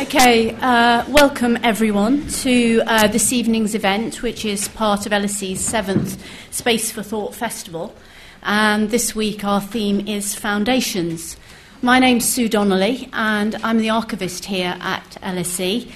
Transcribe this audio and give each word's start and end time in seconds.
Okay, 0.00 0.54
uh, 0.62 1.04
welcome 1.10 1.58
everyone 1.62 2.26
to 2.28 2.80
uh, 2.86 3.06
this 3.08 3.34
evening's 3.34 3.74
event, 3.74 4.22
which 4.22 4.46
is 4.46 4.66
part 4.68 5.04
of 5.04 5.12
LSE's 5.12 5.60
seventh 5.60 6.24
Space 6.50 6.90
for 6.90 7.02
Thought 7.02 7.34
Festival. 7.34 7.94
And 8.42 8.88
this 8.88 9.14
week 9.14 9.44
our 9.44 9.60
theme 9.60 10.08
is 10.08 10.34
Foundations. 10.34 11.36
My 11.82 11.98
name's 11.98 12.26
Sue 12.26 12.48
Donnelly, 12.48 13.10
and 13.12 13.56
I'm 13.56 13.76
the 13.76 13.90
archivist 13.90 14.46
here 14.46 14.74
at 14.80 15.18
LSE. 15.22 15.92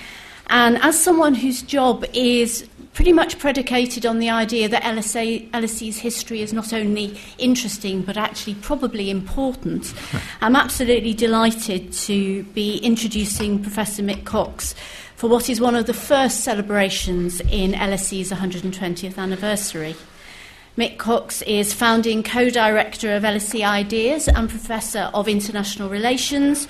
And 0.49 0.77
as 0.83 1.03
someone 1.03 1.35
whose 1.35 1.63
job 1.63 2.05
is 2.13 2.69
pretty 2.95 3.13
much 3.13 3.39
predicated 3.39 4.07
on 4.07 4.21
the 4.21 4.31
idea 4.31 4.69
that 4.69 4.83
LSA, 4.85 5.51
LSE's 5.51 5.99
history 5.99 6.41
is 6.41 6.53
not 6.53 6.73
only 6.73 7.19
interesting 7.39 8.03
but 8.03 8.17
actually 8.17 8.55
probably 8.55 9.11
important. 9.11 9.93
I'm 10.41 10.57
absolutely 10.57 11.13
delighted 11.13 11.93
to 11.93 12.45
be 12.45 12.79
introducing 12.79 13.61
Professor 13.61 14.03
Mick 14.03 14.25
Cox 14.25 14.75
for 15.17 15.29
what 15.29 15.51
is 15.51 15.61
one 15.61 15.75
of 15.75 15.87
the 15.87 15.95
first 15.95 16.41
celebrations 16.41 17.41
in 17.41 17.73
LSE's 17.73 18.31
120th 18.31 19.19
anniversary. 19.19 19.97
Mick 20.77 20.99
Cox 20.99 21.41
is 21.43 21.73
founding 21.73 22.25
co 22.25 22.51
director 22.51 23.15
of 23.15 23.23
LSE 23.23 23.65
Ideas 23.65 24.27
and 24.27 24.51
Professor 24.51 25.09
of 25.15 25.29
International 25.29 25.89
Relations. 25.89 26.67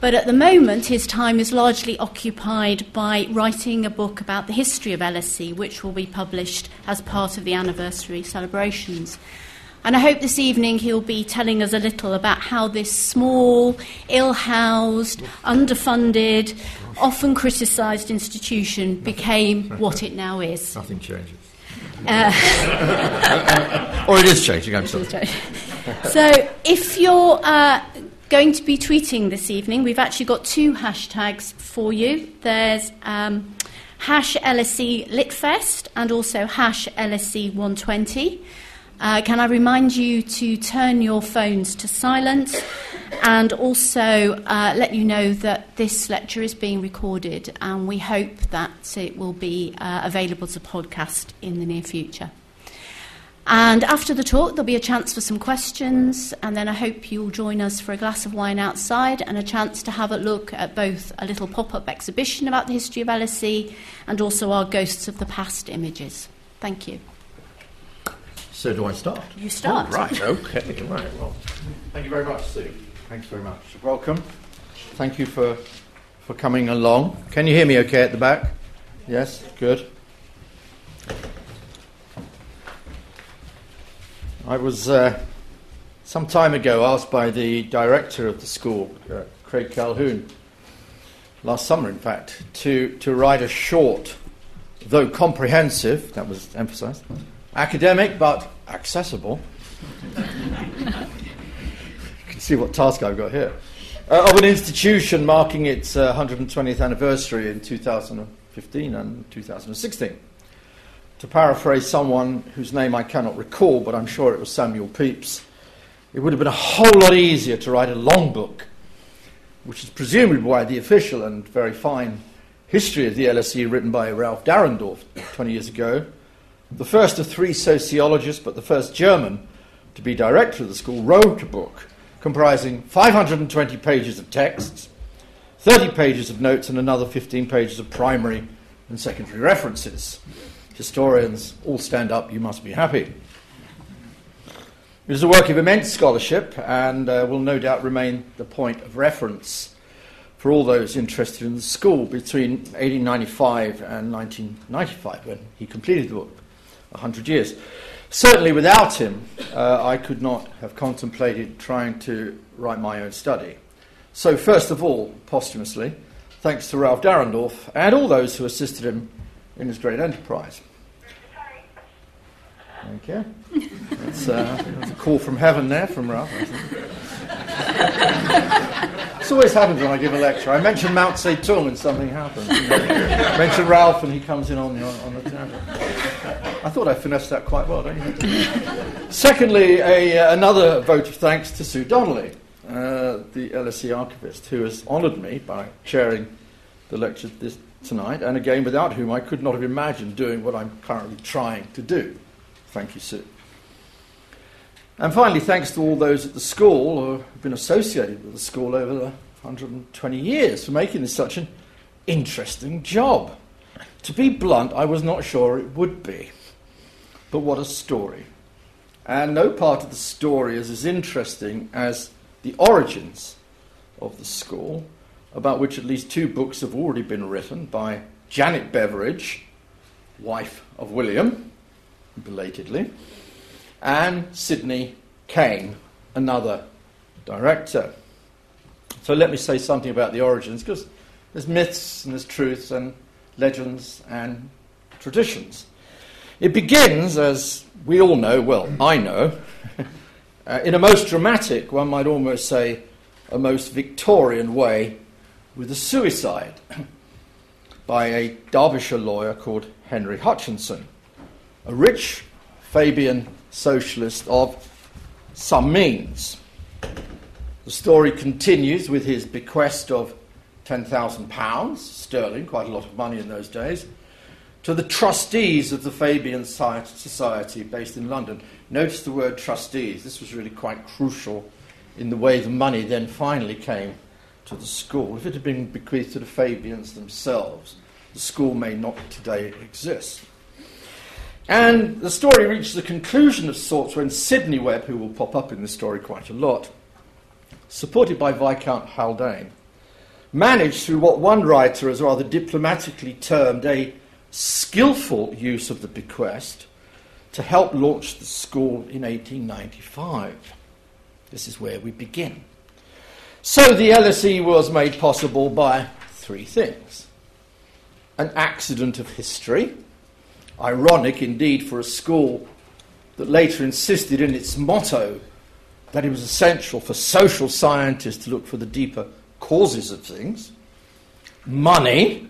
But 0.00 0.14
at 0.14 0.26
the 0.26 0.32
moment, 0.32 0.86
his 0.86 1.04
time 1.04 1.40
is 1.40 1.52
largely 1.52 1.98
occupied 1.98 2.92
by 2.92 3.26
writing 3.32 3.84
a 3.84 3.90
book 3.90 4.20
about 4.20 4.46
the 4.46 4.52
history 4.52 4.92
of 4.92 5.00
LSE, 5.00 5.56
which 5.56 5.82
will 5.82 5.90
be 5.90 6.06
published 6.06 6.68
as 6.86 7.00
part 7.00 7.38
of 7.38 7.44
the 7.44 7.54
anniversary 7.54 8.22
celebrations. 8.22 9.18
And 9.82 9.96
I 9.96 9.98
hope 9.98 10.20
this 10.20 10.38
evening 10.38 10.78
he'll 10.78 11.00
be 11.00 11.24
telling 11.24 11.60
us 11.60 11.72
a 11.72 11.80
little 11.80 12.14
about 12.14 12.38
how 12.38 12.68
this 12.68 12.92
small, 12.92 13.76
ill 14.08 14.32
housed, 14.32 15.22
underfunded, 15.42 16.56
often 16.98 17.34
criticised 17.34 18.12
institution 18.12 19.00
became 19.00 19.70
what 19.70 20.04
it 20.04 20.14
now 20.14 20.38
is. 20.38 20.76
Nothing 20.76 21.00
changes. 21.00 21.39
Uh, 22.06 24.04
or 24.08 24.18
it 24.18 24.26
is 24.26 24.44
changing, 24.44 24.74
I'm 24.74 24.86
sorry. 24.86 25.26
so 26.04 26.48
if 26.64 26.98
you're 26.98 27.40
uh, 27.42 27.82
going 28.28 28.52
to 28.52 28.62
be 28.62 28.78
tweeting 28.78 29.30
this 29.30 29.50
evening, 29.50 29.82
we've 29.82 29.98
actually 29.98 30.26
got 30.26 30.44
two 30.44 30.74
hashtags 30.74 31.52
for 31.54 31.92
you. 31.92 32.32
There's 32.42 32.92
um, 33.02 33.56
hash 33.98 34.36
LSE 34.36 35.08
Litfest 35.08 35.88
and 35.96 36.10
also 36.10 36.46
hash 36.46 36.88
LSE 36.96 37.54
120. 37.54 38.42
Uh, 39.00 39.22
can 39.22 39.40
I 39.40 39.46
remind 39.46 39.96
you 39.96 40.20
to 40.20 40.58
turn 40.58 41.00
your 41.00 41.22
phones 41.22 41.74
to 41.76 41.88
silent 41.88 42.54
and 43.22 43.50
also 43.54 44.34
uh, 44.44 44.74
let 44.76 44.94
you 44.94 45.04
know 45.04 45.32
that 45.32 45.74
this 45.76 46.10
lecture 46.10 46.42
is 46.42 46.54
being 46.54 46.82
recorded 46.82 47.56
and 47.62 47.88
we 47.88 47.96
hope 47.96 48.36
that 48.50 48.98
it 48.98 49.16
will 49.16 49.32
be 49.32 49.74
uh, 49.78 50.02
available 50.04 50.46
to 50.48 50.60
podcast 50.60 51.28
in 51.40 51.60
the 51.60 51.66
near 51.66 51.82
future. 51.82 52.30
And 53.46 53.84
after 53.84 54.12
the 54.12 54.22
talk, 54.22 54.50
there'll 54.50 54.64
be 54.64 54.76
a 54.76 54.80
chance 54.80 55.14
for 55.14 55.22
some 55.22 55.38
questions, 55.38 56.34
and 56.42 56.54
then 56.54 56.68
I 56.68 56.72
hope 56.74 57.10
you'll 57.10 57.30
join 57.30 57.62
us 57.62 57.80
for 57.80 57.92
a 57.92 57.96
glass 57.96 58.26
of 58.26 58.34
wine 58.34 58.58
outside 58.58 59.22
and 59.22 59.38
a 59.38 59.42
chance 59.42 59.82
to 59.84 59.90
have 59.90 60.12
a 60.12 60.18
look 60.18 60.52
at 60.52 60.74
both 60.74 61.10
a 61.18 61.24
little 61.24 61.48
pop 61.48 61.74
up 61.74 61.88
exhibition 61.88 62.46
about 62.46 62.66
the 62.66 62.74
history 62.74 63.00
of 63.02 63.08
LSE 63.08 63.74
and 64.06 64.20
also 64.20 64.52
our 64.52 64.66
Ghosts 64.66 65.08
of 65.08 65.18
the 65.18 65.26
Past 65.26 65.70
images. 65.70 66.28
Thank 66.60 66.86
you. 66.86 67.00
So 68.60 68.74
do 68.74 68.84
I 68.84 68.92
start? 68.92 69.22
You 69.38 69.48
start. 69.48 69.86
Oh, 69.88 69.96
right, 69.96 70.20
okay, 70.20 70.82
right. 70.82 71.10
Well, 71.14 71.34
thank 71.94 72.04
you 72.04 72.10
very 72.10 72.26
much, 72.26 72.44
Sue. 72.44 72.70
Thanks 73.08 73.26
very 73.28 73.42
much. 73.42 73.62
Welcome. 73.82 74.22
Thank 74.96 75.18
you 75.18 75.24
for, 75.24 75.56
for 76.26 76.34
coming 76.34 76.68
along. 76.68 77.16
Can 77.30 77.46
you 77.46 77.54
hear 77.54 77.64
me 77.64 77.78
okay 77.78 78.02
at 78.02 78.12
the 78.12 78.18
back? 78.18 78.50
Yes, 79.08 79.42
good. 79.58 79.86
I 84.46 84.58
was 84.58 84.90
uh, 84.90 85.18
some 86.04 86.26
time 86.26 86.52
ago 86.52 86.84
asked 86.84 87.10
by 87.10 87.30
the 87.30 87.62
director 87.62 88.28
of 88.28 88.40
the 88.40 88.46
school, 88.46 88.94
uh, 89.10 89.22
Craig 89.42 89.70
Calhoun, 89.70 90.28
last 91.44 91.64
summer 91.64 91.88
in 91.88 91.98
fact, 91.98 92.42
to, 92.52 92.94
to 92.98 93.14
write 93.14 93.40
a 93.40 93.48
short, 93.48 94.14
though 94.84 95.08
comprehensive, 95.08 96.12
that 96.12 96.28
was 96.28 96.54
emphasized, 96.54 97.04
academic 97.54 98.18
but 98.18 98.48
accessible. 98.68 99.40
you 100.16 100.22
can 102.28 102.40
see 102.40 102.56
what 102.56 102.72
task 102.72 103.02
I've 103.02 103.16
got 103.16 103.32
here. 103.32 103.52
Uh, 104.10 104.26
of 104.28 104.36
an 104.36 104.44
institution 104.44 105.24
marking 105.24 105.66
its 105.66 105.94
120th 105.94 106.80
uh, 106.80 106.84
anniversary 106.84 107.48
in 107.48 107.60
2015 107.60 108.94
and 108.94 109.30
2016. 109.30 110.18
To 111.20 111.26
paraphrase 111.28 111.88
someone 111.88 112.42
whose 112.54 112.72
name 112.72 112.94
I 112.94 113.02
cannot 113.02 113.36
recall, 113.36 113.80
but 113.80 113.94
I'm 113.94 114.06
sure 114.06 114.34
it 114.34 114.40
was 114.40 114.50
Samuel 114.50 114.88
Pepys, 114.88 115.44
it 116.12 116.20
would 116.20 116.32
have 116.32 116.40
been 116.40 116.48
a 116.48 116.50
whole 116.50 116.98
lot 116.98 117.14
easier 117.14 117.56
to 117.58 117.70
write 117.70 117.88
a 117.88 117.94
long 117.94 118.32
book, 118.32 118.66
which 119.64 119.84
is 119.84 119.90
presumably 119.90 120.42
why 120.42 120.64
the 120.64 120.78
official 120.78 121.22
and 121.22 121.46
very 121.46 121.72
fine 121.72 122.20
history 122.66 123.06
of 123.06 123.14
the 123.14 123.26
LSE 123.26 123.70
written 123.70 123.90
by 123.90 124.10
Ralph 124.10 124.44
Dahrendorf 124.44 125.04
20 125.34 125.52
years 125.52 125.68
ago 125.68 126.06
the 126.72 126.84
first 126.84 127.18
of 127.18 127.26
three 127.26 127.52
sociologists, 127.52 128.42
but 128.42 128.54
the 128.54 128.62
first 128.62 128.94
German 128.94 129.46
to 129.94 130.02
be 130.02 130.14
director 130.14 130.62
of 130.62 130.68
the 130.68 130.74
school, 130.74 131.02
wrote 131.02 131.42
a 131.42 131.46
book 131.46 131.86
comprising 132.20 132.82
520 132.82 133.76
pages 133.78 134.18
of 134.18 134.30
texts, 134.30 134.88
30 135.60 135.90
pages 135.94 136.30
of 136.30 136.40
notes, 136.40 136.68
and 136.68 136.78
another 136.78 137.06
15 137.06 137.46
pages 137.46 137.78
of 137.78 137.90
primary 137.90 138.46
and 138.88 139.00
secondary 139.00 139.40
references. 139.40 140.20
Historians 140.74 141.54
all 141.64 141.78
stand 141.78 142.12
up, 142.12 142.32
you 142.32 142.40
must 142.40 142.64
be 142.64 142.72
happy. 142.72 143.12
It 145.08 145.14
is 145.14 145.22
a 145.22 145.28
work 145.28 145.48
of 145.48 145.58
immense 145.58 145.92
scholarship 145.92 146.54
and 146.58 147.08
uh, 147.08 147.26
will 147.28 147.40
no 147.40 147.58
doubt 147.58 147.82
remain 147.82 148.24
the 148.36 148.44
point 148.44 148.82
of 148.82 148.96
reference 148.96 149.74
for 150.38 150.50
all 150.50 150.64
those 150.64 150.96
interested 150.96 151.46
in 151.46 151.56
the 151.56 151.62
school 151.62 152.06
between 152.06 152.58
1895 152.58 153.82
and 153.82 154.12
1995 154.12 155.26
when 155.26 155.38
he 155.58 155.66
completed 155.66 156.08
the 156.08 156.14
book. 156.14 156.39
100 156.90 157.28
years. 157.28 157.54
Certainly, 158.10 158.52
without 158.52 158.94
him, 158.94 159.22
uh, 159.54 159.86
I 159.86 159.96
could 159.96 160.20
not 160.20 160.48
have 160.60 160.74
contemplated 160.74 161.58
trying 161.58 161.98
to 162.00 162.38
write 162.56 162.80
my 162.80 163.02
own 163.02 163.12
study. 163.12 163.56
So, 164.12 164.36
first 164.36 164.72
of 164.72 164.82
all, 164.82 165.14
posthumously, 165.26 165.94
thanks 166.40 166.70
to 166.70 166.76
Ralph 166.76 167.02
Dahrendorf 167.02 167.70
and 167.74 167.94
all 167.94 168.08
those 168.08 168.36
who 168.36 168.44
assisted 168.44 168.84
him 168.84 169.08
in 169.56 169.68
his 169.68 169.78
great 169.78 170.00
enterprise. 170.00 170.60
Thank 172.82 173.08
you. 173.08 173.24
That's, 173.90 174.28
uh, 174.28 174.62
that's 174.80 174.90
a 174.90 174.94
call 174.94 175.18
from 175.18 175.36
heaven 175.36 175.68
there 175.68 175.86
from 175.86 176.10
Ralph. 176.10 176.30
this 179.18 179.30
always 179.30 179.52
happens 179.52 179.80
when 179.80 179.90
I 179.90 179.98
give 179.98 180.14
a 180.14 180.18
lecture. 180.18 180.50
I 180.50 180.60
mention 180.60 180.92
Mao 180.94 181.12
Zedong 181.12 181.68
and 181.68 181.78
something 181.78 182.08
happens. 182.08 182.48
You 182.48 182.68
know. 182.68 182.78
mention 183.38 183.68
Ralph 183.68 184.02
and 184.02 184.12
he 184.12 184.18
comes 184.18 184.50
in 184.50 184.58
on 184.58 184.76
the, 184.78 184.84
on 184.84 185.14
the 185.14 185.22
table. 185.30 185.60
I 186.62 186.68
thought 186.68 186.88
I 186.88 186.94
finessed 186.94 187.30
that 187.30 187.46
quite 187.46 187.66
well, 187.66 187.82
don't 187.82 187.96
you? 187.96 189.10
Secondly, 189.10 189.78
a, 189.80 190.18
uh, 190.18 190.34
another 190.34 190.82
vote 190.82 191.08
of 191.08 191.16
thanks 191.16 191.50
to 191.52 191.64
Sue 191.64 191.84
Donnelly, 191.84 192.32
uh, 192.68 193.20
the 193.32 193.48
LSE 193.54 193.96
archivist, 193.96 194.46
who 194.46 194.64
has 194.64 194.86
honoured 194.86 195.16
me 195.16 195.38
by 195.38 195.68
chairing 195.84 196.36
the 196.90 196.98
lecture 196.98 197.28
this, 197.28 197.56
tonight, 197.82 198.22
and 198.22 198.36
again, 198.36 198.62
without 198.62 198.92
whom 198.92 199.10
I 199.10 199.20
could 199.20 199.42
not 199.42 199.54
have 199.54 199.62
imagined 199.62 200.16
doing 200.16 200.44
what 200.44 200.54
I'm 200.54 200.70
currently 200.82 201.16
trying 201.22 201.66
to 201.72 201.80
do. 201.80 202.18
Thank 202.72 202.94
you, 202.94 203.00
Sue. 203.00 203.24
And 204.98 205.14
finally, 205.14 205.40
thanks 205.40 205.70
to 205.72 205.80
all 205.80 205.96
those 205.96 206.26
at 206.26 206.34
the 206.34 206.40
school 206.40 207.02
who 207.02 207.12
have 207.12 207.42
been 207.42 207.54
associated 207.54 208.22
with 208.22 208.34
the 208.34 208.38
school 208.38 208.74
over 208.74 208.92
the 208.92 209.12
120 209.40 210.18
years 210.18 210.66
for 210.66 210.72
making 210.72 211.00
this 211.00 211.14
such 211.14 211.38
an 211.38 211.48
interesting 212.06 212.82
job. 212.82 213.34
To 214.02 214.12
be 214.12 214.28
blunt, 214.28 214.74
I 214.74 214.84
was 214.84 215.02
not 215.02 215.24
sure 215.24 215.58
it 215.58 215.74
would 215.74 216.02
be. 216.02 216.30
But 217.30 217.40
what 217.40 217.58
a 217.58 217.64
story. 217.64 218.26
And 219.06 219.34
no 219.34 219.50
part 219.50 219.82
of 219.82 219.90
the 219.90 219.96
story 219.96 220.56
is 220.56 220.70
as 220.70 220.84
interesting 220.84 221.68
as 221.72 222.10
the 222.42 222.54
origins 222.58 223.36
of 224.00 224.18
the 224.18 224.24
school, 224.24 224.84
about 225.34 225.60
which 225.60 225.78
at 225.78 225.84
least 225.84 226.10
two 226.10 226.28
books 226.28 226.60
have 226.60 226.74
already 226.74 227.02
been 227.02 227.28
written 227.28 227.66
by 227.66 228.02
Janet 228.28 228.72
Beveridge, 228.72 229.44
wife 230.18 230.64
of 230.78 230.90
William, 230.90 231.50
belatedly, 232.22 232.90
and 233.82 234.26
Sidney 234.36 234.96
Caine, 235.26 235.76
another 236.14 236.64
director. 237.24 237.94
So 239.02 239.14
let 239.14 239.30
me 239.30 239.36
say 239.36 239.58
something 239.58 239.90
about 239.90 240.12
the 240.12 240.20
origins, 240.20 240.62
because 240.62 240.86
there's 241.32 241.48
myths 241.48 242.04
and 242.04 242.12
there's 242.12 242.24
truths 242.24 242.70
and 242.70 242.94
legends 243.38 244.02
and 244.08 244.50
traditions. 244.98 245.66
It 246.40 246.54
begins, 246.54 247.18
as 247.18 247.66
we 247.84 248.00
all 248.00 248.16
know, 248.16 248.40
well, 248.40 248.66
I 248.80 248.96
know, 248.96 249.38
uh, 250.46 250.60
in 250.64 250.74
a 250.74 250.78
most 250.78 251.08
dramatic, 251.08 251.70
one 251.70 251.88
might 251.88 252.06
almost 252.06 252.48
say, 252.48 252.80
a 253.30 253.38
most 253.38 253.72
Victorian 253.72 254.54
way 254.54 254.96
with 255.54 255.70
a 255.70 255.74
suicide 255.74 256.54
by 257.86 258.06
a 258.06 258.36
Derbyshire 258.50 258.96
lawyer 258.96 259.34
called 259.34 259.66
Henry 259.88 260.16
Hutchinson, 260.16 260.88
a 261.66 261.74
rich 261.74 262.24
Fabian 262.62 263.28
socialist 263.50 264.26
of 264.26 264.66
some 265.34 265.70
means. 265.70 266.38
The 267.66 267.70
story 267.70 268.12
continues 268.12 268.88
with 268.88 269.04
his 269.04 269.26
bequest 269.26 269.90
of 269.90 270.14
£10,000 270.64 271.76
sterling, 271.76 272.46
quite 272.46 272.66
a 272.66 272.70
lot 272.70 272.86
of 272.86 272.96
money 272.96 273.18
in 273.18 273.28
those 273.28 273.48
days, 273.48 273.84
to 274.62 274.74
the 274.74 274.82
trustees 274.82 275.72
of 275.72 275.82
the 275.82 275.90
Fabian 275.90 276.44
Society 276.44 277.62
based 277.62 277.96
in 277.96 278.08
London. 278.08 278.42
Notice 278.68 279.02
the 279.02 279.12
word 279.12 279.38
trustees. 279.38 280.04
This 280.04 280.20
was 280.20 280.34
really 280.34 280.50
quite 280.50 280.86
crucial 280.86 281.50
in 281.96 282.10
the 282.10 282.16
way 282.16 282.40
the 282.40 282.50
money 282.50 282.82
then 282.82 283.06
finally 283.06 283.54
came 283.54 283.94
to 284.46 284.54
the 284.54 284.66
school. 284.66 285.16
If 285.16 285.26
it 285.26 285.34
had 285.34 285.42
been 285.42 285.70
bequeathed 285.70 286.12
to 286.12 286.18
the 286.18 286.26
Fabians 286.26 286.92
themselves, 286.94 287.76
the 288.12 288.20
school 288.20 288.54
may 288.54 288.74
not 288.74 288.96
today 289.10 289.54
exist. 289.62 290.22
And 291.48 292.00
the 292.00 292.10
story 292.10 292.46
reaches 292.46 292.76
a 292.76 292.82
conclusion 292.82 293.48
of 293.48 293.56
sorts 293.56 293.96
when 293.96 294.10
Sidney 294.10 294.58
Webb, 294.58 294.84
who 294.84 294.96
will 294.96 295.08
pop 295.08 295.34
up 295.34 295.52
in 295.52 295.62
the 295.62 295.68
story 295.68 295.98
quite 295.98 296.30
a 296.30 296.34
lot, 296.34 296.70
supported 297.68 298.18
by 298.18 298.32
Viscount 298.32 298.86
Haldane, 298.90 299.50
managed 300.32 300.84
through 300.84 300.98
what 300.98 301.18
one 301.18 301.42
writer 301.42 301.88
has 301.88 302.00
rather 302.00 302.22
diplomatically 302.22 303.14
termed 303.14 303.64
a 303.64 303.92
skillful 304.30 305.34
use 305.34 305.70
of 305.70 305.82
the 305.82 305.88
bequest 305.88 306.66
to 307.32 307.42
help 307.42 307.74
launch 307.74 308.18
the 308.18 308.24
school 308.24 308.86
in 308.88 309.02
1895. 309.02 310.54
This 311.30 311.46
is 311.48 311.60
where 311.60 311.78
we 311.80 311.90
begin. 311.90 312.44
So 313.42 313.74
the 313.74 313.90
LSE 313.90 314.44
was 314.44 314.70
made 314.70 314.98
possible 314.98 315.48
by 315.48 315.86
three 316.10 316.44
things 316.44 317.06
an 318.18 318.30
accident 318.36 318.98
of 318.98 319.08
history, 319.08 319.74
ironic 320.60 321.22
indeed 321.22 321.62
for 321.62 321.80
a 321.80 321.84
school 321.84 322.46
that 323.16 323.30
later 323.30 323.64
insisted 323.64 324.20
in 324.20 324.34
its 324.34 324.58
motto 324.58 325.18
that 325.92 326.04
it 326.04 326.10
was 326.10 326.22
essential 326.22 326.80
for 326.80 326.92
social 326.92 327.48
scientists 327.48 328.24
to 328.24 328.30
look 328.30 328.46
for 328.46 328.58
the 328.58 328.66
deeper 328.66 329.06
causes 329.40 329.90
of 329.90 330.02
things, 330.02 330.52
money, 331.46 332.28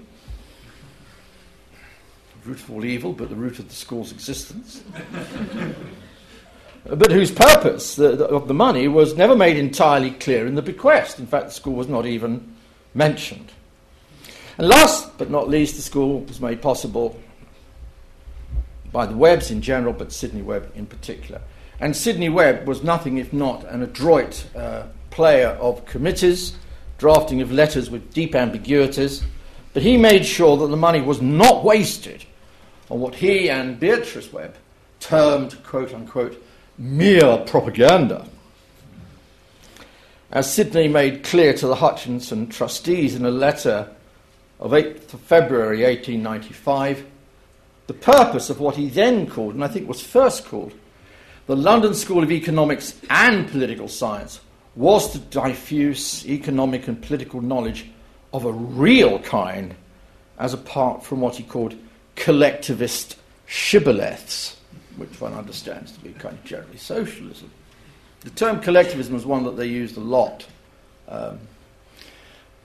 root 2.44 2.58
of 2.58 2.70
all 2.70 2.84
evil, 2.84 3.12
but 3.12 3.28
the 3.28 3.34
root 3.34 3.58
of 3.58 3.68
the 3.68 3.74
school's 3.74 4.12
existence. 4.12 4.82
but 6.84 7.12
whose 7.12 7.30
purpose 7.30 7.96
the, 7.96 8.16
the, 8.16 8.24
of 8.26 8.48
the 8.48 8.54
money 8.54 8.88
was 8.88 9.16
never 9.16 9.36
made 9.36 9.56
entirely 9.56 10.10
clear 10.12 10.46
in 10.46 10.54
the 10.54 10.62
bequest. 10.62 11.18
In 11.18 11.26
fact, 11.26 11.46
the 11.46 11.52
school 11.52 11.74
was 11.74 11.88
not 11.88 12.06
even 12.06 12.54
mentioned. 12.94 13.52
And 14.58 14.68
last 14.68 15.16
but 15.18 15.30
not 15.30 15.48
least, 15.48 15.76
the 15.76 15.82
school 15.82 16.20
was 16.20 16.40
made 16.40 16.62
possible 16.62 17.18
by 18.92 19.06
the 19.06 19.16
Webbs 19.16 19.50
in 19.50 19.62
general, 19.62 19.92
but 19.92 20.12
Sidney 20.12 20.42
Webb 20.42 20.72
in 20.74 20.86
particular. 20.86 21.40
And 21.78 21.96
Sidney 21.96 22.28
Webb 22.28 22.66
was 22.66 22.82
nothing 22.82 23.18
if 23.18 23.32
not 23.32 23.64
an 23.64 23.82
adroit 23.82 24.44
uh, 24.54 24.84
player 25.10 25.48
of 25.60 25.86
committees, 25.86 26.54
drafting 26.98 27.40
of 27.40 27.52
letters 27.52 27.90
with 27.90 28.12
deep 28.12 28.34
ambiguities, 28.34 29.22
but 29.72 29.82
he 29.82 29.96
made 29.96 30.26
sure 30.26 30.56
that 30.56 30.66
the 30.66 30.76
money 30.76 31.00
was 31.00 31.22
not 31.22 31.64
wasted 31.64 32.24
on 32.90 33.00
what 33.00 33.14
he 33.14 33.48
and 33.48 33.78
Beatrice 33.78 34.32
Webb 34.32 34.56
termed, 34.98 35.62
quote 35.62 35.94
unquote, 35.94 36.42
mere 36.76 37.38
propaganda. 37.38 38.26
As 40.30 40.52
Sidney 40.52 40.88
made 40.88 41.24
clear 41.24 41.52
to 41.54 41.66
the 41.66 41.76
Hutchinson 41.76 42.48
trustees 42.48 43.14
in 43.14 43.24
a 43.24 43.30
letter 43.30 43.90
of 44.58 44.72
8th 44.72 45.18
February 45.20 45.82
1895, 45.82 47.04
the 47.86 47.94
purpose 47.94 48.50
of 48.50 48.60
what 48.60 48.76
he 48.76 48.88
then 48.88 49.26
called, 49.26 49.54
and 49.54 49.64
I 49.64 49.68
think 49.68 49.88
was 49.88 50.00
first 50.00 50.44
called, 50.44 50.72
the 51.46 51.56
London 51.56 51.94
School 51.94 52.22
of 52.22 52.30
Economics 52.30 52.94
and 53.08 53.50
Political 53.50 53.88
Science 53.88 54.40
was 54.76 55.10
to 55.12 55.18
diffuse 55.18 56.24
economic 56.28 56.86
and 56.86 57.02
political 57.02 57.40
knowledge 57.40 57.86
of 58.32 58.44
a 58.44 58.52
real 58.52 59.18
kind, 59.18 59.74
as 60.38 60.54
apart 60.54 61.04
from 61.04 61.20
what 61.20 61.34
he 61.34 61.42
called 61.42 61.74
collectivist 62.20 63.16
shibboleths, 63.48 64.56
which 64.96 65.20
one 65.20 65.34
understands 65.34 65.92
to 65.92 66.00
be 66.00 66.10
kind 66.12 66.36
of 66.36 66.44
generally 66.44 66.76
socialism. 66.76 67.50
The 68.20 68.30
term 68.30 68.60
collectivism 68.60 69.16
is 69.16 69.24
one 69.24 69.44
that 69.44 69.56
they 69.56 69.66
used 69.66 69.96
a 69.96 70.00
lot. 70.00 70.46
Um, 71.08 71.40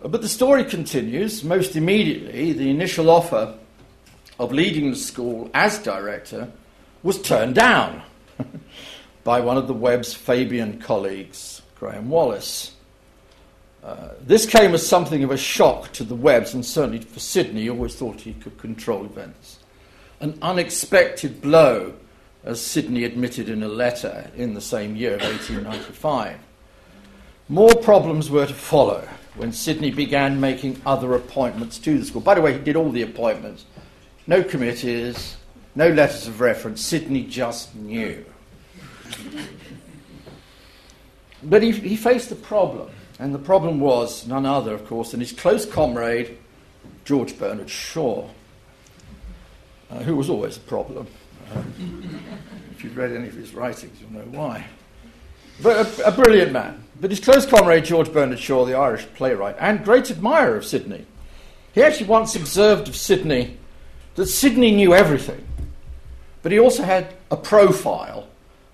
but 0.02 0.22
the 0.22 0.28
story 0.28 0.66
continues. 0.66 1.44
Most 1.44 1.76
immediately, 1.76 2.52
the 2.52 2.70
initial 2.70 3.10
offer 3.10 3.58
of 4.38 4.52
leading 4.52 4.92
the 4.92 4.98
school 4.98 5.50
as 5.54 5.80
director 5.80 6.52
was 7.02 7.22
turned 7.22 7.56
down 7.56 8.04
by 9.24 9.40
one 9.40 9.58
of 9.58 9.68
the 9.68 9.74
Webb's 9.74 10.14
Fabian 10.14 10.80
colleagues, 10.80 11.62
Graham 11.80 12.10
Wallas. 12.10 12.75
Uh, 13.86 14.10
this 14.20 14.48
came 14.48 14.74
as 14.74 14.86
something 14.86 15.24
of 15.24 15.30
a 15.30 15.38
shock 15.38 15.92
to 15.92 16.04
the 16.04 16.16
Webbs, 16.16 16.56
and 16.56 16.66
certainly 16.66 17.00
for 17.00 17.20
Sidney, 17.20 17.62
he 17.62 17.70
always 17.70 17.94
thought 17.94 18.22
he 18.22 18.34
could 18.34 18.58
control 18.58 19.06
events. 19.06 19.60
An 20.20 20.40
unexpected 20.42 21.40
blow, 21.40 21.94
as 22.44 22.60
Sidney 22.60 23.04
admitted 23.04 23.48
in 23.48 23.62
a 23.62 23.68
letter 23.68 24.32
in 24.36 24.56
the 24.56 24.62
same 24.62 24.96
year 24.96 25.14
of 25.14 25.22
1895. 25.22 26.40
More 27.48 27.76
problems 27.76 28.32
were 28.32 28.48
to 28.48 28.54
follow 28.56 29.08
when 29.36 29.52
Sidney 29.52 29.92
began 29.92 30.42
making 30.42 30.82
other 30.84 31.14
appointments 31.14 31.78
to 31.80 32.00
the 32.00 32.06
school. 32.06 32.22
By 32.22 32.34
the 32.34 32.42
way, 32.42 32.54
he 32.54 32.60
did 32.60 32.76
all 32.76 32.90
the 32.90 33.04
appointments. 33.04 33.66
No 34.26 34.44
committees, 34.44 35.38
no 35.76 35.90
letters 35.90 36.28
of 36.28 36.42
reference. 36.42 36.82
Sidney 36.82 37.24
just 37.24 37.76
knew. 37.76 38.26
But 41.44 41.62
he, 41.62 41.72
he 41.72 41.96
faced 41.96 42.32
a 42.32 42.36
problem. 42.36 42.90
And 43.20 43.34
the 43.34 43.40
problem 43.40 43.80
was 43.80 44.28
none 44.28 44.46
other, 44.46 44.74
of 44.74 44.86
course, 44.88 45.12
than 45.12 45.22
his 45.22 45.32
close 45.32 45.66
comrade, 45.66 46.38
George 47.06 47.38
Bernard 47.38 47.70
Shaw, 47.70 48.28
uh, 49.90 50.00
who 50.00 50.16
was 50.16 50.30
always 50.30 50.58
a 50.58 50.62
problem. 50.62 51.08
Um, 51.54 52.20
if 52.72 52.84
you've 52.84 52.98
read 52.98 53.14
any 53.14 53.28
of 53.28 53.36
his 53.36 53.54
writings, 53.54 53.98
you'll 54.02 54.12
know 54.12 54.28
why. 54.38 54.66
But 55.62 56.00
a, 56.00 56.08
a, 56.08 56.12
brilliant 56.12 56.52
man. 56.52 56.84
But 57.00 57.12
his 57.12 57.22
close 57.22 57.46
comrade, 57.46 57.86
George 57.86 58.12
Bernard 58.12 58.40
Shaw, 58.40 58.66
the 58.66 58.76
Irish 58.76 59.06
playwright, 59.16 59.56
and 59.60 59.86
great 59.86 60.12
admirer 60.12 60.58
of 60.58 60.66
Sidney, 60.66 61.06
he 61.74 61.82
actually 61.82 62.08
once 62.08 62.36
observed 62.36 62.90
of 62.90 62.96
Sidney 62.96 63.58
that 64.16 64.28
Sidney 64.28 64.72
knew 64.72 64.94
everything, 64.94 65.46
but 66.42 66.52
he 66.52 66.60
also 66.60 66.84
had 66.84 67.14
a 67.32 67.38
profile 67.38 68.28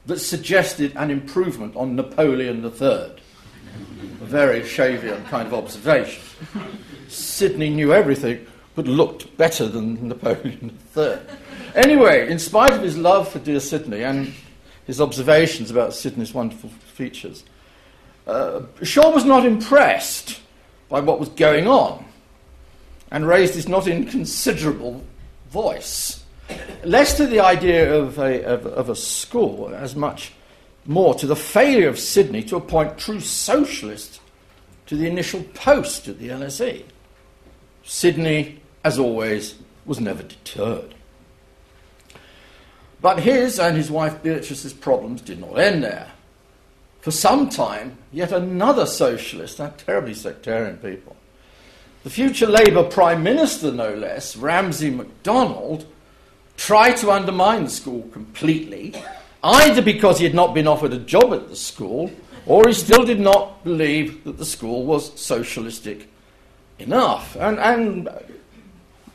that 0.07 0.19
suggested 0.19 0.93
an 0.95 1.11
improvement 1.11 1.75
on 1.75 1.95
Napoleon 1.95 2.63
III 2.63 3.20
very 4.01 4.61
Shavian 4.61 5.25
kind 5.27 5.47
of 5.47 5.53
observation. 5.53 6.21
Sidney 7.07 7.69
knew 7.69 7.93
everything, 7.93 8.45
but 8.75 8.87
looked 8.87 9.35
better 9.37 9.67
than 9.67 10.07
Napoleon 10.07 10.77
III. 10.95 11.17
Anyway, 11.75 12.29
in 12.29 12.39
spite 12.39 12.71
of 12.71 12.81
his 12.81 12.97
love 12.97 13.27
for 13.27 13.39
dear 13.39 13.59
Sidney 13.59 14.03
and 14.03 14.33
his 14.85 14.99
observations 14.99 15.71
about 15.71 15.93
Sidney's 15.93 16.33
wonderful 16.33 16.69
features, 16.69 17.43
uh, 18.27 18.61
Shaw 18.83 19.11
was 19.11 19.25
not 19.25 19.45
impressed 19.45 20.39
by 20.89 20.99
what 20.99 21.19
was 21.19 21.29
going 21.29 21.67
on 21.67 22.05
and 23.11 23.27
raised 23.27 23.55
his 23.55 23.67
not 23.67 23.87
inconsiderable 23.87 25.03
voice, 25.49 26.23
less 26.83 27.17
to 27.17 27.25
the 27.25 27.39
idea 27.39 27.93
of 27.93 28.17
a, 28.19 28.43
of, 28.43 28.65
of 28.65 28.89
a 28.89 28.95
school 28.95 29.73
as 29.75 29.95
much 29.95 30.31
more 30.85 31.13
to 31.15 31.27
the 31.27 31.35
failure 31.35 31.87
of 31.87 31.99
Sidney 31.99 32.43
to 32.43 32.55
appoint 32.55 32.97
true 32.97 33.19
socialists 33.19 34.19
to 34.87 34.95
the 34.95 35.07
initial 35.07 35.43
post 35.53 36.07
at 36.07 36.19
the 36.19 36.29
LSE. 36.29 36.83
Sidney, 37.83 38.61
as 38.83 38.99
always, 38.99 39.55
was 39.85 39.99
never 39.99 40.23
deterred. 40.23 40.95
But 43.01 43.19
his 43.19 43.59
and 43.59 43.75
his 43.75 43.89
wife 43.89 44.21
Beatrice's 44.21 44.73
problems 44.73 45.21
did 45.21 45.39
not 45.39 45.57
end 45.57 45.83
there. 45.83 46.11
For 47.01 47.11
some 47.11 47.49
time, 47.49 47.97
yet 48.11 48.31
another 48.31 48.85
socialist, 48.85 49.57
that 49.57 49.79
terribly 49.79 50.13
sectarian 50.13 50.77
people, 50.77 51.15
the 52.03 52.11
future 52.11 52.47
Labour 52.47 52.83
Prime 52.83 53.23
Minister, 53.23 53.71
no 53.71 53.93
less, 53.93 54.35
Ramsay 54.35 54.91
MacDonald, 54.91 55.85
tried 56.57 56.97
to 56.97 57.11
undermine 57.11 57.63
the 57.63 57.69
school 57.69 58.03
completely 58.11 58.93
either 59.43 59.81
because 59.81 60.19
he 60.19 60.25
had 60.25 60.35
not 60.35 60.53
been 60.53 60.67
offered 60.67 60.93
a 60.93 60.99
job 60.99 61.33
at 61.33 61.49
the 61.49 61.55
school 61.55 62.11
or 62.45 62.67
he 62.67 62.73
still 62.73 63.05
did 63.05 63.19
not 63.19 63.63
believe 63.63 64.23
that 64.23 64.37
the 64.37 64.45
school 64.45 64.85
was 64.85 65.19
socialistic 65.19 66.07
enough. 66.79 67.35
And, 67.35 67.59
and 67.59 68.09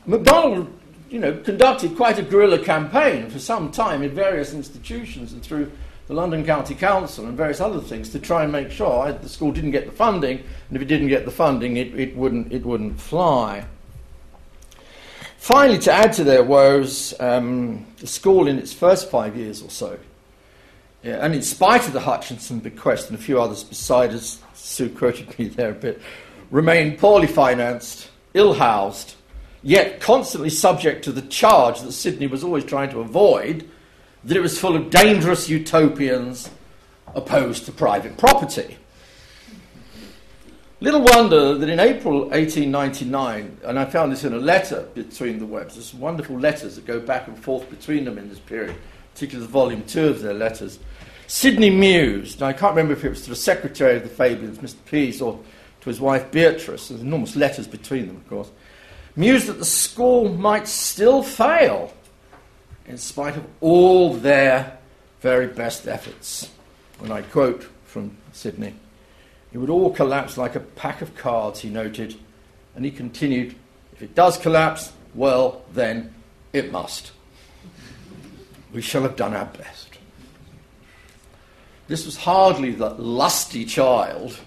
MacDonald, 0.06 0.72
you 1.10 1.18
know, 1.18 1.36
conducted 1.38 1.96
quite 1.96 2.18
a 2.18 2.22
guerrilla 2.22 2.58
campaign 2.58 3.30
for 3.30 3.38
some 3.38 3.70
time 3.70 4.02
in 4.02 4.10
various 4.10 4.52
institutions 4.52 5.32
and 5.32 5.42
through 5.42 5.70
the 6.06 6.14
London 6.14 6.44
County 6.44 6.74
Council 6.74 7.26
and 7.26 7.36
various 7.36 7.60
other 7.60 7.80
things 7.80 8.10
to 8.10 8.20
try 8.20 8.44
and 8.44 8.52
make 8.52 8.70
sure 8.70 9.12
the 9.12 9.28
school 9.28 9.50
didn't 9.50 9.72
get 9.72 9.86
the 9.86 9.92
funding, 9.92 10.38
and 10.38 10.76
if 10.76 10.82
it 10.82 10.86
didn't 10.86 11.08
get 11.08 11.24
the 11.24 11.32
funding, 11.32 11.76
it, 11.76 11.98
it, 11.98 12.16
wouldn't, 12.16 12.52
it 12.52 12.64
wouldn't 12.64 13.00
fly. 13.00 13.64
Finally, 15.36 15.78
to 15.78 15.92
add 15.92 16.12
to 16.12 16.24
their 16.24 16.44
woes, 16.44 17.12
um, 17.20 17.86
the 17.98 18.06
school 18.06 18.46
in 18.46 18.58
its 18.58 18.72
first 18.72 19.10
five 19.10 19.36
years 19.36 19.62
or 19.62 19.70
so, 19.70 19.98
yeah, 21.06 21.24
and 21.24 21.36
in 21.36 21.42
spite 21.42 21.86
of 21.86 21.92
the 21.92 22.00
Hutchinson 22.00 22.58
bequest 22.58 23.10
and 23.10 23.16
a 23.16 23.22
few 23.22 23.40
others 23.40 23.62
beside 23.62 24.10
us, 24.10 24.42
Sue 24.54 24.88
quoted 24.88 25.38
me 25.38 25.46
there 25.46 25.70
a 25.70 25.74
bit, 25.74 26.02
remained 26.50 26.98
poorly 26.98 27.28
financed, 27.28 28.10
ill 28.34 28.54
housed, 28.54 29.14
yet 29.62 30.00
constantly 30.00 30.50
subject 30.50 31.04
to 31.04 31.12
the 31.12 31.22
charge 31.22 31.80
that 31.82 31.92
Sidney 31.92 32.26
was 32.26 32.42
always 32.42 32.64
trying 32.64 32.90
to 32.90 32.98
avoid 32.98 33.70
that 34.24 34.36
it 34.36 34.40
was 34.40 34.58
full 34.58 34.74
of 34.74 34.90
dangerous 34.90 35.48
utopians 35.48 36.50
opposed 37.14 37.66
to 37.66 37.72
private 37.72 38.16
property. 38.16 38.76
Little 40.80 41.02
wonder 41.02 41.54
that 41.54 41.68
in 41.68 41.78
April 41.78 42.22
1899, 42.30 43.58
and 43.64 43.78
I 43.78 43.84
found 43.84 44.10
this 44.10 44.24
in 44.24 44.34
a 44.34 44.38
letter 44.38 44.88
between 44.92 45.38
the 45.38 45.46
Webbs, 45.46 45.74
there's 45.74 45.94
wonderful 45.94 46.36
letters 46.36 46.74
that 46.74 46.84
go 46.84 46.98
back 46.98 47.28
and 47.28 47.38
forth 47.38 47.70
between 47.70 48.04
them 48.04 48.18
in 48.18 48.28
this 48.28 48.40
period, 48.40 48.74
particularly 49.16 49.50
volume 49.50 49.82
two 49.84 50.08
of 50.08 50.20
their 50.20 50.34
letters. 50.34 50.78
Sidney 51.26 51.70
mused, 51.70 52.42
I 52.42 52.52
can't 52.52 52.76
remember 52.76 52.92
if 52.92 53.02
it 53.02 53.08
was 53.08 53.22
to 53.22 53.30
the 53.30 53.36
secretary 53.36 53.96
of 53.96 54.02
the 54.02 54.10
Fabians, 54.10 54.58
Mr. 54.58 54.76
Pease, 54.84 55.22
or 55.22 55.40
to 55.80 55.88
his 55.88 56.02
wife 56.02 56.30
Beatrice, 56.30 56.88
there's 56.88 57.00
enormous 57.00 57.34
letters 57.34 57.66
between 57.66 58.08
them, 58.08 58.16
of 58.16 58.28
course, 58.28 58.50
mused 59.16 59.46
that 59.46 59.58
the 59.58 59.64
school 59.64 60.28
might 60.28 60.68
still 60.68 61.22
fail 61.22 61.94
in 62.84 62.98
spite 62.98 63.38
of 63.38 63.46
all 63.62 64.12
their 64.12 64.76
very 65.22 65.46
best 65.46 65.88
efforts. 65.88 66.50
And 67.02 67.10
I 67.10 67.22
quote 67.22 67.66
from 67.86 68.18
Sidney 68.32 68.74
It 69.50 69.56
would 69.56 69.70
all 69.70 69.94
collapse 69.94 70.36
like 70.36 70.56
a 70.56 70.60
pack 70.60 71.00
of 71.00 71.16
cards, 71.16 71.60
he 71.60 71.70
noted, 71.70 72.16
and 72.74 72.84
he 72.84 72.90
continued, 72.90 73.54
If 73.94 74.02
it 74.02 74.14
does 74.14 74.36
collapse, 74.36 74.92
well, 75.14 75.64
then 75.72 76.14
it 76.52 76.70
must. 76.70 77.12
We 78.76 78.82
shall 78.82 79.04
have 79.04 79.16
done 79.16 79.32
our 79.32 79.46
best. 79.46 79.96
This 81.88 82.04
was 82.04 82.18
hardly 82.18 82.72
the 82.72 82.90
lusty 82.90 83.64
child 83.64 84.38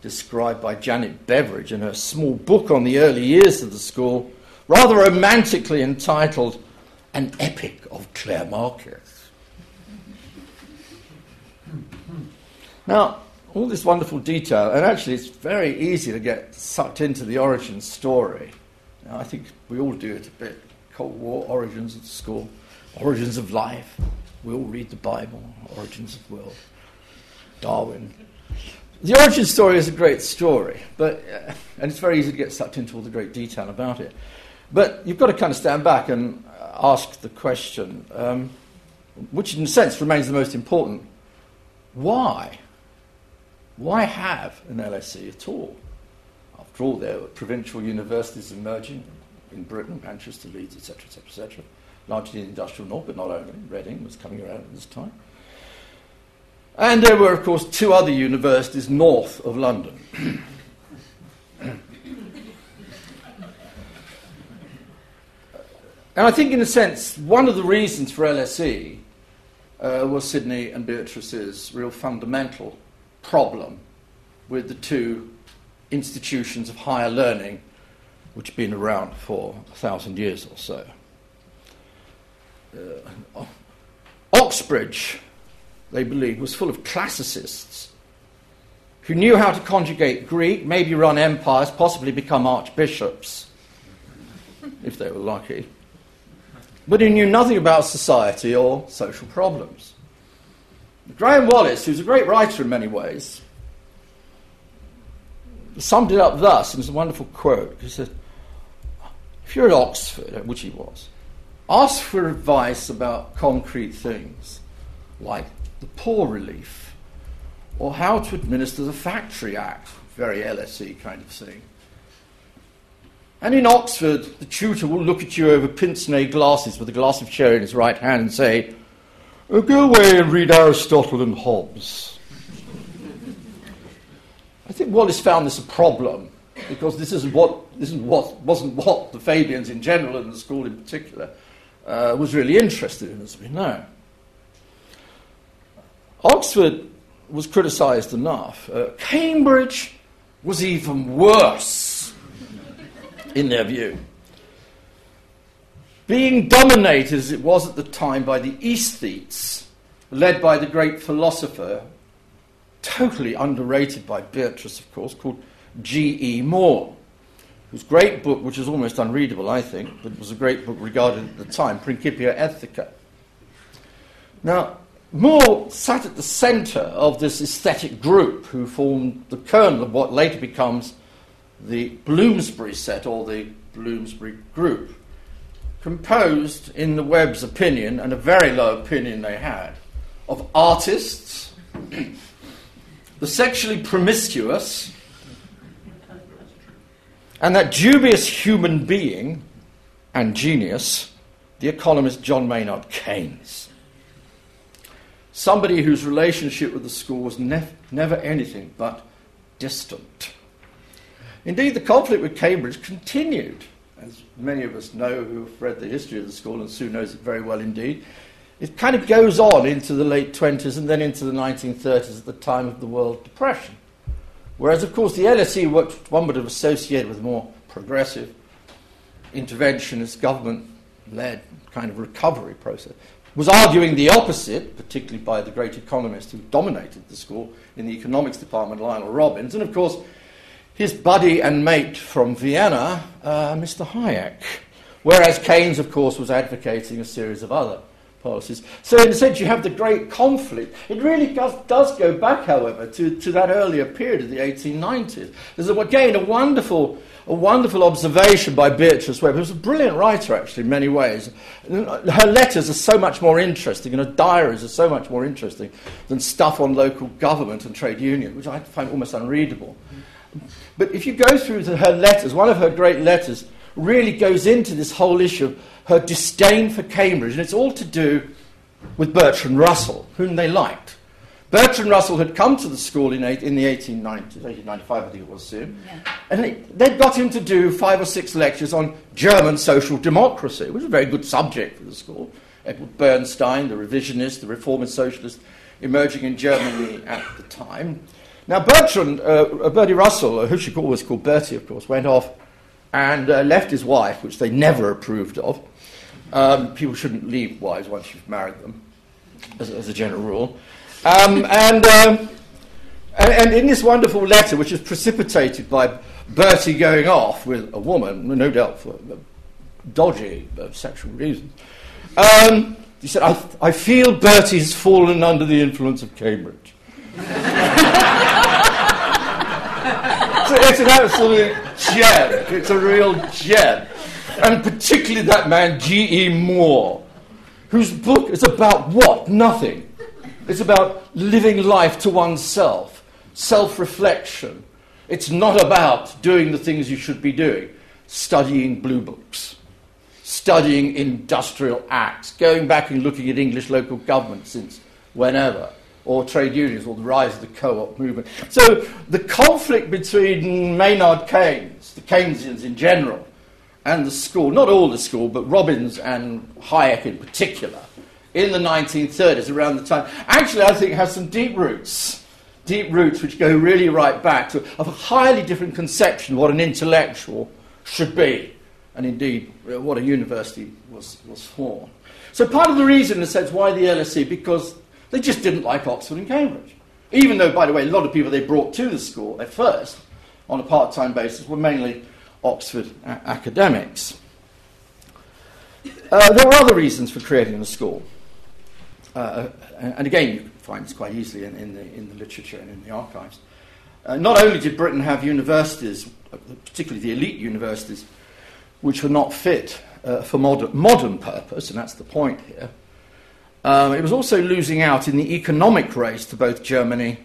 described 0.00 0.62
by 0.62 0.76
Janet 0.76 1.26
Beveridge 1.26 1.72
in 1.72 1.80
her 1.80 1.92
small 1.92 2.34
book 2.34 2.70
on 2.70 2.84
the 2.84 3.00
early 3.00 3.24
years 3.24 3.60
of 3.60 3.72
the 3.72 3.78
school, 3.80 4.30
rather 4.68 4.94
romantically 4.98 5.82
entitled 5.82 6.62
An 7.14 7.32
Epic 7.40 7.82
of 7.90 8.06
Clare 8.14 8.44
Markets. 8.44 9.28
Now, 12.86 13.22
all 13.54 13.66
this 13.66 13.84
wonderful 13.84 14.20
detail, 14.20 14.70
and 14.70 14.84
actually 14.84 15.14
it's 15.14 15.26
very 15.26 15.80
easy 15.80 16.12
to 16.12 16.20
get 16.20 16.54
sucked 16.54 17.00
into 17.00 17.24
the 17.24 17.38
origin 17.38 17.80
story. 17.80 18.52
Now, 19.04 19.18
I 19.18 19.24
think 19.24 19.46
we 19.68 19.80
all 19.80 19.94
do 19.94 20.14
it 20.14 20.28
a 20.28 20.30
bit. 20.30 20.62
Cold 20.94 21.18
War, 21.18 21.44
origins 21.48 21.98
the 22.00 22.06
school, 22.06 22.48
origins 23.00 23.36
of 23.36 23.52
life. 23.52 24.00
We 24.44 24.54
all 24.54 24.64
read 24.64 24.90
the 24.90 24.96
Bible, 24.96 25.42
origins 25.76 26.16
of 26.16 26.30
world, 26.30 26.54
Darwin, 27.60 28.14
the 29.02 29.16
origin 29.16 29.44
story 29.44 29.78
is 29.78 29.86
a 29.86 29.92
great 29.92 30.20
story, 30.20 30.80
but, 30.96 31.22
uh, 31.32 31.52
and 31.78 31.90
it's 31.90 32.00
very 32.00 32.18
easy 32.18 32.32
to 32.32 32.36
get 32.36 32.52
sucked 32.52 32.78
into 32.78 32.96
all 32.96 33.02
the 33.02 33.10
great 33.10 33.32
detail 33.32 33.68
about 33.68 34.00
it. 34.00 34.12
But 34.72 35.06
you've 35.06 35.18
got 35.18 35.28
to 35.28 35.34
kind 35.34 35.52
of 35.52 35.56
stand 35.56 35.84
back 35.84 36.08
and 36.08 36.42
ask 36.82 37.20
the 37.20 37.28
question, 37.28 38.04
um, 38.12 38.50
which 39.30 39.56
in 39.56 39.62
a 39.62 39.68
sense 39.68 40.00
remains 40.00 40.26
the 40.26 40.32
most 40.32 40.54
important 40.54 41.02
why? 41.94 42.58
Why 43.76 44.02
have 44.02 44.60
an 44.68 44.76
LSE 44.76 45.28
at 45.28 45.48
all? 45.48 45.76
After 46.58 46.84
all, 46.84 46.96
there 46.96 47.18
were 47.18 47.28
provincial 47.28 47.80
universities 47.80 48.52
emerging 48.52 49.04
in 49.52 49.62
Britain, 49.62 50.00
Manchester, 50.04 50.48
Leeds, 50.48 50.76
etc., 50.76 51.04
etc., 51.06 51.24
etc., 51.28 51.64
largely 52.08 52.42
the 52.42 52.48
industrial 52.48 52.88
north, 52.88 53.06
but 53.06 53.16
not 53.16 53.30
only. 53.30 53.52
Reading 53.68 54.02
was 54.04 54.16
coming 54.16 54.40
around 54.40 54.56
at 54.56 54.74
this 54.74 54.86
time. 54.86 55.12
And 56.76 57.02
there 57.02 57.16
were, 57.16 57.32
of 57.32 57.44
course, 57.44 57.64
two 57.64 57.92
other 57.92 58.10
universities 58.10 58.88
north 58.88 59.44
of 59.44 59.56
London. 59.56 59.98
and 61.60 61.80
I 66.16 66.30
think, 66.30 66.52
in 66.52 66.60
a 66.60 66.66
sense, 66.66 67.18
one 67.18 67.48
of 67.48 67.56
the 67.56 67.64
reasons 67.64 68.12
for 68.12 68.24
LSE 68.24 68.98
uh, 69.80 70.06
was 70.08 70.28
Sidney 70.28 70.70
and 70.70 70.86
Beatrice's 70.86 71.74
real 71.74 71.90
fundamental 71.90 72.78
problem 73.22 73.80
with 74.48 74.68
the 74.68 74.74
two 74.74 75.30
institutions 75.90 76.68
of 76.68 76.76
higher 76.76 77.10
learning 77.10 77.60
which 78.34 78.48
have 78.48 78.56
been 78.56 78.72
around 78.72 79.14
for 79.16 79.54
a 79.72 79.74
thousand 79.74 80.18
years 80.18 80.46
or 80.46 80.56
so. 80.56 80.86
Uh, 82.74 83.44
Oxbridge 84.32 85.20
they 85.90 86.04
believed, 86.04 86.40
was 86.40 86.54
full 86.54 86.68
of 86.68 86.84
classicists 86.84 87.92
who 89.02 89.14
knew 89.14 89.36
how 89.36 89.50
to 89.50 89.60
conjugate 89.60 90.26
Greek, 90.26 90.66
maybe 90.66 90.94
run 90.94 91.16
empires, 91.16 91.70
possibly 91.70 92.12
become 92.12 92.46
archbishops, 92.46 93.46
if 94.84 94.98
they 94.98 95.10
were 95.10 95.18
lucky, 95.18 95.66
but 96.86 97.00
who 97.00 97.08
knew 97.08 97.26
nothing 97.26 97.56
about 97.56 97.84
society 97.84 98.54
or 98.54 98.84
social 98.88 99.26
problems. 99.28 99.94
Graham 101.16 101.46
Wallas, 101.46 101.86
who's 101.86 102.00
a 102.00 102.04
great 102.04 102.26
writer 102.26 102.62
in 102.62 102.68
many 102.68 102.86
ways, 102.86 103.40
summed 105.78 106.12
it 106.12 106.20
up 106.20 106.38
thus, 106.38 106.74
and 106.74 106.82
it's 106.82 106.90
a 106.90 106.92
wonderful 106.92 107.26
quote. 107.32 107.78
He 107.80 107.88
said, 107.88 108.10
If 109.46 109.56
you're 109.56 109.68
at 109.68 109.72
Oxford, 109.72 110.46
which 110.46 110.60
he 110.60 110.70
was, 110.70 111.08
ask 111.68 112.02
for 112.02 112.28
advice 112.28 112.88
about 112.88 113.36
concrete 113.36 113.92
things 113.92 114.60
like 115.20 115.46
the 115.80 115.86
poor 115.86 116.26
relief, 116.26 116.94
or 117.78 117.94
how 117.94 118.18
to 118.18 118.34
administer 118.34 118.82
the 118.82 118.92
Factory 118.92 119.56
Act, 119.56 119.88
very 120.16 120.38
LSE 120.38 120.98
kind 121.00 121.20
of 121.20 121.28
thing. 121.28 121.62
And 123.40 123.54
in 123.54 123.66
Oxford, 123.66 124.24
the 124.40 124.44
tutor 124.44 124.88
will 124.88 125.02
look 125.02 125.22
at 125.22 125.36
you 125.36 125.50
over 125.50 125.68
pince 125.68 126.08
nez 126.08 126.32
glasses 126.32 126.78
with 126.78 126.88
a 126.88 126.92
glass 126.92 127.22
of 127.22 127.30
sherry 127.30 127.56
in 127.56 127.62
his 127.62 127.74
right 127.74 127.96
hand 127.96 128.22
and 128.22 128.32
say, 128.32 128.74
oh, 129.48 129.62
Go 129.62 129.84
away 129.84 130.18
and 130.18 130.32
read 130.32 130.50
Aristotle 130.50 131.22
and 131.22 131.38
Hobbes. 131.38 132.18
I 134.68 134.72
think 134.72 134.92
Wallas 134.92 135.20
found 135.20 135.46
this 135.46 135.58
a 135.58 135.62
problem 135.62 136.30
because 136.68 136.98
this 136.98 137.12
isn't 137.12 137.32
what, 137.32 137.72
this 137.78 137.90
isn't 137.90 138.04
what, 138.04 138.40
wasn't 138.40 138.74
what 138.74 139.12
the 139.12 139.20
Fabians 139.20 139.70
in 139.70 139.82
general 139.82 140.16
and 140.16 140.32
the 140.32 140.36
school 140.36 140.66
in 140.66 140.76
particular 140.76 141.30
uh, 141.88 142.14
was 142.16 142.34
really 142.34 142.58
interested 142.58 143.10
in, 143.10 143.22
as 143.22 143.40
we 143.40 143.48
know. 143.48 143.82
Oxford 146.22 146.86
was 147.30 147.46
criticised 147.46 148.12
enough. 148.12 148.68
Uh, 148.68 148.90
Cambridge 148.98 149.94
was 150.42 150.62
even 150.62 151.16
worse, 151.16 152.12
in 153.34 153.48
their 153.48 153.64
view. 153.64 153.98
Being 156.06 156.48
dominated 156.48 157.14
as 157.14 157.32
it 157.32 157.40
was 157.40 157.68
at 157.68 157.76
the 157.76 157.82
time 157.82 158.24
by 158.24 158.38
the 158.38 158.52
aesthetes, 158.52 159.66
led 160.10 160.40
by 160.40 160.58
the 160.58 160.66
great 160.66 161.02
philosopher, 161.02 161.82
totally 162.82 163.34
underrated 163.34 164.06
by 164.06 164.20
Beatrice, 164.20 164.80
of 164.80 164.92
course, 164.92 165.14
called 165.14 165.42
G.E. 165.82 166.42
Moore, 166.42 166.96
whose 167.70 167.82
great 167.82 168.22
book, 168.22 168.42
which 168.42 168.58
is 168.58 168.68
almost 168.68 168.98
unreadable, 168.98 169.48
I 169.48 169.62
think, 169.62 169.90
but 170.02 170.18
was 170.18 170.30
a 170.30 170.34
great 170.34 170.64
book 170.64 170.76
regarded 170.80 171.24
at 171.24 171.38
the 171.38 171.44
time, 171.44 171.78
Principia 171.80 172.34
Ethica. 172.34 172.88
Now, 174.42 174.78
Moore 175.12 175.70
sat 175.70 176.06
at 176.06 176.16
the 176.16 176.22
centre 176.22 176.80
of 176.80 177.18
this 177.18 177.40
aesthetic 177.40 178.00
group 178.00 178.46
who 178.46 178.66
formed 178.66 179.24
the 179.30 179.38
kernel 179.38 179.82
of 179.82 179.92
what 179.92 180.12
later 180.12 180.38
becomes 180.38 180.94
the 181.60 181.88
Bloomsbury 182.04 182.74
set 182.74 183.06
or 183.06 183.24
the 183.24 183.48
Bloomsbury 183.74 184.38
group, 184.54 184.94
composed, 185.82 186.74
in 186.76 186.96
the 186.96 187.02
Webb's 187.02 187.42
opinion, 187.42 188.00
and 188.00 188.12
a 188.12 188.16
very 188.16 188.52
low 188.52 188.80
opinion 188.80 189.22
they 189.22 189.36
had, 189.36 189.72
of 190.28 190.48
artists, 190.54 191.54
the 193.20 193.26
sexually 193.26 193.82
promiscuous, 193.82 194.92
and 197.40 197.54
that 197.56 197.72
dubious 197.72 198.26
human 198.26 198.84
being 198.84 199.42
and 200.14 200.34
genius, 200.34 201.12
the 201.60 201.68
economist 201.68 202.22
John 202.22 202.48
Maynard 202.48 202.88
Keynes 202.88 203.68
somebody 205.38 205.82
whose 205.82 206.04
relationship 206.04 206.72
with 206.72 206.82
the 206.82 206.90
school 206.90 207.22
was 207.22 207.38
nef- 207.38 207.72
never 207.92 208.16
anything 208.16 208.74
but 208.76 209.02
distant. 209.60 210.32
Indeed, 211.44 211.74
the 211.74 211.80
conflict 211.80 212.20
with 212.20 212.36
Cambridge 212.36 212.82
continued, 212.82 213.64
as 214.00 214.20
many 214.36 214.64
of 214.64 214.74
us 214.74 214.94
know 214.94 215.22
who 215.22 215.44
have 215.44 215.62
read 215.62 215.78
the 215.78 215.86
history 215.86 216.18
of 216.18 216.26
the 216.26 216.32
school, 216.32 216.60
and 216.60 216.68
Sue 216.68 216.88
knows 216.88 217.14
it 217.14 217.20
very 217.20 217.40
well 217.40 217.60
indeed. 217.60 218.04
it 218.58 218.76
kind 218.76 218.96
of 218.96 219.06
goes 219.06 219.38
on 219.38 219.64
into 219.64 219.94
the 219.94 220.02
late 220.02 220.32
20s 220.32 220.76
and 220.76 220.88
then 220.88 221.00
into 221.00 221.24
the 221.24 221.32
1930s 221.32 222.18
at 222.18 222.26
the 222.26 222.32
time 222.32 222.66
of 222.66 222.80
the 222.80 222.86
World 222.86 223.22
Depression. 223.22 223.76
Whereas, 224.58 224.82
of 224.82 224.92
course, 224.92 225.14
the 225.14 225.24
LSE, 225.24 225.70
what 225.70 225.92
one 226.10 226.26
would 226.26 226.36
have 226.36 226.46
associated 226.46 227.08
with 227.08 227.22
more 227.22 227.50
progressive 227.68 228.34
interventionist, 229.32 230.20
government 230.20 230.68
led 231.12 231.42
kind 231.72 231.90
of 231.90 231.98
recovery 231.98 232.54
process, 232.54 232.92
was 233.36 233.48
arguing 233.48 233.94
the 233.94 234.10
opposite, 234.10 234.76
particularly 234.76 235.22
by 235.22 235.40
the 235.40 235.50
great 235.50 235.78
economist 235.78 236.32
who 236.32 236.38
dominated 236.50 237.08
the 237.08 237.16
school 237.16 237.52
in 237.76 237.86
the 237.86 237.92
economics 237.92 238.36
department, 238.36 238.80
Lionel 238.80 239.12
Robbins, 239.12 239.54
and 239.54 239.62
of 239.62 239.72
course 239.72 239.96
his 240.74 240.92
buddy 240.92 241.40
and 241.40 241.64
mate 241.64 241.96
from 241.96 242.36
Vienna, 242.36 243.02
uh, 243.22 243.54
Mr. 243.54 243.86
Hayek. 243.86 244.42
Whereas 245.02 245.38
Keynes, 245.38 245.78
of 245.78 245.90
course, 245.90 246.18
was 246.18 246.30
advocating 246.30 247.00
a 247.00 247.04
series 247.04 247.42
of 247.42 247.50
other 247.52 247.80
policies. 248.22 248.62
So, 248.82 249.00
in 249.02 249.08
a 249.08 249.14
sense, 249.14 249.40
you 249.40 249.46
have 249.46 249.62
the 249.62 249.70
great 249.70 250.10
conflict. 250.10 250.74
It 250.88 251.02
really 251.02 251.32
does, 251.32 251.54
does 251.66 251.96
go 251.98 252.16
back, 252.16 252.44
however, 252.44 252.86
to, 252.86 253.18
to 253.20 253.32
that 253.32 253.50
earlier 253.50 253.84
period 253.84 254.22
of 254.22 254.30
the 254.30 254.38
1890s. 254.38 255.32
There's, 255.56 255.68
again, 255.68 256.16
a 256.16 256.24
wonderful, 256.24 256.98
a 257.26 257.34
wonderful 257.34 257.84
observation 257.84 258.54
by 258.54 258.70
Beatrice 258.70 259.22
Webb, 259.22 259.36
who's 259.36 259.50
a 259.50 259.54
brilliant 259.54 259.96
writer, 259.96 260.34
actually, 260.34 260.64
in 260.64 260.68
many 260.68 260.88
ways. 260.88 261.30
Her 261.68 262.26
letters 262.26 262.68
are 262.68 262.74
so 262.74 262.98
much 262.98 263.22
more 263.22 263.38
interesting, 263.38 263.92
and 263.94 264.04
her 264.04 264.12
diaries 264.12 264.64
are 264.64 264.68
so 264.68 264.88
much 264.88 265.10
more 265.10 265.24
interesting 265.24 265.70
than 266.08 266.20
stuff 266.20 266.60
on 266.60 266.74
local 266.74 267.08
government 267.18 267.64
and 267.64 267.74
trade 267.74 268.00
union, 268.00 268.36
which 268.36 268.46
I 268.46 268.60
find 268.60 268.90
almost 268.90 269.14
unreadable. 269.14 269.76
But 270.76 270.94
if 270.94 271.06
you 271.06 271.14
go 271.14 271.38
through 271.38 271.64
her 271.64 271.92
letters, 271.92 272.34
one 272.34 272.48
of 272.48 272.58
her 272.58 272.70
great 272.70 273.00
letters 273.00 273.46
really 273.78 274.16
goes 274.16 274.46
into 274.46 274.74
this 274.74 274.90
whole 274.90 275.20
issue 275.20 275.46
of 275.46 275.62
her 275.88 275.98
disdain 275.98 276.68
for 276.68 276.82
Cambridge, 276.82 277.32
and 277.32 277.40
it's 277.40 277.54
all 277.54 277.72
to 277.72 277.84
do 277.84 278.28
with 278.98 279.14
Bertrand 279.14 279.58
Russell, 279.58 280.06
whom 280.18 280.36
they 280.36 280.46
liked. 280.46 280.96
Bertrand 281.50 281.90
Russell 281.90 282.18
had 282.18 282.36
come 282.36 282.58
to 282.58 282.68
the 282.68 282.76
school 282.76 283.14
in, 283.14 283.24
eight, 283.24 283.42
in 283.42 283.56
the 283.56 283.64
1890s, 283.64 284.42
1895 284.44 285.04
I 285.04 285.08
think 285.08 285.24
it 285.24 285.30
was 285.30 285.42
soon, 285.42 285.82
yeah. 285.86 286.00
and 286.28 286.44
they, 286.44 286.50
they'd 286.74 286.98
got 286.98 287.16
him 287.16 287.30
to 287.30 287.40
do 287.40 287.72
five 287.72 288.02
or 288.02 288.04
six 288.04 288.34
lectures 288.34 288.74
on 288.74 288.98
German 289.14 289.56
social 289.56 289.96
democracy, 289.96 290.66
which 290.66 290.74
was 290.74 290.84
a 290.84 290.88
very 290.88 291.06
good 291.06 291.24
subject 291.24 291.78
for 291.78 291.84
the 291.84 291.94
school. 291.94 292.30
Edward 292.66 292.98
Bernstein, 292.98 293.68
the 293.68 293.74
revisionist, 293.74 294.40
the 294.40 294.46
reformist 294.46 294.94
socialist, 294.94 295.40
emerging 295.80 296.22
in 296.22 296.36
Germany 296.36 297.02
at 297.06 297.24
the 297.38 297.44
time. 297.44 298.00
Now, 298.46 298.60
Bertrand, 298.60 299.20
uh, 299.20 299.70
Bertie 299.70 299.94
Russell, 299.94 300.40
uh, 300.40 300.46
who 300.46 300.58
she 300.58 300.74
always 300.74 301.02
called 301.02 301.22
Bertie, 301.22 301.56
of 301.56 301.66
course, 301.66 301.88
went 301.88 302.06
off 302.06 302.30
and 302.92 303.30
uh, 303.30 303.42
left 303.42 303.70
his 303.70 303.86
wife, 303.86 304.22
which 304.22 304.38
they 304.38 304.50
never 304.50 304.90
approved 304.90 305.38
of. 305.38 305.62
Um, 306.32 306.74
people 306.74 306.94
shouldn't 306.94 307.28
leave 307.28 307.60
wives 307.60 307.88
once 307.88 308.12
you've 308.12 308.28
married 308.28 308.60
them, 308.60 308.82
as, 309.58 309.70
as 309.70 309.88
a 309.88 309.94
general 309.94 310.22
rule. 310.22 310.56
Um, 311.04 311.44
and, 311.46 311.86
um, 311.86 312.28
and, 313.18 313.32
and, 313.32 313.54
in 313.54 313.66
this 313.66 313.82
wonderful 313.82 314.22
letter, 314.26 314.56
which 314.56 314.72
is 314.72 314.80
precipitated 314.80 315.70
by 315.70 315.98
Bertie 316.28 316.74
going 316.74 317.08
off 317.08 317.46
with 317.46 317.72
a 317.72 317.78
woman, 317.78 318.26
no 318.28 318.50
doubt 318.50 318.78
for 318.78 318.98
dodgy 319.94 320.48
uh, 320.60 320.70
sexual 320.72 321.12
reasons, 321.12 321.52
um, 322.16 322.76
he 323.00 323.06
said, 323.06 323.22
I, 323.22 323.40
I 323.60 323.70
feel 323.70 324.18
Bertie's 324.18 324.74
fallen 324.74 325.22
under 325.22 325.44
the 325.44 325.60
influence 325.60 326.02
of 326.02 326.14
Cambridge. 326.16 326.74
it's, 330.50 330.80
an 330.80 330.88
absolute 330.88 331.56
gem. 331.76 332.44
It's 332.54 332.70
a 332.70 332.78
real 332.78 333.14
gem. 333.30 333.86
And 334.42 334.62
particularly 334.62 335.26
that 335.26 335.48
man, 335.48 335.80
G.E. 335.80 336.28
Moore, 336.30 337.04
whose 337.70 337.92
book 337.92 338.30
is 338.30 338.42
about 338.42 338.88
what? 338.88 339.28
Nothing. 339.28 339.88
It's 340.46 340.60
about 340.60 341.14
living 341.14 341.64
life 341.64 341.98
to 342.00 342.10
oneself, 342.10 343.04
self 343.34 343.78
reflection. 343.78 344.64
It's 345.08 345.30
not 345.30 345.62
about 345.62 346.20
doing 346.22 346.52
the 346.52 346.58
things 346.58 346.90
you 346.90 346.96
should 346.96 347.20
be 347.20 347.32
doing, 347.32 347.70
studying 348.06 348.80
blue 348.80 349.00
books, 349.00 349.56
studying 350.22 350.94
industrial 350.96 351.82
acts, 351.90 352.32
going 352.32 352.66
back 352.66 352.90
and 352.90 353.02
looking 353.02 353.28
at 353.30 353.38
English 353.38 353.70
local 353.70 353.98
government 353.98 354.46
since 354.46 354.80
whenever 355.14 355.70
or 356.08 356.24
trade 356.24 356.54
unions 356.54 356.86
or 356.86 356.94
the 356.94 357.02
rise 357.02 357.34
of 357.34 357.42
the 357.42 357.46
co-op 357.48 357.98
movement. 357.98 358.26
So 358.48 358.86
the 359.10 359.18
conflict 359.18 359.90
between 359.90 360.74
Maynard 360.76 361.28
Keynes, 361.28 361.92
the 361.92 362.00
Keynesians 362.00 362.64
in 362.64 362.76
general, 362.76 363.27
and 363.88 364.04
the 364.04 364.10
school, 364.10 364.50
not 364.50 364.68
all 364.68 364.90
the 364.90 364.98
school, 364.98 365.30
but 365.30 365.48
Robbins 365.48 365.98
and 365.98 366.54
Hayek 366.60 367.06
in 367.06 367.16
particular, 367.16 367.80
in 368.34 368.52
the 368.52 368.58
1930s, 368.58 369.50
around 369.50 369.76
the 369.76 369.84
time, 369.84 370.06
actually 370.26 370.62
I 370.62 370.74
think 370.74 370.92
has 370.92 371.14
some 371.14 371.28
deep 371.28 371.56
roots. 371.56 372.24
Deep 372.66 372.92
roots 372.92 373.22
which 373.22 373.38
go 373.38 373.56
really 373.56 373.88
right 373.88 374.22
back 374.22 374.50
to 374.50 374.62
a 374.78 374.84
highly 374.84 375.42
different 375.42 375.74
conception 375.74 376.34
of 376.34 376.40
what 376.40 376.50
an 376.50 376.60
intellectual 376.60 377.50
should 377.84 378.14
be, 378.14 378.54
and 378.94 379.06
indeed 379.06 379.50
uh, 379.72 379.80
what 379.80 379.96
a 379.96 380.02
university 380.02 380.70
was, 380.90 381.16
was 381.26 381.42
for. 381.42 381.88
So 382.32 382.46
part 382.46 382.68
of 382.68 382.76
the 382.76 382.84
reason, 382.84 383.16
in 383.16 383.22
a 383.22 383.26
sense, 383.26 383.50
why 383.50 383.72
the 383.72 383.86
LSE, 383.86 384.28
because 384.28 384.74
they 385.10 385.20
just 385.20 385.42
didn't 385.42 385.62
like 385.62 385.86
Oxford 385.86 386.18
and 386.18 386.28
Cambridge. 386.28 386.74
Even 387.10 387.38
though, 387.38 387.52
by 387.52 387.64
the 387.64 387.72
way, 387.72 387.88
a 387.88 387.90
lot 387.90 388.04
of 388.04 388.12
people 388.12 388.30
they 388.30 388.44
brought 388.44 388.74
to 388.74 388.90
the 388.90 388.98
school 388.98 389.40
at 389.40 389.48
first, 389.48 389.98
on 390.50 390.60
a 390.60 390.62
part 390.62 390.92
time 390.92 391.14
basis, 391.14 391.48
were 391.48 391.56
mainly 391.56 392.04
Oxford 392.44 392.90
academics. 393.04 394.18
Uh, 396.10 396.32
there 396.32 396.46
were 396.46 396.54
other 396.54 396.74
reasons 396.74 397.10
for 397.10 397.20
creating 397.20 397.58
the 397.58 397.66
school. 397.66 398.02
Uh, 399.14 399.48
and 399.78 400.06
again, 400.06 400.32
you 400.32 400.40
can 400.40 400.50
find 400.50 400.84
this 400.84 400.92
quite 400.92 401.14
easily 401.14 401.44
in, 401.44 401.56
in, 401.56 401.74
the, 401.74 401.80
in 401.94 402.08
the 402.08 402.14
literature 402.14 402.58
and 402.58 402.70
in 402.70 402.84
the 402.84 402.90
archives. 402.90 403.38
Uh, 404.06 404.16
not 404.16 404.42
only 404.42 404.58
did 404.58 404.76
Britain 404.76 405.00
have 405.00 405.24
universities, 405.24 406.08
particularly 406.64 407.00
the 407.00 407.12
elite 407.12 407.38
universities, 407.38 408.04
which 408.80 409.02
were 409.02 409.08
not 409.08 409.32
fit 409.32 409.80
uh, 410.04 410.22
for 410.22 410.38
modern, 410.38 410.70
modern 410.76 411.18
purpose, 411.18 411.70
and 411.70 411.78
that's 411.78 411.94
the 411.94 412.04
point 412.04 412.40
here, 412.42 412.70
um, 413.64 413.92
it 413.92 414.00
was 414.00 414.12
also 414.12 414.40
losing 414.40 414.82
out 414.82 415.08
in 415.08 415.16
the 415.16 415.34
economic 415.34 415.96
race 415.96 416.24
to 416.26 416.36
both 416.36 416.62
Germany 416.62 417.18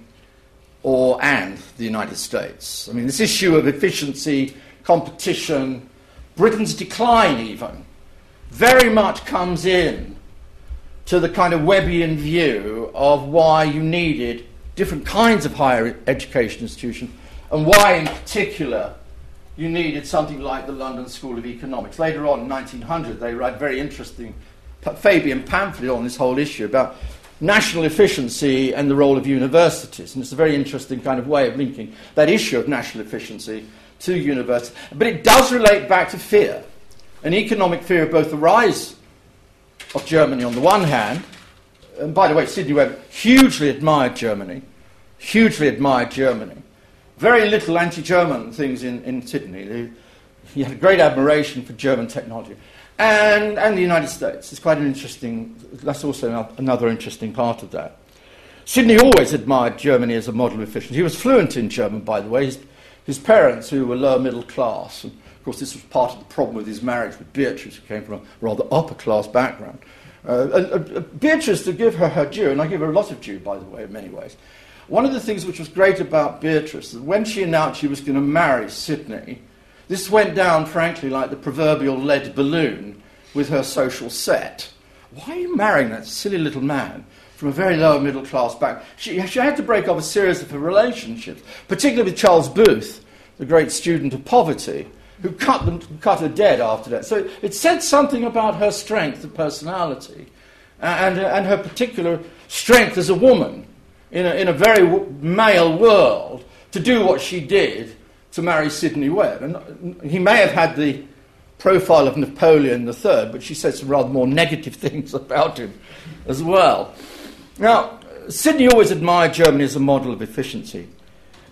or 0.81 1.23
and 1.23 1.57
the 1.77 1.85
United 1.85 2.17
States. 2.17 2.89
I 2.89 2.93
mean, 2.93 3.05
this 3.05 3.19
issue 3.19 3.55
of 3.55 3.67
efficiency, 3.67 4.55
competition, 4.83 5.89
Britain's 6.35 6.73
decline 6.73 7.39
even, 7.39 7.85
very 8.49 8.89
much 8.89 9.25
comes 9.25 9.65
in 9.65 10.15
to 11.05 11.19
the 11.19 11.29
kind 11.29 11.53
of 11.53 11.61
Webbian 11.61 12.15
view 12.15 12.91
of 12.93 13.27
why 13.27 13.63
you 13.63 13.81
needed 13.81 14.45
different 14.75 15.05
kinds 15.05 15.45
of 15.45 15.53
higher 15.53 15.97
education 16.07 16.61
institutions 16.61 17.11
and 17.51 17.65
why, 17.65 17.93
in 17.93 18.07
particular, 18.07 18.95
you 19.55 19.69
needed 19.69 20.07
something 20.07 20.39
like 20.39 20.65
the 20.65 20.71
London 20.71 21.07
School 21.07 21.37
of 21.37 21.45
Economics. 21.45 21.99
Later 21.99 22.25
on, 22.25 22.41
in 22.41 22.49
1900, 22.49 23.19
they 23.19 23.33
write 23.33 23.59
very 23.59 23.79
interesting 23.79 24.33
Fabian 24.81 25.43
pamphlet 25.43 25.89
on 25.89 26.03
this 26.03 26.15
whole 26.15 26.37
issue 26.39 26.65
about 26.65 26.95
national 27.39 27.83
efficiency 27.83 28.73
and 28.73 28.89
the 28.89 28.95
role 28.95 29.17
of 29.17 29.27
universities. 29.27 30.15
And 30.15 30.23
it's 30.23 30.31
a 30.31 30.35
very 30.35 30.55
interesting 30.55 31.01
kind 31.01 31.19
of 31.19 31.27
way 31.27 31.47
of 31.47 31.57
linking 31.57 31.93
that 32.15 32.29
issue 32.29 32.57
of 32.57 32.67
national 32.67 33.05
efficiency 33.05 33.65
to 34.03 34.17
university. 34.17 34.75
But 34.93 35.07
it 35.07 35.23
does 35.23 35.51
relate 35.51 35.89
back 35.89 36.09
to 36.09 36.17
fear 36.17 36.63
an 37.23 37.33
economic 37.33 37.81
fear 37.81 38.03
of 38.03 38.11
both 38.11 38.29
the 38.29 38.37
rise 38.37 38.95
of 39.95 40.05
Germany 40.05 40.43
on 40.43 40.53
the 40.53 40.61
one 40.61 40.83
hand, 40.83 41.23
and 41.99 42.13
by 42.13 42.27
the 42.27 42.35
way, 42.35 42.45
Sidney 42.45 42.73
Webb 42.73 42.99
hugely 43.09 43.69
admired 43.69 44.15
Germany, 44.15 44.61
hugely 45.17 45.67
admired 45.67 46.11
Germany. 46.11 46.55
Very 47.17 47.49
little 47.49 47.77
anti 47.77 48.01
German 48.01 48.51
things 48.51 48.83
in, 48.83 49.03
in 49.03 49.25
Sidney. 49.25 49.91
He 50.53 50.63
had 50.63 50.73
a 50.73 50.75
great 50.75 50.99
admiration 50.99 51.63
for 51.63 51.73
German 51.73 52.07
technology 52.07 52.57
and, 52.99 53.57
and 53.57 53.77
the 53.77 53.81
United 53.81 54.07
States. 54.07 54.51
It's 54.51 54.61
quite 54.61 54.77
an 54.77 54.85
interesting, 54.85 55.55
that's 55.73 56.03
also 56.03 56.49
another 56.57 56.89
interesting 56.89 57.33
part 57.33 57.63
of 57.63 57.71
that. 57.71 57.97
Sidney 58.65 58.97
always 58.97 59.33
admired 59.33 59.77
Germany 59.77 60.15
as 60.15 60.27
a 60.27 60.31
model 60.31 60.61
of 60.61 60.67
efficiency. 60.67 60.95
He 60.95 61.03
was 61.03 61.15
fluent 61.15 61.57
in 61.57 61.69
German, 61.69 62.01
by 62.01 62.21
the 62.21 62.29
way. 62.29 62.45
His, 62.45 62.59
his 63.05 63.19
parents, 63.19 63.69
who 63.69 63.85
were 63.85 63.95
lower 63.95 64.19
middle 64.19 64.43
class, 64.43 65.03
and 65.03 65.13
of 65.13 65.45
course, 65.45 65.59
this 65.59 65.73
was 65.73 65.83
part 65.83 66.13
of 66.13 66.19
the 66.19 66.25
problem 66.25 66.55
with 66.55 66.65
his 66.65 66.81
marriage 66.81 67.19
with 67.19 67.33
Beatrice, 67.33 67.75
who 67.75 67.85
came 67.85 68.03
from 68.03 68.13
a 68.15 68.21
rather 68.39 68.63
upper 68.71 68.95
class 68.95 69.27
background. 69.27 69.79
Uh, 70.25 70.31
uh, 70.31 70.85
uh, 70.95 70.99
Beatrice, 71.01 71.65
to 71.65 71.73
give 71.73 71.95
her 71.95 72.07
her 72.07 72.25
due, 72.25 72.49
and 72.49 72.61
I 72.61 72.67
give 72.67 72.79
her 72.79 72.89
a 72.89 72.93
lot 72.93 73.11
of 73.11 73.19
due, 73.19 73.39
by 73.39 73.57
the 73.57 73.65
way, 73.65 73.83
in 73.83 73.91
many 73.91 74.07
ways, 74.07 74.37
one 74.87 75.03
of 75.05 75.11
the 75.11 75.19
things 75.19 75.45
which 75.45 75.59
was 75.59 75.67
great 75.67 75.99
about 75.99 76.39
Beatrice, 76.39 76.91
that 76.91 77.01
when 77.01 77.25
she 77.25 77.43
announced 77.43 77.81
she 77.81 77.87
was 77.87 77.99
going 77.99 78.15
to 78.15 78.21
marry 78.21 78.69
Sidney, 78.69 79.41
this 79.89 80.09
went 80.09 80.33
down, 80.33 80.65
frankly, 80.65 81.09
like 81.09 81.29
the 81.29 81.35
proverbial 81.35 81.97
lead 81.97 82.33
balloon 82.35 83.03
with 83.33 83.49
her 83.49 83.63
social 83.63 84.09
set. 84.09 84.71
Why 85.13 85.33
are 85.33 85.39
you 85.39 85.55
marrying 85.57 85.89
that 85.89 86.05
silly 86.05 86.37
little 86.37 86.61
man 86.61 87.05
from 87.43 87.49
a 87.49 87.53
very 87.53 87.75
lower 87.75 87.99
middle 87.99 88.25
class 88.25 88.53
background? 88.55 88.87
She, 88.95 89.21
she 89.27 89.39
had 89.39 89.57
to 89.57 89.63
break 89.63 89.89
off 89.89 89.97
a 89.97 90.01
series 90.01 90.41
of 90.41 90.49
her 90.51 90.59
relationships, 90.59 91.41
particularly 91.67 92.09
with 92.09 92.17
Charles 92.17 92.47
Booth, 92.47 93.03
the 93.37 93.45
great 93.45 93.69
student 93.69 94.13
of 94.13 94.23
poverty, 94.23 94.87
who 95.21 95.31
cut, 95.33 95.65
them, 95.65 95.81
cut 95.99 96.21
her 96.21 96.29
dead 96.29 96.61
after 96.61 96.89
that. 96.91 97.05
So 97.05 97.29
it 97.41 97.53
said 97.53 97.83
something 97.83 98.23
about 98.23 98.55
her 98.55 98.71
strength 98.71 99.25
of 99.25 99.33
personality 99.33 100.27
and, 100.79 101.19
uh, 101.19 101.23
and 101.23 101.45
her 101.45 101.57
particular 101.57 102.21
strength 102.47 102.97
as 102.97 103.09
a 103.09 103.15
woman 103.15 103.67
in 104.11 104.25
a, 104.25 104.35
in 104.35 104.47
a 104.47 104.53
very 104.53 104.87
male 105.21 105.77
world 105.77 106.45
to 106.71 106.79
do 106.79 107.05
what 107.05 107.19
she 107.19 107.41
did 107.41 107.93
to 108.31 108.41
marry 108.41 108.69
Sidney 108.69 109.09
Webb. 109.09 109.41
And 109.41 109.55
uh, 109.57 110.07
he 110.07 110.17
may 110.17 110.37
have 110.37 110.51
had 110.51 110.77
the 110.77 111.03
profile 111.57 112.07
of 112.07 112.15
Napoleon 112.15 112.87
III, 112.87 113.29
but 113.31 113.43
she 113.43 113.53
said 113.53 113.75
some 113.75 113.89
rather 113.89 114.07
more 114.07 114.27
negative 114.27 114.75
things 114.75 115.13
about 115.13 115.57
him 115.57 115.73
as 116.25 116.41
well. 116.41 116.93
Now, 117.57 117.99
Sidney 118.29 118.67
always 118.67 118.91
admired 118.91 119.33
Germany 119.33 119.63
as 119.63 119.75
a 119.75 119.79
model 119.79 120.11
of 120.11 120.21
efficiency. 120.21 120.87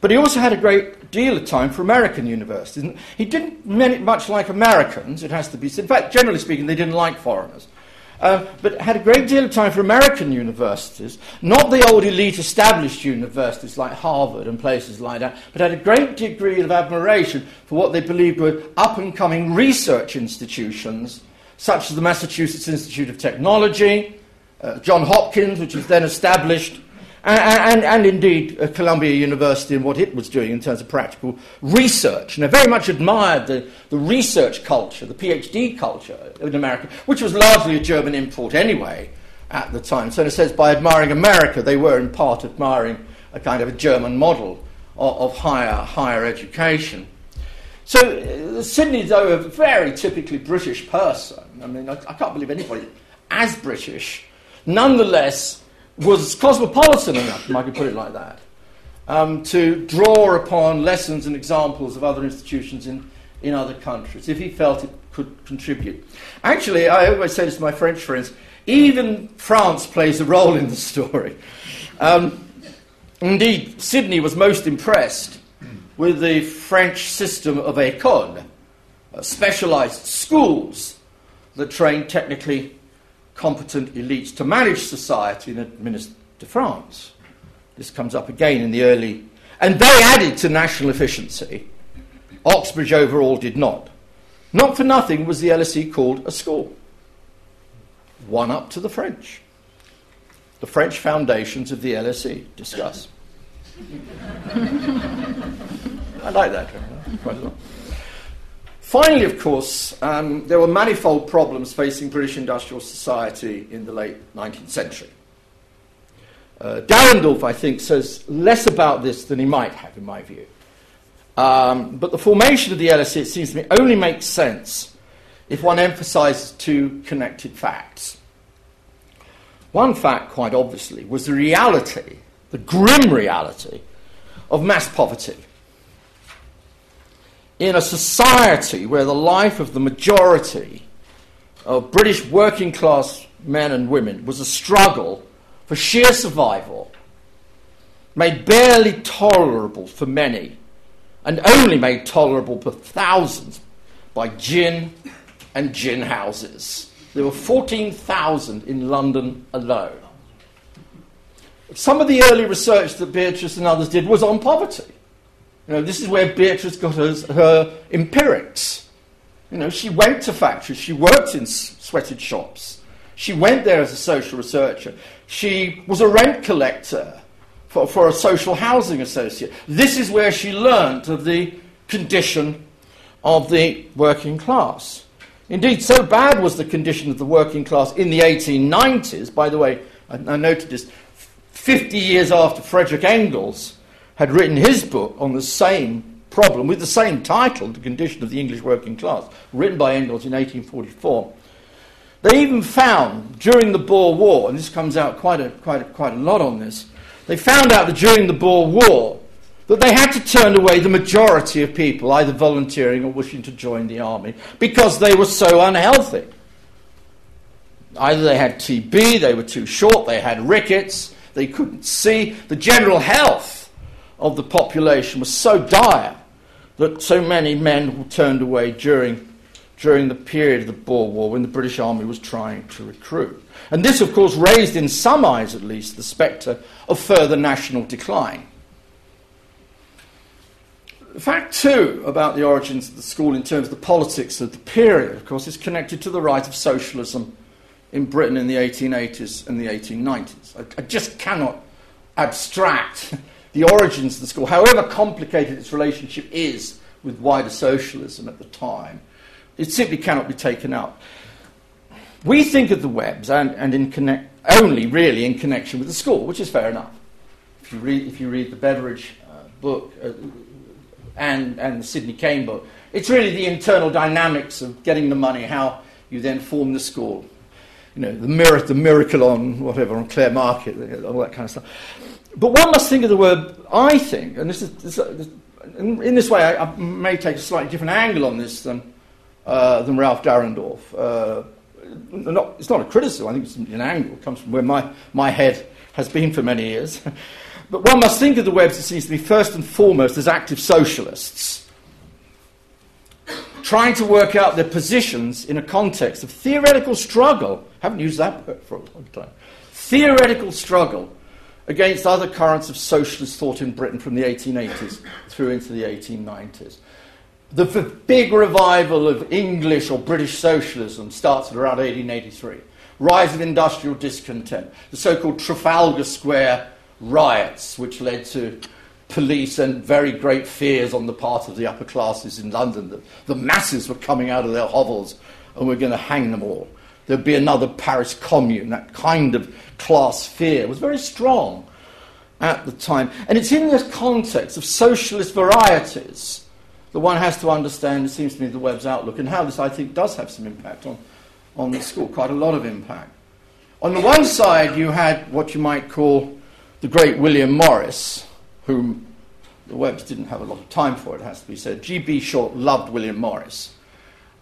But 0.01 0.09
he 0.09 0.17
also 0.17 0.39
had 0.39 0.51
a 0.51 0.57
great 0.57 1.11
deal 1.11 1.37
of 1.37 1.45
time 1.45 1.69
for 1.69 1.83
American 1.83 2.25
universities. 2.25 2.97
He 3.17 3.25
didn't 3.25 3.65
much 3.65 4.29
like 4.29 4.49
Americans, 4.49 5.21
it 5.21 5.31
has 5.31 5.49
to 5.49 5.57
be 5.57 5.69
said. 5.69 5.83
In 5.83 5.87
fact, 5.87 6.11
generally 6.11 6.39
speaking, 6.39 6.65
they 6.65 6.75
didn't 6.75 6.95
like 6.95 7.19
foreigners. 7.19 7.67
Uh, 8.19 8.45
but 8.61 8.79
had 8.79 8.95
a 8.95 8.99
great 8.99 9.27
deal 9.27 9.43
of 9.43 9.51
time 9.51 9.71
for 9.71 9.81
American 9.81 10.31
universities, 10.31 11.17
not 11.41 11.71
the 11.71 11.83
old 11.89 12.03
elite 12.03 12.37
established 12.37 13.03
universities 13.03 13.79
like 13.79 13.91
Harvard 13.93 14.45
and 14.45 14.59
places 14.59 15.01
like 15.01 15.21
that, 15.21 15.35
but 15.53 15.61
had 15.61 15.71
a 15.71 15.75
great 15.75 16.17
degree 16.17 16.61
of 16.61 16.71
admiration 16.71 17.47
for 17.65 17.79
what 17.79 17.93
they 17.93 17.99
believed 17.99 18.39
were 18.39 18.61
up 18.77 18.99
and 18.99 19.15
coming 19.15 19.55
research 19.55 20.15
institutions, 20.15 21.23
such 21.57 21.89
as 21.89 21.95
the 21.95 22.01
Massachusetts 22.01 22.67
Institute 22.67 23.09
of 23.09 23.17
Technology, 23.17 24.20
uh, 24.61 24.79
John 24.79 25.03
Hopkins, 25.03 25.59
which 25.59 25.75
was 25.75 25.87
then 25.87 26.03
established, 26.03 26.79
and, 27.23 27.39
and, 27.39 27.83
and 27.83 28.05
indeed 28.05 28.59
uh, 28.59 28.67
Columbia 28.67 29.13
University 29.13 29.75
and 29.75 29.83
what 29.83 29.97
it 29.97 30.15
was 30.15 30.29
doing 30.29 30.51
in 30.51 30.59
terms 30.59 30.81
of 30.81 30.87
practical 30.87 31.37
research. 31.61 32.37
And 32.37 32.45
I 32.45 32.47
very 32.47 32.67
much 32.67 32.89
admired 32.89 33.47
the, 33.47 33.69
the 33.89 33.97
research 33.97 34.63
culture, 34.63 35.05
the 35.05 35.13
PhD 35.13 35.77
culture 35.77 36.33
in 36.41 36.55
America, 36.55 36.89
which 37.05 37.21
was 37.21 37.33
largely 37.33 37.75
a 37.75 37.79
German 37.79 38.15
import 38.15 38.53
anyway 38.53 39.09
at 39.51 39.71
the 39.73 39.79
time. 39.79 40.11
So, 40.11 40.21
in 40.21 40.27
a 40.27 40.31
sense, 40.31 40.51
by 40.51 40.75
admiring 40.75 41.11
America, 41.11 41.61
they 41.61 41.77
were 41.77 41.99
in 41.99 42.09
part 42.09 42.45
admiring 42.45 43.05
a 43.33 43.39
kind 43.39 43.61
of 43.61 43.69
a 43.69 43.73
German 43.73 44.17
model 44.17 44.63
of, 44.97 45.17
of 45.17 45.37
higher, 45.37 45.73
higher 45.73 46.25
education. 46.25 47.07
So, 47.85 47.99
uh, 47.99 48.61
Sidney, 48.63 49.03
though 49.03 49.29
a 49.29 49.37
very 49.37 49.95
typically 49.95 50.37
British 50.37 50.87
person, 50.87 51.43
I 51.61 51.67
mean, 51.67 51.89
I, 51.89 51.93
I 51.93 52.13
can't 52.13 52.33
believe 52.33 52.49
anybody 52.49 52.87
as 53.29 53.55
British, 53.57 54.25
nonetheless 54.65 55.63
was 55.97 56.35
cosmopolitan 56.35 57.15
enough, 57.15 57.49
if 57.49 57.55
I 57.55 57.63
could 57.63 57.75
put 57.75 57.87
it 57.87 57.95
like 57.95 58.13
that, 58.13 58.39
um, 59.07 59.43
to 59.43 59.85
draw 59.85 60.35
upon 60.35 60.83
lessons 60.83 61.27
and 61.27 61.35
examples 61.35 61.95
of 61.95 62.03
other 62.03 62.23
institutions 62.23 62.87
in, 62.87 63.09
in 63.41 63.53
other 63.53 63.73
countries, 63.73 64.29
if 64.29 64.37
he 64.37 64.49
felt 64.49 64.83
it 64.83 64.89
could 65.11 65.45
contribute. 65.45 66.07
Actually, 66.43 66.87
I 66.87 67.13
always 67.13 67.33
say 67.33 67.45
this 67.45 67.55
to 67.55 67.61
my 67.61 67.71
French 67.71 67.99
friends 67.99 68.33
even 68.67 69.27
France 69.37 69.87
plays 69.87 70.21
a 70.21 70.25
role 70.25 70.55
in 70.55 70.67
the 70.67 70.75
story. 70.75 71.35
Um, 71.99 72.47
indeed, 73.19 73.81
Sidney 73.81 74.19
was 74.19 74.35
most 74.35 74.67
impressed 74.67 75.39
with 75.97 76.19
the 76.19 76.41
French 76.41 77.09
system 77.09 77.57
of 77.57 77.75
école, 77.75 78.43
uh, 79.13 79.21
specialized 79.21 80.05
schools 80.05 80.97
that 81.55 81.69
train 81.69 82.07
technically 82.07 82.79
competent 83.41 83.95
elites 83.95 84.35
to 84.35 84.43
manage 84.43 84.83
society 84.83 85.49
and 85.49 85.61
administer 85.61 86.13
France. 86.45 87.13
This 87.75 87.89
comes 87.89 88.13
up 88.13 88.29
again 88.29 88.61
in 88.61 88.69
the 88.69 88.83
early. 88.83 89.25
And 89.59 89.79
they 89.79 90.03
added 90.03 90.37
to 90.37 90.49
national 90.49 90.91
efficiency. 90.91 91.67
Oxbridge 92.45 92.93
overall 92.93 93.37
did 93.37 93.57
not. 93.57 93.89
Not 94.53 94.77
for 94.77 94.83
nothing 94.83 95.25
was 95.25 95.41
the 95.41 95.49
LSE 95.49 95.91
called 95.91 96.27
a 96.27 96.31
school. 96.31 96.75
One 98.27 98.51
up 98.51 98.69
to 98.71 98.79
the 98.79 98.89
French. 98.89 99.41
The 100.59 100.67
French 100.67 100.99
foundations 100.99 101.71
of 101.71 101.81
the 101.81 101.93
LSE. 101.93 102.45
Discuss. 102.55 103.07
I 106.23 106.29
like 106.29 106.51
that 106.51 106.69
quite 107.23 107.37
a 107.37 107.39
lot. 107.39 107.55
Finally, 108.91 109.23
of 109.23 109.39
course, 109.39 109.97
um, 110.03 110.45
there 110.49 110.59
were 110.59 110.67
manifold 110.67 111.25
problems 111.25 111.71
facing 111.71 112.09
British 112.09 112.35
industrial 112.35 112.81
society 112.81 113.65
in 113.71 113.85
the 113.85 113.91
late 113.93 114.17
19th 114.35 114.67
century. 114.67 115.09
Uh, 116.59 116.81
I 117.41 117.53
think, 117.53 117.79
says 117.79 118.25
less 118.27 118.67
about 118.67 119.01
this 119.01 119.23
than 119.23 119.39
he 119.39 119.45
might 119.45 119.71
have, 119.75 119.97
in 119.97 120.03
my 120.03 120.21
view. 120.23 120.45
Um, 121.37 121.99
but 121.99 122.11
the 122.11 122.17
formation 122.17 122.73
of 122.73 122.79
the 122.79 122.89
LSE, 122.89 123.21
it 123.21 123.27
seems 123.27 123.51
to 123.51 123.59
me, 123.59 123.65
only 123.79 123.95
makes 123.95 124.25
sense 124.25 124.93
if 125.47 125.63
one 125.63 125.79
emphasizes 125.79 126.51
two 126.51 127.01
connected 127.05 127.53
facts. 127.53 128.17
One 129.71 129.93
fact, 129.93 130.31
quite 130.31 130.53
obviously, 130.53 131.05
was 131.05 131.27
the 131.27 131.33
reality, 131.33 132.17
the 132.49 132.57
grim 132.57 133.09
reality, 133.09 133.79
of 134.49 134.61
mass 134.61 134.93
poverty 134.93 135.37
in 137.61 137.75
a 137.75 137.81
society 137.81 138.87
where 138.87 139.05
the 139.05 139.13
life 139.13 139.59
of 139.59 139.71
the 139.75 139.79
majority 139.79 140.81
of 141.63 141.91
British 141.91 142.25
working 142.25 142.71
class 142.71 143.27
men 143.43 143.71
and 143.71 143.87
women 143.87 144.25
was 144.25 144.39
a 144.39 144.45
struggle 144.45 145.23
for 145.67 145.75
sheer 145.75 146.11
survival, 146.11 146.91
made 148.15 148.45
barely 148.45 148.93
tolerable 149.01 149.85
for 149.85 150.07
many, 150.07 150.57
and 151.23 151.39
only 151.45 151.77
made 151.77 152.03
tolerable 152.03 152.59
for 152.59 152.71
thousands 152.71 153.59
by 154.15 154.27
gin 154.29 154.91
and 155.53 155.71
gin 155.71 156.01
houses. 156.01 156.91
There 157.13 157.25
were 157.25 157.31
14,000 157.31 158.63
in 158.63 158.89
London 158.89 159.45
alone. 159.53 159.99
Some 161.75 162.01
of 162.01 162.07
the 162.07 162.23
early 162.23 162.45
research 162.45 162.95
that 162.95 163.11
Beatrice 163.11 163.57
and 163.57 163.67
others 163.67 163.87
did 163.87 164.07
was 164.07 164.23
on 164.23 164.39
poverty. 164.39 164.91
You 165.67 165.75
know, 165.75 165.81
this 165.81 166.01
is 166.01 166.07
where 166.07 166.33
Beatrice 166.33 166.75
got 166.75 166.95
her, 166.95 167.13
her 167.33 167.73
empirics. 167.91 168.89
You 169.51 169.57
know, 169.57 169.69
she 169.69 169.89
went 169.89 170.23
to 170.23 170.33
factories, 170.33 170.79
she 170.79 170.93
worked 170.93 171.35
in 171.35 171.45
sweated 171.45 172.21
shops, 172.21 172.81
she 173.15 173.33
went 173.33 173.65
there 173.65 173.81
as 173.81 173.91
a 173.91 173.97
social 173.97 174.37
researcher, 174.37 174.93
she 175.27 175.83
was 175.87 175.99
a 175.99 176.07
rent 176.07 176.43
collector 176.43 177.21
for, 177.67 177.85
for 177.85 178.07
a 178.07 178.13
social 178.13 178.55
housing 178.55 179.01
associate. 179.01 179.51
This 179.67 179.97
is 179.97 180.09
where 180.09 180.31
she 180.31 180.53
learnt 180.53 181.09
of 181.09 181.25
the 181.25 181.53
condition 181.89 182.65
of 183.23 183.49
the 183.49 183.85
working 183.95 184.37
class. 184.37 185.05
Indeed, 185.49 185.83
so 185.83 186.01
bad 186.01 186.41
was 186.41 186.55
the 186.55 186.63
condition 186.63 187.11
of 187.11 187.17
the 187.17 187.25
working 187.25 187.65
class 187.65 187.93
in 187.93 188.09
the 188.09 188.19
1890s. 188.19 189.35
By 189.35 189.49
the 189.49 189.57
way, 189.57 189.81
I, 190.09 190.15
I 190.15 190.37
noted 190.37 190.69
this 190.69 190.89
50 191.51 191.97
years 191.97 192.31
after 192.31 192.61
Frederick 192.61 193.03
Engels 193.03 193.77
had 194.21 194.31
written 194.31 194.55
his 194.55 194.85
book 194.85 195.15
on 195.17 195.33
the 195.33 195.41
same 195.41 196.21
problem 196.29 196.67
with 196.67 196.79
the 196.79 196.85
same 196.85 197.23
title, 197.23 197.69
The 197.69 197.79
Condition 197.79 198.21
of 198.21 198.29
the 198.29 198.39
English 198.39 198.61
Working 198.61 198.95
Class, 198.95 199.27
written 199.51 199.79
by 199.79 199.95
Engels 199.95 200.27
in 200.27 200.33
1844. 200.33 201.33
They 202.21 202.39
even 202.39 202.61
found 202.61 203.39
during 203.39 203.71
the 203.71 203.79
Boer 203.79 204.13
War, 204.13 204.47
and 204.47 204.55
this 204.55 204.69
comes 204.69 204.95
out 204.95 205.17
quite 205.17 205.41
a, 205.41 205.49
quite 205.49 205.81
a, 205.81 205.85
quite 205.85 206.13
a 206.13 206.17
lot 206.17 206.39
on 206.39 206.59
this, 206.59 206.85
they 207.25 207.35
found 207.35 207.71
out 207.71 207.87
that 207.87 207.95
during 207.95 208.27
the 208.27 208.33
Boer 208.33 208.67
War 208.67 209.19
that 209.65 209.79
they 209.79 209.91
had 209.91 210.11
to 210.11 210.19
turn 210.19 210.55
away 210.55 210.79
the 210.79 210.87
majority 210.87 211.63
of 211.63 211.73
people 211.73 212.11
either 212.11 212.31
volunteering 212.31 213.03
or 213.03 213.11
wishing 213.11 213.41
to 213.41 213.51
join 213.51 213.87
the 213.87 214.01
army 214.01 214.35
because 214.59 214.99
they 214.99 215.15
were 215.15 215.25
so 215.25 215.61
unhealthy. 215.61 216.27
Either 217.97 218.21
they 218.21 218.37
had 218.37 218.57
TB, 218.57 219.19
they 219.19 219.33
were 219.33 219.41
too 219.41 219.65
short, 219.65 220.05
they 220.05 220.21
had 220.21 220.47
rickets, 220.47 221.15
they 221.33 221.47
couldn't 221.47 221.85
see. 221.85 222.33
The 222.49 222.55
general 222.55 222.99
health 222.99 223.60
of 224.21 224.35
the 224.35 224.43
population 224.43 225.19
was 225.19 225.33
so 225.33 225.59
dire 225.67 226.15
that 226.77 227.01
so 227.01 227.21
many 227.21 227.55
men 227.55 227.97
were 227.97 228.05
turned 228.05 228.41
away 228.41 228.71
during, 228.71 229.27
during 229.77 230.07
the 230.07 230.15
period 230.15 230.61
of 230.61 230.67
the 230.67 230.73
Boer 230.73 231.11
War 231.11 231.31
when 231.31 231.41
the 231.41 231.47
British 231.47 231.79
Army 231.79 232.05
was 232.05 232.19
trying 232.19 232.67
to 232.69 232.85
recruit. 232.85 233.43
And 233.71 233.83
this, 233.83 233.99
of 233.99 234.13
course, 234.13 234.35
raised 234.35 234.75
in 234.75 234.87
some 234.87 235.25
eyes 235.25 235.55
at 235.55 235.63
least 235.63 235.97
the 235.97 236.03
spectre 236.03 236.59
of 236.87 236.99
further 236.99 237.35
national 237.35 237.83
decline. 237.85 238.47
Fact 241.19 241.53
two 241.53 242.01
about 242.05 242.35
the 242.35 242.43
origins 242.43 242.87
of 242.87 242.95
the 242.95 243.01
school 243.01 243.33
in 243.33 243.43
terms 243.43 243.67
of 243.67 243.71
the 243.71 243.85
politics 243.85 244.39
of 244.39 244.53
the 244.53 244.57
period, 244.59 245.15
of 245.15 245.25
course, 245.25 245.45
is 245.45 245.57
connected 245.57 246.01
to 246.03 246.09
the 246.09 246.21
rise 246.21 246.47
of 246.47 246.55
socialism 246.55 247.35
in 247.91 248.05
Britain 248.05 248.37
in 248.37 248.47
the 248.47 248.55
1880s 248.55 249.47
and 249.47 249.59
the 249.59 249.67
1890s. 249.67 250.57
I, 250.57 250.81
I 250.81 250.85
just 250.85 251.19
cannot 251.19 251.61
abstract 252.15 253.13
the 253.53 253.63
origins 253.63 254.15
of 254.15 254.21
the 254.21 254.27
school, 254.27 254.45
however 254.45 254.83
complicated 254.83 255.57
its 255.57 255.73
relationship 255.73 256.25
is 256.31 256.79
with 257.03 257.19
wider 257.19 257.49
socialism 257.49 258.29
at 258.29 258.37
the 258.37 258.45
time, 258.45 259.01
it 259.57 259.71
simply 259.71 259.97
cannot 259.97 260.27
be 260.27 260.33
taken 260.33 260.73
out. 260.73 260.97
We 262.23 262.43
think 262.43 262.71
of 262.71 262.81
the 262.81 262.87
Webbs 262.87 263.29
and, 263.29 263.51
and 263.55 263.73
in 263.73 263.91
connect, 263.91 264.29
only 264.61 264.85
really 264.87 265.25
in 265.25 265.37
connection 265.37 265.79
with 265.79 265.87
the 265.87 265.93
school, 265.93 266.25
which 266.25 266.39
is 266.39 266.49
fair 266.49 266.69
enough. 266.69 266.91
If 267.63 267.73
you 267.73 267.79
read, 267.79 268.07
if 268.07 268.19
you 268.21 268.29
read 268.29 268.51
the 268.51 268.55
Beveridge 268.55 269.11
uh, 269.29 269.47
book 269.59 269.93
uh, 270.03 270.11
and, 271.17 271.59
and 271.59 271.79
the 271.79 271.83
Sidney 271.83 272.13
Caine 272.13 272.45
book, 272.45 272.67
it's 272.93 273.09
really 273.09 273.31
the 273.31 273.45
internal 273.45 273.89
dynamics 273.89 274.61
of 274.61 274.83
getting 274.83 275.09
the 275.09 275.15
money, 275.15 275.43
how 275.43 275.81
you 276.09 276.21
then 276.21 276.39
form 276.39 276.73
the 276.73 276.79
school. 276.79 277.25
you 277.95 278.01
know, 278.01 278.15
the, 278.15 278.27
mir- 278.27 278.61
the 278.61 278.73
miracle 278.73 279.23
on 279.23 279.59
whatever, 279.59 279.95
on 279.95 280.07
Clare 280.07 280.31
Market, 280.31 281.03
all 281.03 281.19
that 281.19 281.33
kind 281.33 281.45
of 281.45 281.51
stuff. 281.51 282.10
But 282.35 282.53
one 282.53 282.71
must 282.71 282.89
think 282.89 283.03
of 283.03 283.09
the 283.09 283.17
word, 283.17 283.55
I 283.71 283.97
think, 283.97 284.37
and 284.37 284.49
this 284.49 284.61
is, 284.61 284.71
this, 284.75 284.95
this, 284.95 285.27
in, 285.77 286.15
this 286.15 286.29
way 286.29 286.43
I, 286.43 286.63
I, 286.63 286.75
may 286.77 287.17
take 287.17 287.35
a 287.35 287.39
slightly 287.39 287.69
different 287.69 287.91
angle 287.91 288.25
on 288.25 288.37
this 288.37 288.63
than, 288.63 288.93
uh, 289.45 289.81
than 289.83 289.97
Ralph 289.97 290.23
Dahrendorf. 290.23 290.79
Uh, 290.97 291.43
not, 292.11 292.55
it's 292.57 292.69
not 292.69 292.81
a 292.81 292.85
criticism, 292.85 293.27
I 293.27 293.33
think 293.33 293.45
it's 293.45 293.55
an 293.55 293.81
angle. 293.81 294.13
It 294.13 294.21
comes 294.21 294.39
from 294.39 294.51
where 294.53 294.61
my, 294.61 294.91
my 295.13 295.29
head 295.29 295.67
has 295.93 296.07
been 296.07 296.31
for 296.31 296.41
many 296.41 296.69
years. 296.69 297.01
but 297.69 297.83
one 297.83 297.99
must 297.99 298.19
think 298.19 298.37
of 298.37 298.45
the 298.45 298.51
Webbs, 298.51 298.77
it 298.77 298.83
seems 298.83 299.05
to 299.05 299.11
me, 299.11 299.17
first 299.17 299.55
and 299.55 299.65
foremost 299.65 300.17
as 300.17 300.27
active 300.27 300.59
socialists, 300.59 301.67
trying 303.61 303.93
to 303.95 304.05
work 304.05 304.35
out 304.35 304.55
their 304.55 304.65
positions 304.65 305.45
in 305.45 305.57
a 305.57 305.61
context 305.61 306.23
of 306.23 306.31
theoretical 306.31 306.95
struggle. 306.95 307.67
I 307.81 307.87
haven't 307.87 307.99
used 307.99 308.19
that 308.19 308.47
word 308.47 308.63
for 308.63 308.75
a 308.75 308.79
long 308.79 309.07
time. 309.11 309.29
Theoretical 309.71 310.51
struggle 310.53 311.11
against 311.71 312.05
other 312.05 312.27
currents 312.27 312.69
of 312.69 312.75
socialist 312.75 313.39
thought 313.39 313.61
in 313.61 313.71
Britain 313.71 313.97
from 313.97 314.13
the 314.13 314.23
1880s 314.23 315.01
through 315.29 315.51
into 315.51 315.71
the 315.71 315.83
1890s. 315.83 316.77
The 317.53 317.65
big 318.07 318.33
revival 318.33 319.07
of 319.07 319.31
English 319.31 319.89
or 319.89 319.97
British 319.97 320.37
socialism 320.37 321.11
starts 321.11 321.49
at 321.49 321.55
around 321.55 321.77
1883. 321.77 322.57
Rise 322.99 323.33
of 323.33 323.41
industrial 323.41 323.95
discontent, 323.95 324.71
the 324.91 324.97
so 324.97 325.19
called 325.19 325.39
Trafalgar 325.39 326.03
Square 326.03 326.71
riots, 326.99 327.79
which 327.79 328.01
led 328.01 328.25
to 328.25 328.59
police 329.07 329.57
and 329.57 329.83
very 329.83 330.11
great 330.11 330.45
fears 330.45 330.93
on 330.93 331.05
the 331.05 331.13
part 331.13 331.47
of 331.47 331.55
the 331.55 331.67
upper 331.67 331.85
classes 331.85 332.37
in 332.37 332.51
London 332.51 332.89
that 332.89 333.01
the 333.27 333.35
masses 333.35 333.87
were 333.87 333.95
coming 333.95 334.29
out 334.29 334.45
of 334.45 334.51
their 334.51 334.67
hovels 334.67 335.15
and 335.55 335.67
were 335.67 335.75
going 335.75 335.91
to 335.91 335.97
hang 335.97 336.31
them 336.31 336.43
all. 336.43 336.67
There'd 337.11 337.25
be 337.25 337.35
another 337.35 337.67
Paris 337.67 338.13
commune. 338.13 338.69
That 338.69 338.93
kind 338.93 339.35
of 339.35 339.53
class 339.77 340.25
fear 340.25 340.65
was 340.65 340.79
very 340.79 340.97
strong 340.97 341.67
at 342.39 342.65
the 342.65 342.71
time. 342.71 343.11
And 343.27 343.37
it's 343.37 343.51
in 343.51 343.67
this 343.67 343.85
context 343.91 344.55
of 344.55 344.63
socialist 344.63 345.33
varieties 345.33 346.45
that 346.93 346.99
one 347.01 347.17
has 347.17 347.37
to 347.41 347.49
understand, 347.49 348.05
it 348.05 348.09
seems 348.11 348.35
to 348.35 348.41
me, 348.41 348.47
the 348.47 348.59
Webb's 348.59 348.85
outlook 348.85 349.19
and 349.19 349.27
how 349.27 349.43
this, 349.43 349.59
I 349.59 349.67
think, 349.67 349.93
does 349.93 350.15
have 350.15 350.31
some 350.31 350.47
impact 350.47 350.85
on, 350.85 350.97
on 351.57 351.71
the 351.71 351.81
school, 351.81 352.07
quite 352.07 352.29
a 352.29 352.33
lot 352.33 352.53
of 352.53 352.65
impact. 352.65 353.11
On 353.81 353.93
the 353.93 353.99
one 353.99 354.23
side, 354.23 354.77
you 354.77 354.91
had 354.91 355.29
what 355.33 355.53
you 355.53 355.59
might 355.59 355.89
call 355.89 356.39
the 356.79 356.87
great 356.87 357.17
William 357.17 357.51
Morris, 357.51 358.25
whom 358.67 359.05
the 359.67 359.75
Webbs 359.75 360.03
didn't 360.03 360.27
have 360.27 360.39
a 360.39 360.45
lot 360.45 360.59
of 360.59 360.69
time 360.69 360.95
for, 360.95 361.17
it 361.17 361.21
has 361.21 361.41
to 361.41 361.47
be 361.47 361.57
said. 361.57 361.83
G.B. 361.83 362.21
Shaw 362.21 362.51
loved 362.55 362.93
William 362.93 363.17
Morris. 363.17 363.73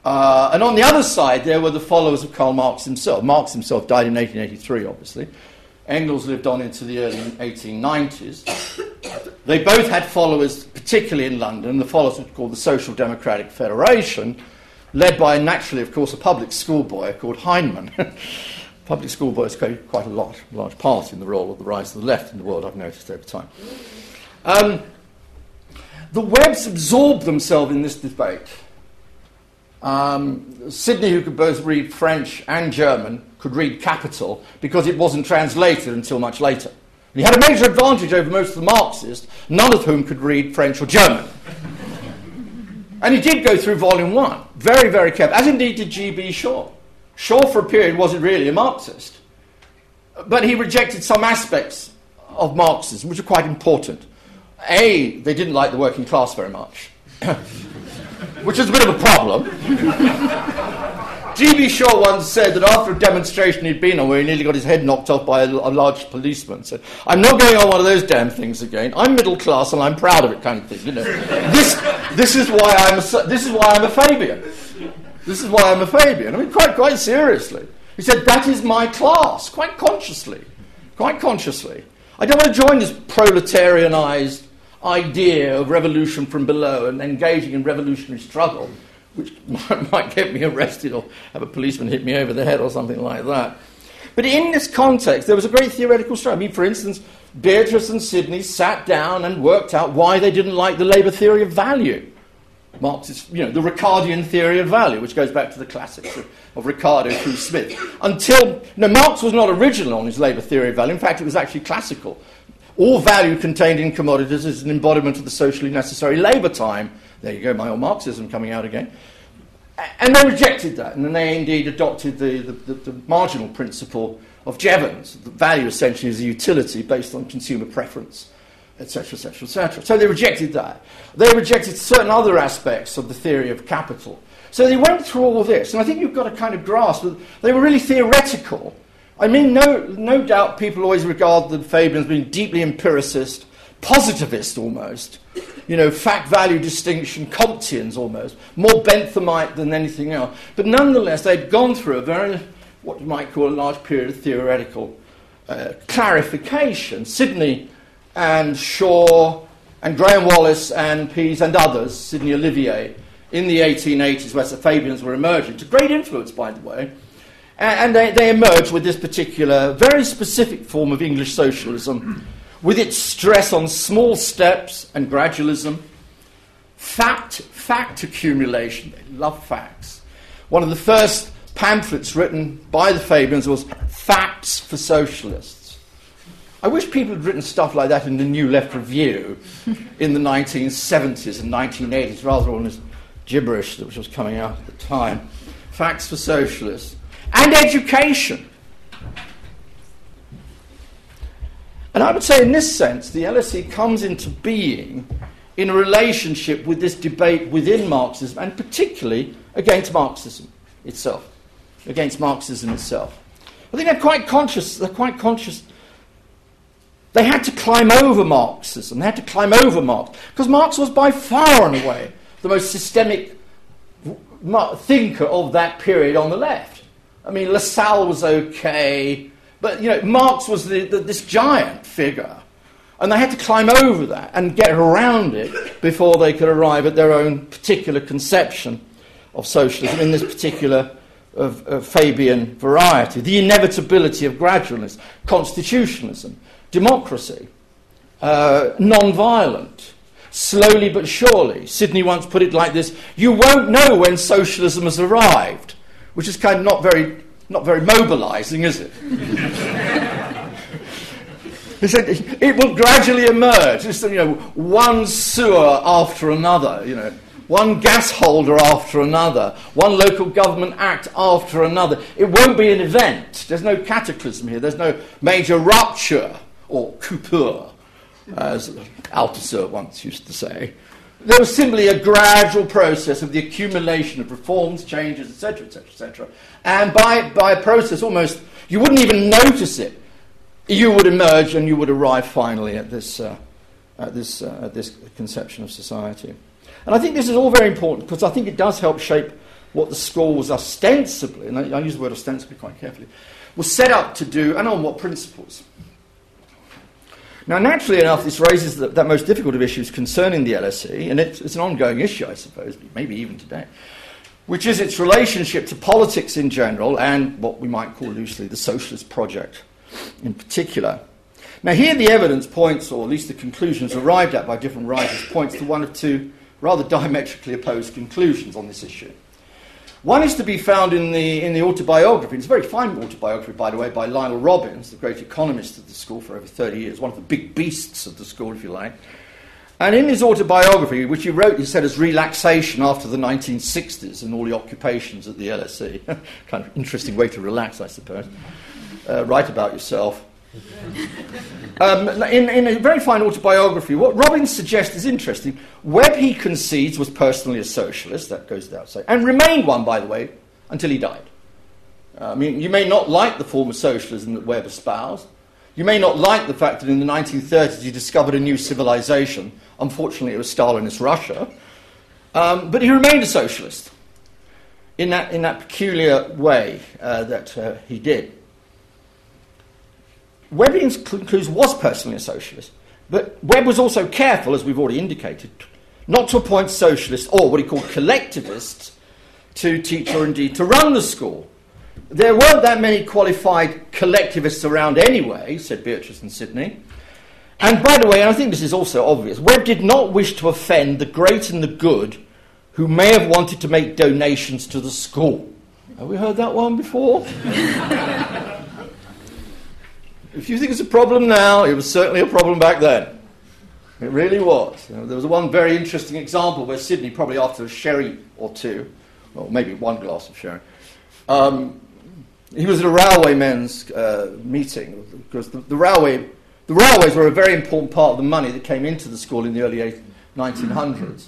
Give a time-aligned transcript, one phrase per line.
[0.10, 3.24] Uh, and on the other side, there were the followers of Karl Marx himself.
[3.24, 5.28] Marx himself died in 1883, obviously.
[5.88, 9.45] Engels lived on into the early 1890s.
[9.45, 11.78] They both had followers, particularly in London.
[11.78, 14.36] The followers were called the Social Democratic Federation,
[14.93, 17.91] led by, naturally, of course, a public schoolboy called Hyndman.
[18.86, 21.95] public schoolboys played quite a lot, a large part in the role of the rise
[21.95, 23.48] of the left in the world, I've noticed over time.
[24.43, 24.82] Um,
[26.13, 28.48] the Webbs absorbed themselves in this debate.
[29.82, 35.26] Um, Sidney, who could both read French and German, could read Capital because it wasn't
[35.26, 36.72] translated until much later.
[37.13, 40.54] He had a major advantage over most of the Marxists, none of whom could read
[40.54, 41.26] French or German.
[43.02, 46.32] and he did go through Volume 1, very, very carefully, as indeed did G.B.
[46.32, 46.70] Shaw.
[47.15, 49.18] Shaw, for a period, wasn't really a Marxist,
[50.28, 51.92] but he rejected some aspects
[52.30, 54.06] of Marxism, which are quite important.
[54.70, 56.92] A, they didn't like the working class very much,
[58.43, 59.45] which is a bit of a problem.
[61.36, 61.69] G.B.
[61.69, 64.65] Shaw once said that after a demonstration he'd been on where he nearly got his
[64.65, 67.86] head knocked off by a, a, large policeman, said, I'm not going on one of
[67.86, 68.93] those damn things again.
[68.93, 70.86] I'm middle class and I'm proud of it, kind of thing.
[70.86, 71.75] You know, this,
[72.15, 74.41] this, is why I'm a, this is why I'm a Fabian.
[75.25, 76.36] This is why I'm a Fabian.
[76.36, 77.65] I mean, quite, quite seriously.
[77.95, 80.43] He said, That is my class, quite consciously.
[80.97, 81.86] Quite consciously.
[82.17, 84.43] I don't want to join this proletarianized
[84.84, 88.70] idea of revolution from below and engaging in revolutionary struggle
[89.15, 89.34] which
[89.92, 93.02] might get me arrested or have a policeman hit me over the head or something
[93.02, 93.58] like that.
[94.15, 96.38] But in this context, there was a great theoretical struggle.
[96.38, 97.02] I mean, for instance,
[97.39, 101.42] Beatrice and Sidney sat down and worked out why they didn't like the labour theory
[101.42, 102.12] of value.
[102.82, 106.28] Marxist, you know, the Ricardian theory of value, which goes back to the classics of,
[106.56, 107.78] of Ricardo through Smith.
[108.02, 110.94] Until, no, Marx was not original on his labour theory of value.
[110.94, 112.18] In fact, it was actually classical.
[112.80, 116.89] All value contained in commodities is an embodiment of the socially necessary labour time
[117.22, 118.92] there you go, my old Marxism coming out again.
[120.00, 124.20] And they rejected that, and then they indeed adopted the, the, the, the marginal principle
[124.46, 125.18] of Jevons.
[125.18, 128.30] The value essentially is a utility based on consumer preference,
[128.80, 129.86] etc., etc., etc.
[129.86, 130.84] So they rejected that.
[131.15, 134.22] They rejected certain other aspects of the theory of capital.
[134.52, 137.04] So they went through all this, and I think you've got to kind of grasp
[137.04, 138.76] that they were really theoretical.
[139.20, 143.46] I mean, no, no doubt people always regard the Fabians as being deeply empiricist,
[143.82, 145.20] positivist almost
[145.70, 150.36] you know, fact value distinction, Comteans almost, more Benthamite than anything else.
[150.56, 152.40] But nonetheless, they've gone through a very,
[152.82, 154.98] what you might call a large period of theoretical
[155.48, 157.06] uh, clarification.
[157.06, 157.70] Sidney
[158.16, 159.46] and Shaw
[159.84, 162.96] and Graham Wallas and Pease and others, Sidney Olivier,
[163.32, 166.92] in the 1880s, where the Fabians were emerging, to great influence, by the way.
[167.60, 172.26] And they, they emerged with this particular, very specific form of English socialism
[172.62, 175.80] with its stress on small steps and gradualism,
[176.78, 178.91] fact, fact accumulation.
[178.91, 180.02] They love facts.
[180.48, 185.78] One of the first pamphlets written by the Fabians was Facts for Socialists.
[186.63, 189.38] I wish people had written stuff like that in the New Left Review
[190.00, 192.80] in the 1970s and 1980s, rather than all this
[193.26, 195.28] gibberish that was coming out at the time.
[195.72, 196.95] Facts for Socialists.
[197.34, 198.50] And education.
[201.94, 205.08] And I would say, in this sense, the LSE comes into being
[205.58, 210.52] in a relationship with this debate within Marxism, and particularly against Marxism
[210.86, 211.30] itself,
[211.86, 213.20] against Marxism itself.
[213.74, 214.78] I think they're quite conscious.
[214.78, 215.63] They're quite conscious.
[217.13, 219.00] They had to climb over Marxism.
[219.00, 222.72] They had to climb over Marx because Marx was by far and away the most
[222.72, 223.38] systemic
[224.78, 226.79] thinker of that period on the left.
[227.30, 229.30] I mean, Lassalle was okay,
[229.62, 232.42] but you know, Marx was the, the, this giant figure,
[233.00, 236.88] and they had to climb over that and get around it before they could arrive
[236.88, 238.84] at their own particular conception
[239.36, 240.98] of socialism in this particular
[241.36, 243.22] of, of Fabian variety.
[243.22, 246.36] The inevitability of gradualism, constitutionalism,
[246.72, 247.48] democracy,
[248.24, 249.94] uh, non-violent,
[250.32, 251.68] slowly but surely.
[251.68, 255.76] Sidney once put it like this: "You won't know when socialism has arrived,"
[256.13, 258.91] which is kind of not very, not very mobilising, is it?
[261.80, 263.84] he said it will gradually emerge.
[263.84, 266.84] Just you know, one sewer after another.
[266.86, 267.13] You know
[267.50, 272.00] one gas holder after another, one local government act after another.
[272.15, 273.45] It won't be an event.
[273.48, 274.60] There's no cataclysm here.
[274.60, 277.65] There's no major rupture or coupure,
[278.38, 278.69] as
[279.12, 280.76] Althusser once used to say.
[281.22, 286.28] There was simply a gradual process of the accumulation of reforms, changes, etc., etc., etc.
[286.64, 290.02] And by, by a process almost, you wouldn't even notice it.
[290.68, 293.36] You would emerge and you would arrive finally at this, uh,
[293.98, 296.34] at this, uh, at this conception of society.
[296.86, 299.32] And I think this is all very important because I think it does help shape
[299.74, 303.08] what the school was ostensibly, and I, I use the word ostensibly quite carefully,
[303.56, 305.64] was set up to do and on what principles.
[307.50, 311.20] Now, naturally enough, this raises the, that most difficult of issues concerning the LSE, and
[311.20, 313.66] it's, it's an ongoing issue, I suppose, maybe even today,
[314.46, 318.56] which is its relationship to politics in general and what we might call loosely the
[318.56, 319.64] socialist project
[320.22, 321.00] in particular.
[321.64, 325.26] Now, here the evidence points, or at least the conclusions arrived at by different writers,
[325.32, 326.32] points to one of two
[326.62, 329.12] rather diametrically opposed conclusions on this issue.
[330.04, 332.38] One is to be found in the, in the autobiography.
[332.38, 335.88] It's a very fine autobiography, by the way, by Lionel Robbins, the great economist of
[335.88, 338.64] the school for over 30 years, one of the big beasts of the school, if
[338.64, 338.94] you like.
[339.82, 344.34] And in his autobiography, which he wrote, he said, as relaxation after the 1960s and
[344.34, 346.06] all the occupations at the LSE.
[346.48, 348.26] kind of interesting way to relax, I suppose.
[349.08, 350.26] Uh, write about yourself.
[351.82, 355.58] Um, in, in, a very fine autobiography, what Robbins suggests is interesting.
[355.86, 360.02] Webb, he concedes, was personally a socialist, that goes without saying, and remained one, by
[360.02, 360.30] the way,
[360.70, 361.22] until he died.
[362.20, 365.26] Uh, I mean, you may not like the form of socialism that Webb espoused.
[365.78, 369.54] You may not like the fact that in the 1930s he discovered a new civilization.
[369.80, 371.50] Unfortunately, it was Stalinist Russia.
[372.36, 373.90] Um, but he remained a socialist
[374.98, 378.38] in that, in that peculiar way uh, that uh, he did.
[380.52, 380.74] Webb
[381.06, 382.72] concludes was personally a socialist,
[383.10, 385.52] but Webb was also careful, as we've already indicated,
[386.08, 388.98] not to appoint socialists or what he called collectivists
[389.56, 391.48] to teach or indeed to run the school.
[392.10, 396.82] There weren't that many qualified collectivists around anyway, said Beatrice and Sidney.
[397.60, 400.36] And by the way, and I think this is also obvious, Webb did not wish
[400.38, 402.18] to offend the great and the good
[402.72, 405.52] who may have wanted to make donations to the school.
[405.98, 407.26] Have we heard that one before?
[410.39, 413.19] If you think it's a problem now, it was certainly a problem back then.
[413.99, 414.89] It really was.
[414.89, 418.54] You know, there was one very interesting example where Sidney, probably after a sherry or
[418.54, 418.89] two,
[419.36, 420.62] or maybe one glass of sherry,
[421.28, 421.82] um,
[422.56, 426.30] he was at a railwaymen's uh, meeting because the, the, railway,
[426.67, 429.43] the railways were a very important part of the money that came into the school
[429.43, 430.02] in the early
[430.38, 431.25] 1900s.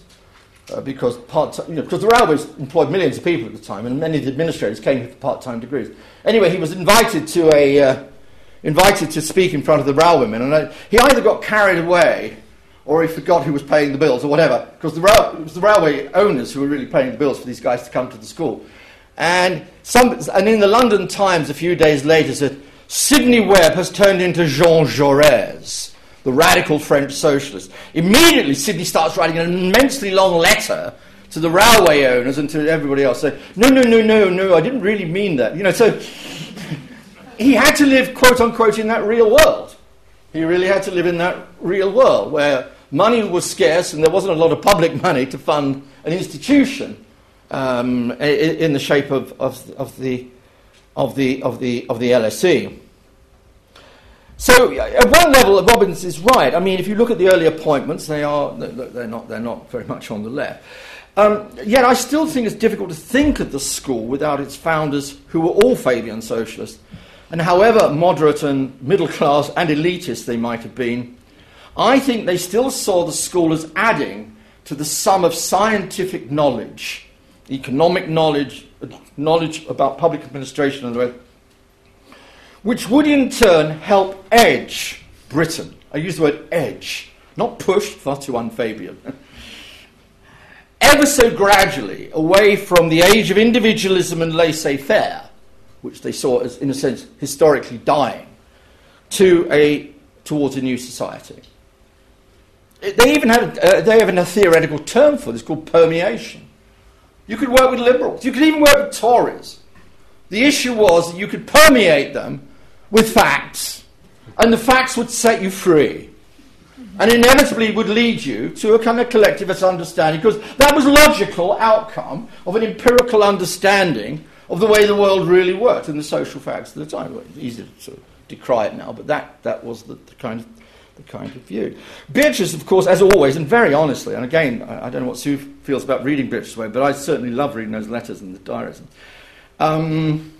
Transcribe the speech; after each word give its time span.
Uh, 0.71 0.79
because 0.79 1.17
part 1.17 1.59
you 1.67 1.75
know, 1.75 1.81
because 1.81 1.99
the 1.99 2.07
railways 2.07 2.45
employed 2.57 2.89
millions 2.89 3.17
of 3.17 3.25
people 3.25 3.45
at 3.45 3.51
the 3.51 3.59
time, 3.59 3.85
and 3.85 3.99
many 3.99 4.19
of 4.19 4.23
the 4.23 4.31
administrators 4.31 4.79
came 4.79 5.01
with 5.01 5.19
part-time 5.19 5.59
degrees. 5.59 5.89
Anyway, 6.23 6.49
he 6.49 6.55
was 6.55 6.71
invited 6.71 7.27
to 7.27 7.53
a 7.53 7.81
uh, 7.81 8.03
invited 8.63 9.11
to 9.11 9.21
speak 9.21 9.53
in 9.53 9.61
front 9.61 9.79
of 9.79 9.87
the 9.87 9.93
railwaymen, 9.93 10.41
and 10.41 10.53
I, 10.53 10.73
he 10.89 10.99
either 10.99 11.21
got 11.21 11.41
carried 11.41 11.79
away 11.79 12.37
or 12.85 13.01
he 13.01 13.07
forgot 13.07 13.43
who 13.43 13.53
was 13.53 13.63
paying 13.63 13.91
the 13.91 13.97
bills 13.97 14.23
or 14.23 14.27
whatever, 14.27 14.67
because 14.73 14.95
the 14.95 15.01
rail, 15.01 15.35
it 15.37 15.43
was 15.43 15.53
the 15.53 15.61
railway 15.61 16.07
owners 16.13 16.51
who 16.51 16.61
were 16.61 16.67
really 16.67 16.85
paying 16.85 17.11
the 17.11 17.17
bills 17.17 17.39
for 17.39 17.45
these 17.45 17.59
guys 17.59 17.83
to 17.83 17.89
come 17.89 18.09
to 18.09 18.17
the 18.17 18.25
school. 18.25 18.65
And, 19.17 19.65
some, 19.83 20.19
and 20.33 20.49
in 20.49 20.59
the 20.59 20.67
London 20.67 21.07
Times 21.07 21.49
a 21.49 21.53
few 21.53 21.75
days 21.75 22.05
later 22.05 22.33
said, 22.33 22.61
Sidney 22.87 23.39
Webb 23.39 23.73
has 23.73 23.89
turned 23.89 24.21
into 24.21 24.45
Jean 24.47 24.85
Jaurès, 24.85 25.93
the 26.23 26.33
radical 26.33 26.79
French 26.79 27.13
socialist. 27.13 27.71
Immediately, 27.93 28.55
Sidney 28.55 28.83
starts 28.83 29.15
writing 29.15 29.37
an 29.37 29.53
immensely 29.53 30.11
long 30.11 30.37
letter 30.37 30.93
to 31.29 31.39
the 31.39 31.49
railway 31.49 32.03
owners 32.05 32.37
and 32.37 32.49
to 32.49 32.69
everybody 32.69 33.03
else 33.03 33.21
saying, 33.21 33.39
no, 33.55 33.69
no, 33.69 33.81
no, 33.81 34.01
no, 34.01 34.29
no, 34.29 34.55
I 34.55 34.61
didn't 34.61 34.81
really 34.81 35.05
mean 35.05 35.37
that. 35.37 35.55
You 35.55 35.63
know, 35.63 35.71
so 35.71 35.97
he 37.41 37.53
had 37.53 37.75
to 37.75 37.85
live, 37.85 38.13
quote 38.13 38.39
unquote, 38.39 38.79
in 38.79 38.87
that 38.87 39.03
real 39.03 39.29
world. 39.29 39.75
He 40.33 40.43
really 40.43 40.67
had 40.67 40.83
to 40.83 40.91
live 40.91 41.05
in 41.05 41.17
that 41.17 41.47
real 41.59 41.91
world 41.91 42.31
where 42.31 42.69
money 42.91 43.23
was 43.23 43.49
scarce 43.49 43.93
and 43.93 44.03
there 44.03 44.11
wasn't 44.11 44.33
a 44.33 44.39
lot 44.39 44.51
of 44.51 44.61
public 44.61 45.01
money 45.01 45.25
to 45.25 45.37
fund 45.37 45.85
an 46.05 46.13
institution 46.13 47.03
um, 47.51 48.11
in 48.13 48.73
the 48.73 48.79
shape 48.79 49.11
of, 49.11 49.39
of, 49.39 49.69
of, 49.71 49.97
the, 49.97 50.27
of, 50.95 51.15
the, 51.15 51.43
of, 51.43 51.59
the, 51.59 51.85
of 51.89 51.99
the 51.99 52.11
LSE. 52.11 52.77
So, 54.37 54.71
at 54.71 55.07
one 55.11 55.31
level, 55.33 55.61
Robbins 55.63 56.03
is 56.03 56.19
right. 56.19 56.55
I 56.55 56.59
mean, 56.59 56.79
if 56.79 56.87
you 56.87 56.95
look 56.95 57.11
at 57.11 57.19
the 57.19 57.31
early 57.31 57.45
appointments, 57.45 58.07
they 58.07 58.23
are, 58.23 58.51
they're, 58.55 59.07
not, 59.07 59.27
they're 59.27 59.39
not 59.39 59.69
very 59.69 59.83
much 59.83 60.09
on 60.09 60.23
the 60.23 60.31
left. 60.31 60.63
Um, 61.17 61.49
yet 61.63 61.85
I 61.85 61.93
still 61.93 62.25
think 62.25 62.47
it's 62.47 62.55
difficult 62.55 62.89
to 62.89 62.95
think 62.95 63.39
of 63.39 63.51
the 63.51 63.59
school 63.59 64.07
without 64.07 64.39
its 64.39 64.55
founders, 64.55 65.17
who 65.27 65.41
were 65.41 65.49
all 65.49 65.75
Fabian 65.75 66.21
socialists, 66.21 66.79
and 67.31 67.41
however 67.41 67.89
moderate 67.89 68.43
and 68.43 68.79
middle 68.81 69.07
class 69.07 69.49
and 69.55 69.69
elitist 69.69 70.25
they 70.25 70.37
might 70.37 70.61
have 70.63 70.75
been, 70.75 71.17
I 71.77 71.99
think 71.99 72.25
they 72.25 72.37
still 72.37 72.69
saw 72.69 73.05
the 73.05 73.13
school 73.13 73.53
as 73.53 73.71
adding 73.75 74.35
to 74.65 74.75
the 74.75 74.85
sum 74.85 75.23
of 75.23 75.33
scientific 75.33 76.29
knowledge, 76.29 77.07
economic 77.49 78.09
knowledge, 78.09 78.67
knowledge 79.15 79.65
about 79.67 79.97
public 79.97 80.21
administration 80.23 80.85
and 80.85 80.95
the 80.95 80.99
way, 80.99 81.13
which 82.63 82.89
would 82.89 83.07
in 83.07 83.29
turn 83.29 83.79
help 83.79 84.23
edge 84.31 85.01
Britain. 85.29 85.75
I 85.93 85.97
use 85.97 86.17
the 86.17 86.23
word 86.23 86.47
edge, 86.51 87.11
not 87.37 87.59
push, 87.59 87.89
far 87.89 88.17
too 88.17 88.37
unfabian. 88.37 88.99
Ever 90.81 91.05
so 91.05 91.33
gradually 91.33 92.09
away 92.11 92.55
from 92.57 92.89
the 92.89 93.01
age 93.01 93.31
of 93.31 93.37
individualism 93.37 94.21
and 94.21 94.33
laissez 94.35 94.77
faire, 94.77 95.30
which 95.81 96.01
they 96.01 96.11
saw 96.11 96.39
as, 96.39 96.57
in 96.57 96.69
a 96.69 96.73
sense, 96.73 97.05
historically 97.19 97.77
dying, 97.79 98.27
to 99.09 99.47
a, 99.51 99.91
towards 100.23 100.55
a 100.55 100.61
new 100.61 100.77
society. 100.77 101.41
They 102.79 103.13
even 103.13 103.29
have, 103.29 103.57
uh, 103.59 103.81
they 103.81 103.99
have 103.99 104.09
a 104.09 104.25
theoretical 104.25 104.79
term 104.79 105.17
for 105.17 105.31
this 105.31 105.41
called 105.41 105.65
permeation. 105.71 106.47
You 107.27 107.37
could 107.37 107.49
work 107.49 107.71
with 107.71 107.79
liberals. 107.79 108.25
You 108.25 108.31
could 108.31 108.43
even 108.43 108.61
work 108.61 108.87
with 108.87 108.97
Tories. 108.97 109.59
The 110.29 110.43
issue 110.43 110.73
was 110.73 111.11
that 111.11 111.19
you 111.19 111.27
could 111.27 111.45
permeate 111.45 112.13
them 112.13 112.47
with 112.89 113.13
facts, 113.13 113.83
and 114.37 114.51
the 114.51 114.57
facts 114.57 114.97
would 114.97 115.09
set 115.09 115.41
you 115.41 115.49
free. 115.49 116.09
And 116.99 117.11
inevitably 117.11 117.71
would 117.71 117.89
lead 117.89 118.23
you 118.23 118.49
to 118.49 118.73
a 118.73 118.79
kind 118.79 118.99
of 118.99 119.09
collectivist 119.09 119.63
understanding, 119.63 120.21
because 120.21 120.39
that 120.57 120.75
was 120.75 120.85
logical 120.85 121.57
outcome 121.57 122.27
of 122.45 122.55
an 122.55 122.63
empirical 122.63 123.23
understanding 123.23 124.25
of 124.51 124.59
the 124.59 124.67
way 124.67 124.85
the 124.85 124.95
world 124.95 125.27
really 125.27 125.53
worked 125.53 125.87
and 125.87 125.97
the 125.97 126.03
social 126.03 126.39
facts 126.39 126.75
of 126.75 126.85
the 126.85 126.85
time. 126.85 127.15
Well, 127.15 127.23
it's 127.29 127.37
easy 127.37 127.63
to 127.63 127.81
sort 127.81 127.97
of 127.97 128.03
decry 128.27 128.67
it 128.67 128.75
now, 128.75 128.93
but 128.93 129.07
that, 129.07 129.41
that 129.43 129.63
was 129.63 129.83
the, 129.83 129.95
the 129.95 130.15
kind 130.15 130.41
of 130.41 130.47
the 130.95 131.03
kind 131.03 131.33
of 131.35 131.41
view. 131.43 131.77
Beatrice, 132.11 132.53
of 132.53 132.65
course, 132.65 132.85
as 132.85 133.01
always, 133.01 133.37
and 133.37 133.47
very 133.47 133.73
honestly, 133.73 134.13
and 134.13 134.25
again, 134.25 134.61
I, 134.61 134.87
I 134.87 134.89
don't 134.89 135.03
know 135.03 135.07
what 135.07 135.17
Sue 135.17 135.37
feels 135.63 135.83
about 135.83 136.03
reading 136.03 136.29
Beatrice's 136.29 136.57
way, 136.57 136.67
but 136.67 136.83
I 136.83 136.91
certainly 136.91 137.31
love 137.31 137.55
reading 137.55 137.71
those 137.71 137.87
letters 137.87 138.21
and 138.21 138.35
the 138.35 138.39
diaries. 138.39 138.81
Um, 139.59 140.33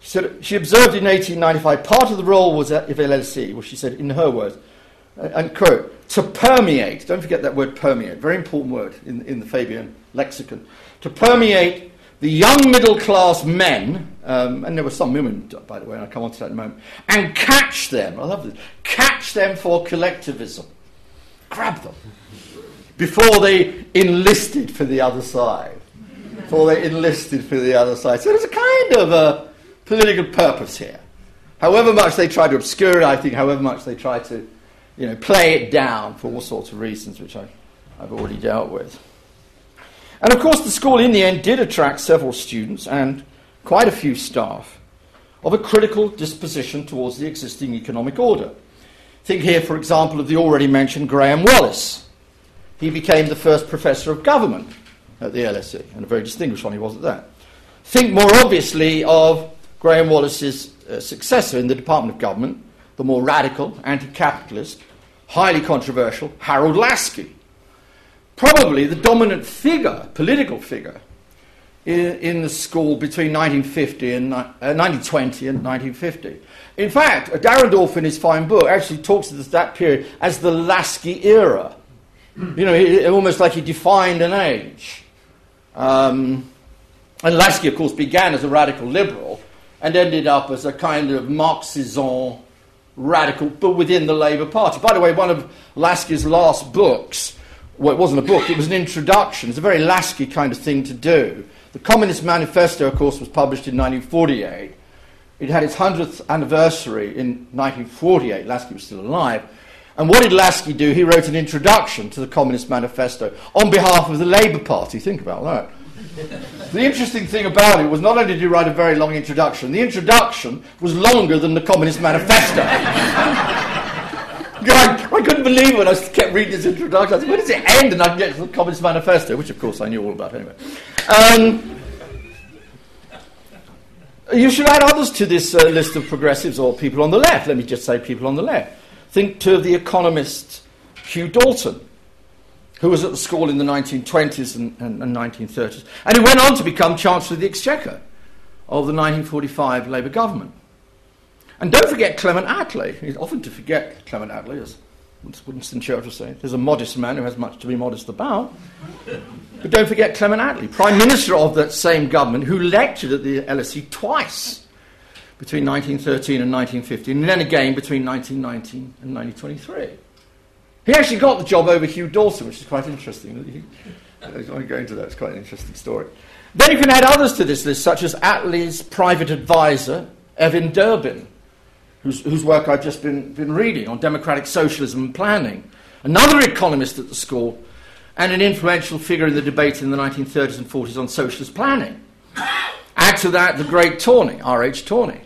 she, 0.00 0.08
said, 0.08 0.44
she 0.44 0.56
observed 0.56 0.94
in 0.94 1.04
1895 1.04 1.84
part 1.84 2.10
of 2.10 2.16
the 2.16 2.24
role 2.24 2.56
was 2.56 2.70
of 2.70 2.86
LSE, 2.86 3.52
where 3.52 3.62
she 3.62 3.76
said, 3.76 3.94
in 3.94 4.10
her 4.10 4.30
words, 4.30 4.56
uh, 5.18 5.28
and 5.34 5.54
quote, 5.54 6.08
to 6.10 6.22
permeate, 6.22 7.06
don't 7.06 7.20
forget 7.20 7.42
that 7.42 7.54
word 7.54 7.76
permeate, 7.76 8.18
very 8.18 8.36
important 8.36 8.72
word 8.72 8.94
in, 9.04 9.22
in 9.26 9.40
the 9.40 9.46
Fabian 9.46 9.94
lexicon, 10.14 10.66
to 11.02 11.10
permeate 11.10 11.89
the 12.20 12.30
young 12.30 12.70
middle 12.70 12.98
class 12.98 13.44
men, 13.44 14.14
um, 14.24 14.64
and 14.64 14.76
there 14.76 14.84
were 14.84 14.90
some 14.90 15.12
women, 15.12 15.50
by 15.66 15.78
the 15.78 15.86
way, 15.86 15.96
and 15.96 16.04
I'll 16.04 16.10
come 16.10 16.22
on 16.22 16.30
to 16.30 16.38
that 16.40 16.46
in 16.46 16.52
a 16.52 16.54
moment, 16.54 16.80
and 17.08 17.34
catch 17.34 17.88
them, 17.88 18.20
I 18.20 18.24
love 18.24 18.44
this, 18.44 18.58
catch 18.82 19.32
them 19.32 19.56
for 19.56 19.84
collectivism. 19.84 20.66
Grab 21.48 21.82
them. 21.82 21.94
Before 22.96 23.40
they 23.40 23.84
enlisted 23.94 24.70
for 24.70 24.84
the 24.84 25.00
other 25.00 25.22
side. 25.22 25.80
Before 26.36 26.66
they 26.66 26.84
enlisted 26.84 27.44
for 27.44 27.58
the 27.58 27.74
other 27.74 27.96
side. 27.96 28.20
So 28.20 28.28
there's 28.30 28.44
a 28.44 28.48
kind 28.48 28.96
of 28.96 29.12
a 29.12 29.52
political 29.84 30.24
purpose 30.24 30.76
here. 30.76 31.00
However 31.60 31.92
much 31.92 32.16
they 32.16 32.28
try 32.28 32.48
to 32.48 32.56
obscure 32.56 33.00
it, 33.00 33.04
I 33.04 33.16
think, 33.16 33.34
however 33.34 33.62
much 33.62 33.84
they 33.84 33.94
try 33.94 34.18
to 34.20 34.46
you 34.96 35.06
know, 35.06 35.16
play 35.16 35.54
it 35.54 35.70
down 35.70 36.14
for 36.16 36.30
all 36.32 36.40
sorts 36.40 36.72
of 36.72 36.78
reasons, 36.78 37.20
which 37.20 37.36
I, 37.36 37.48
I've 37.98 38.12
already 38.12 38.36
dealt 38.36 38.70
with. 38.70 38.98
And 40.22 40.32
of 40.32 40.40
course, 40.40 40.60
the 40.60 40.70
school 40.70 40.98
in 40.98 41.12
the 41.12 41.22
end 41.22 41.42
did 41.42 41.60
attract 41.60 42.00
several 42.00 42.32
students 42.32 42.86
and 42.86 43.24
quite 43.64 43.88
a 43.88 43.92
few 43.92 44.14
staff 44.14 44.78
of 45.42 45.54
a 45.54 45.58
critical 45.58 46.08
disposition 46.08 46.84
towards 46.84 47.18
the 47.18 47.26
existing 47.26 47.74
economic 47.74 48.18
order. 48.18 48.50
Think 49.24 49.42
here, 49.42 49.60
for 49.60 49.76
example, 49.76 50.20
of 50.20 50.28
the 50.28 50.36
already 50.36 50.66
mentioned 50.66 51.08
Graham 51.08 51.44
Wallas. 51.44 52.06
He 52.78 52.90
became 52.90 53.28
the 53.28 53.36
first 53.36 53.68
professor 53.68 54.12
of 54.12 54.22
government 54.22 54.68
at 55.20 55.32
the 55.32 55.40
LSE, 55.40 55.84
and 55.94 56.04
a 56.04 56.06
very 56.06 56.22
distinguished 56.22 56.64
one 56.64 56.72
he 56.72 56.78
was 56.78 56.96
at 56.96 57.02
that. 57.02 57.30
Think 57.84 58.12
more 58.12 58.32
obviously 58.36 59.04
of 59.04 59.50
Graham 59.80 60.08
Wallas's 60.08 60.72
uh, 60.86 61.00
successor 61.00 61.58
in 61.58 61.66
the 61.66 61.74
Department 61.74 62.14
of 62.14 62.20
Government, 62.20 62.62
the 62.96 63.04
more 63.04 63.22
radical, 63.22 63.78
anti 63.84 64.06
capitalist, 64.08 64.80
highly 65.26 65.60
controversial 65.60 66.32
Harold 66.38 66.76
Laski 66.76 67.34
probably 68.40 68.86
the 68.86 68.96
dominant 68.96 69.44
figure, 69.44 70.08
political 70.14 70.58
figure, 70.58 70.98
in, 71.84 72.16
in 72.20 72.40
the 72.40 72.48
school 72.48 72.96
between 72.96 73.34
1950 73.34 74.14
and 74.14 74.32
uh, 74.32 74.44
1920 74.60 75.48
and 75.48 75.62
1950. 75.62 76.40
In 76.78 76.88
fact, 76.88 77.32
Dahrendorf 77.32 77.98
in 77.98 78.04
his 78.04 78.16
fine 78.16 78.48
book 78.48 78.64
actually 78.64 79.02
talks 79.02 79.30
of 79.30 79.50
that 79.50 79.74
period 79.74 80.06
as 80.22 80.38
the 80.38 80.50
Laski 80.50 81.22
era. 81.22 81.76
You 82.34 82.64
know, 82.64 82.72
he, 82.72 83.06
almost 83.06 83.40
like 83.40 83.52
he 83.52 83.60
defined 83.60 84.22
an 84.22 84.32
age. 84.32 85.04
Um, 85.74 86.50
and 87.22 87.34
Laski, 87.34 87.68
of 87.68 87.76
course, 87.76 87.92
began 87.92 88.32
as 88.32 88.42
a 88.42 88.48
radical 88.48 88.86
liberal 88.86 89.38
and 89.82 89.94
ended 89.94 90.26
up 90.26 90.50
as 90.50 90.64
a 90.64 90.72
kind 90.72 91.10
of 91.10 91.28
Marxist 91.28 91.98
radical, 92.96 93.50
but 93.50 93.72
within 93.72 94.06
the 94.06 94.14
Labour 94.14 94.46
Party. 94.46 94.80
By 94.80 94.94
the 94.94 95.00
way, 95.00 95.12
one 95.12 95.28
of 95.28 95.52
Laski's 95.76 96.24
last 96.24 96.72
books 96.72 97.36
well, 97.80 97.94
it 97.94 97.98
wasn't 97.98 98.18
a 98.18 98.22
book, 98.22 98.50
it 98.50 98.58
was 98.58 98.66
an 98.66 98.74
introduction. 98.74 99.48
It's 99.48 99.56
a 99.56 99.62
very 99.62 99.78
Laski 99.78 100.30
kind 100.30 100.52
of 100.52 100.58
thing 100.58 100.84
to 100.84 100.92
do. 100.92 101.48
The 101.72 101.78
Communist 101.78 102.22
Manifesto, 102.22 102.86
of 102.86 102.94
course, 102.94 103.18
was 103.18 103.28
published 103.28 103.68
in 103.68 103.76
1948. 103.76 104.74
It 105.40 105.48
had 105.48 105.62
its 105.62 105.76
100th 105.76 106.28
anniversary 106.28 107.16
in 107.16 107.46
1948. 107.52 108.46
Laski 108.46 108.74
was 108.74 108.82
still 108.82 109.00
alive. 109.00 109.44
And 109.96 110.10
what 110.10 110.22
did 110.22 110.32
Laski 110.32 110.76
do? 110.76 110.92
He 110.92 111.04
wrote 111.04 111.26
an 111.26 111.34
introduction 111.34 112.10
to 112.10 112.20
the 112.20 112.26
Communist 112.26 112.68
Manifesto 112.68 113.34
on 113.54 113.70
behalf 113.70 114.10
of 114.10 114.18
the 114.18 114.26
Labour 114.26 114.62
Party. 114.62 114.98
Think 114.98 115.22
about 115.22 115.42
that. 115.44 115.70
the 116.72 116.80
interesting 116.80 117.26
thing 117.26 117.46
about 117.46 117.80
it 117.80 117.88
was 117.88 118.02
not 118.02 118.18
only 118.18 118.34
did 118.34 118.40
he 118.40 118.46
write 118.46 118.68
a 118.68 118.74
very 118.74 118.96
long 118.96 119.14
introduction, 119.14 119.72
the 119.72 119.80
introduction 119.80 120.62
was 120.82 120.94
longer 120.94 121.38
than 121.38 121.54
the 121.54 121.62
Communist 121.62 122.02
Manifesto. 122.02 123.76
I, 124.68 125.08
I 125.12 125.22
couldn't 125.22 125.44
believe 125.44 125.70
it 125.70 125.78
when 125.78 125.88
I 125.88 125.94
kept 125.94 126.32
reading 126.32 126.52
this 126.52 126.66
introduction. 126.66 127.14
I 127.14 127.20
said, 127.20 127.28
when 127.28 127.38
does 127.38 127.50
it 127.50 127.62
end? 127.82 127.92
And 127.92 128.02
I'd 128.02 128.18
get 128.18 128.34
to 128.34 128.46
the 128.46 128.48
Communist 128.48 128.82
Manifesto, 128.82 129.36
which 129.36 129.50
of 129.50 129.58
course 129.58 129.80
I 129.80 129.88
knew 129.88 130.02
all 130.04 130.12
about 130.12 130.34
anyway. 130.34 130.54
Um, 131.08 131.80
you 134.32 134.50
should 134.50 134.66
add 134.66 134.82
others 134.82 135.10
to 135.12 135.26
this 135.26 135.54
uh, 135.54 135.68
list 135.68 135.96
of 135.96 136.06
progressives 136.06 136.58
or 136.58 136.76
people 136.76 137.02
on 137.02 137.10
the 137.10 137.18
left. 137.18 137.46
Let 137.48 137.56
me 137.56 137.64
just 137.64 137.84
say 137.84 137.98
people 137.98 138.26
on 138.26 138.36
the 138.36 138.42
left. 138.42 138.78
Think 139.10 139.40
to 139.40 139.58
the 139.58 139.74
economist 139.74 140.62
Hugh 141.04 141.28
Dalton, 141.28 141.80
who 142.80 142.90
was 142.90 143.02
at 143.02 143.10
the 143.10 143.16
school 143.16 143.50
in 143.50 143.58
the 143.58 143.64
1920s 143.64 144.56
and, 144.56 144.76
and, 144.80 145.02
and 145.02 145.16
1930s, 145.16 145.84
and 146.04 146.16
who 146.16 146.22
went 146.22 146.38
on 146.40 146.54
to 146.56 146.62
become 146.62 146.96
Chancellor 146.96 147.34
of 147.34 147.40
the 147.40 147.46
Exchequer 147.46 148.00
of 148.68 148.86
the 148.86 148.92
1945 148.92 149.88
Labour 149.88 150.08
government. 150.08 150.52
And 151.60 151.70
don't 151.70 151.88
forget 151.88 152.16
Clement 152.16 152.46
Attlee. 152.46 153.02
It's 153.02 153.18
often 153.18 153.42
to 153.42 153.50
forget 153.50 154.06
Clement 154.06 154.32
Attlee, 154.32 154.62
as 154.62 154.76
Winston 155.46 155.80
Churchill 155.80 156.10
said. 156.10 156.40
There's 156.40 156.54
a 156.54 156.58
modest 156.58 156.96
man 156.96 157.16
who 157.16 157.22
has 157.24 157.36
much 157.36 157.58
to 157.58 157.66
be 157.66 157.76
modest 157.76 158.08
about. 158.08 158.54
But 159.04 159.70
don't 159.70 159.86
forget 159.86 160.14
Clement 160.14 160.40
Attlee, 160.40 160.72
Prime 160.72 160.96
Minister 160.96 161.36
of 161.36 161.54
that 161.56 161.72
same 161.72 162.08
government, 162.08 162.44
who 162.44 162.58
lectured 162.58 163.12
at 163.12 163.22
the 163.22 163.42
LSE 163.42 163.90
twice 163.90 164.66
between 165.38 165.64
1913 165.64 166.40
and 166.42 166.52
1915, 166.52 167.18
and 167.18 167.28
then 167.28 167.40
again 167.40 167.74
between 167.74 168.04
1919 168.04 168.94
and 169.02 169.14
1923. 169.14 169.98
He 170.86 170.92
actually 170.94 171.18
got 171.18 171.38
the 171.38 171.44
job 171.44 171.68
over 171.68 171.84
Hugh 171.84 172.08
Dalton, 172.08 172.46
which 172.46 172.60
is 172.60 172.66
quite 172.66 172.86
interesting. 172.86 173.64
I 174.22 174.28
won't 174.50 174.68
go 174.68 174.76
into 174.76 174.94
that, 174.96 175.06
it's 175.06 175.14
quite 175.14 175.32
an 175.32 175.38
interesting 175.38 175.74
story. 175.74 176.06
Then 176.54 176.72
you 176.72 176.78
can 176.78 176.90
add 176.90 177.04
others 177.04 177.34
to 177.34 177.44
this 177.44 177.64
list, 177.64 177.82
such 177.82 178.02
as 178.02 178.14
Attlee's 178.16 178.82
private 178.82 179.30
advisor, 179.30 180.10
Evan 180.36 180.72
Durbin, 180.72 181.26
whose, 182.02 182.22
whose 182.22 182.44
work 182.44 182.68
I've 182.68 182.82
just 182.82 183.02
been, 183.02 183.32
been 183.32 183.52
reading 183.52 183.88
on 183.88 183.98
democratic 183.98 184.46
socialism 184.46 185.04
and 185.04 185.14
planning, 185.14 185.68
another 186.02 186.40
economist 186.40 186.98
at 186.98 187.08
the 187.08 187.14
school, 187.14 187.62
and 188.16 188.32
an 188.32 188.40
influential 188.40 188.98
figure 188.98 189.26
in 189.26 189.34
the 189.34 189.42
debate 189.42 189.82
in 189.82 189.90
the 189.90 189.96
1930s 189.96 190.58
and 190.58 190.68
40s 190.68 190.98
on 190.98 191.08
socialist 191.08 191.54
planning. 191.54 192.00
Add 192.96 193.16
to 193.18 193.30
that 193.30 193.58
the 193.58 193.64
great 193.64 193.98
Tawney, 193.98 194.40
R.H. 194.40 194.84
Tawney, 194.84 195.20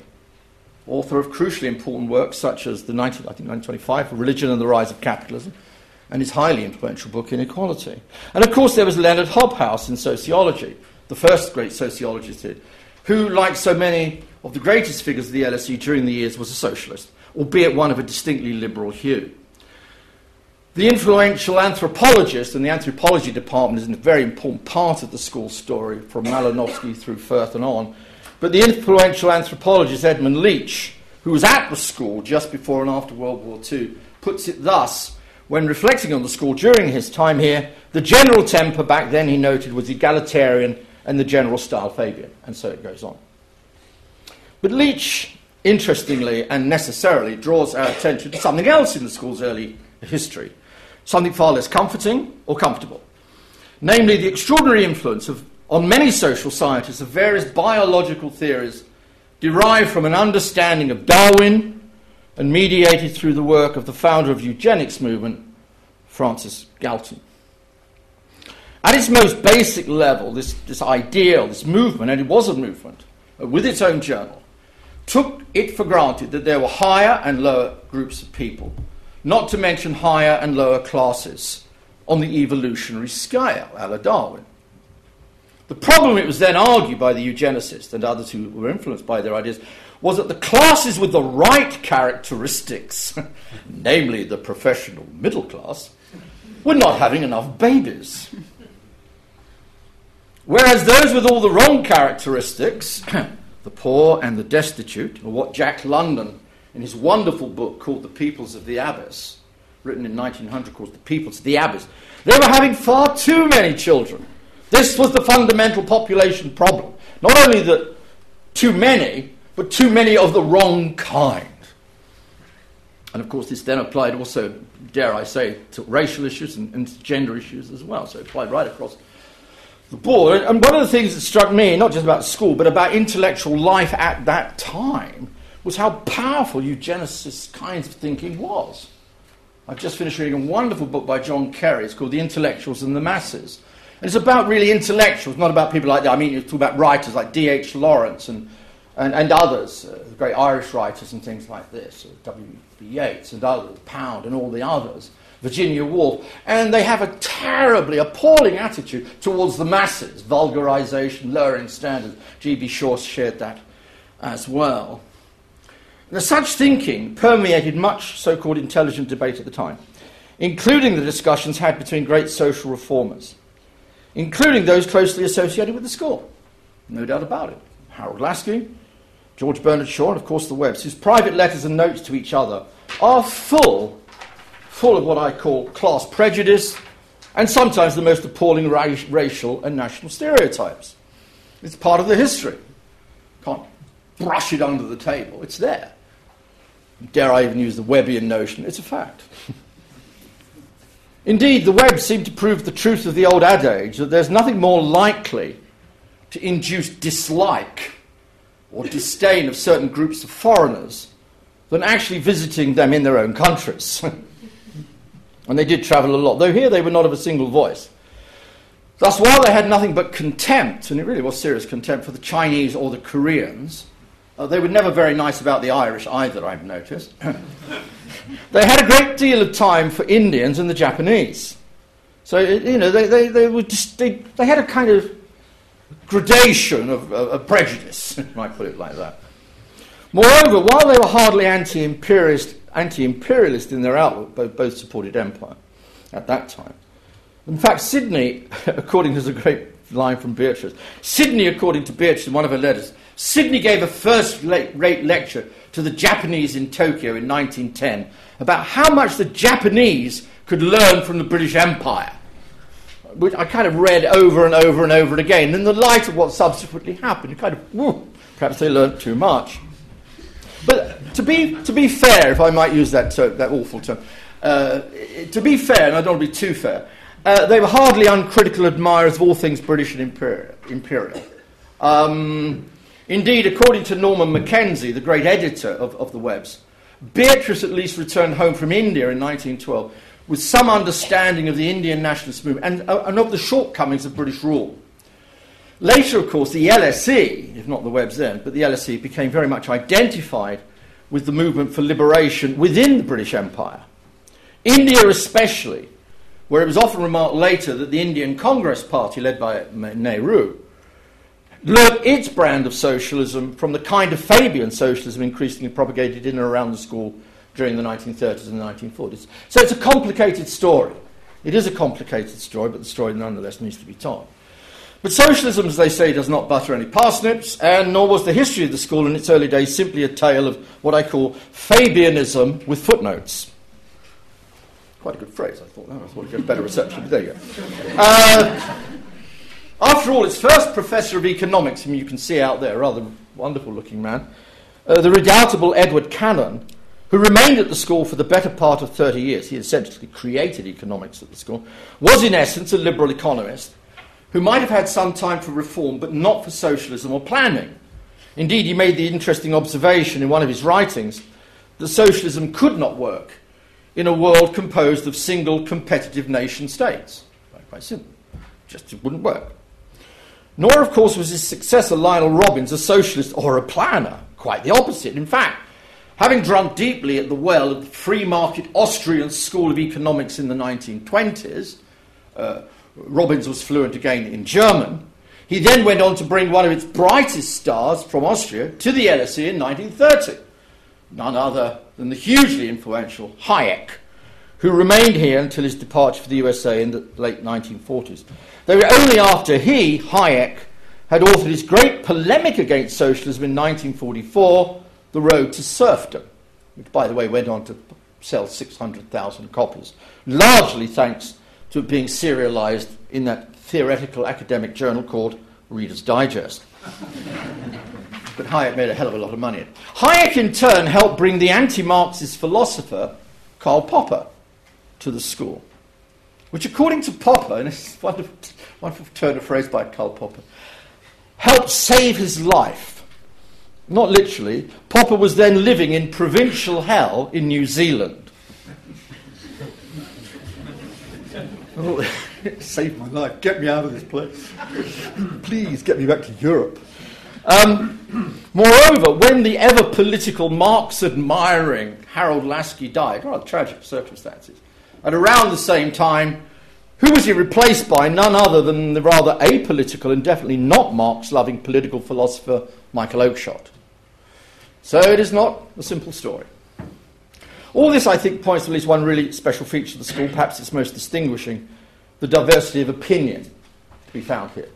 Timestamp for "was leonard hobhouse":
8.84-9.88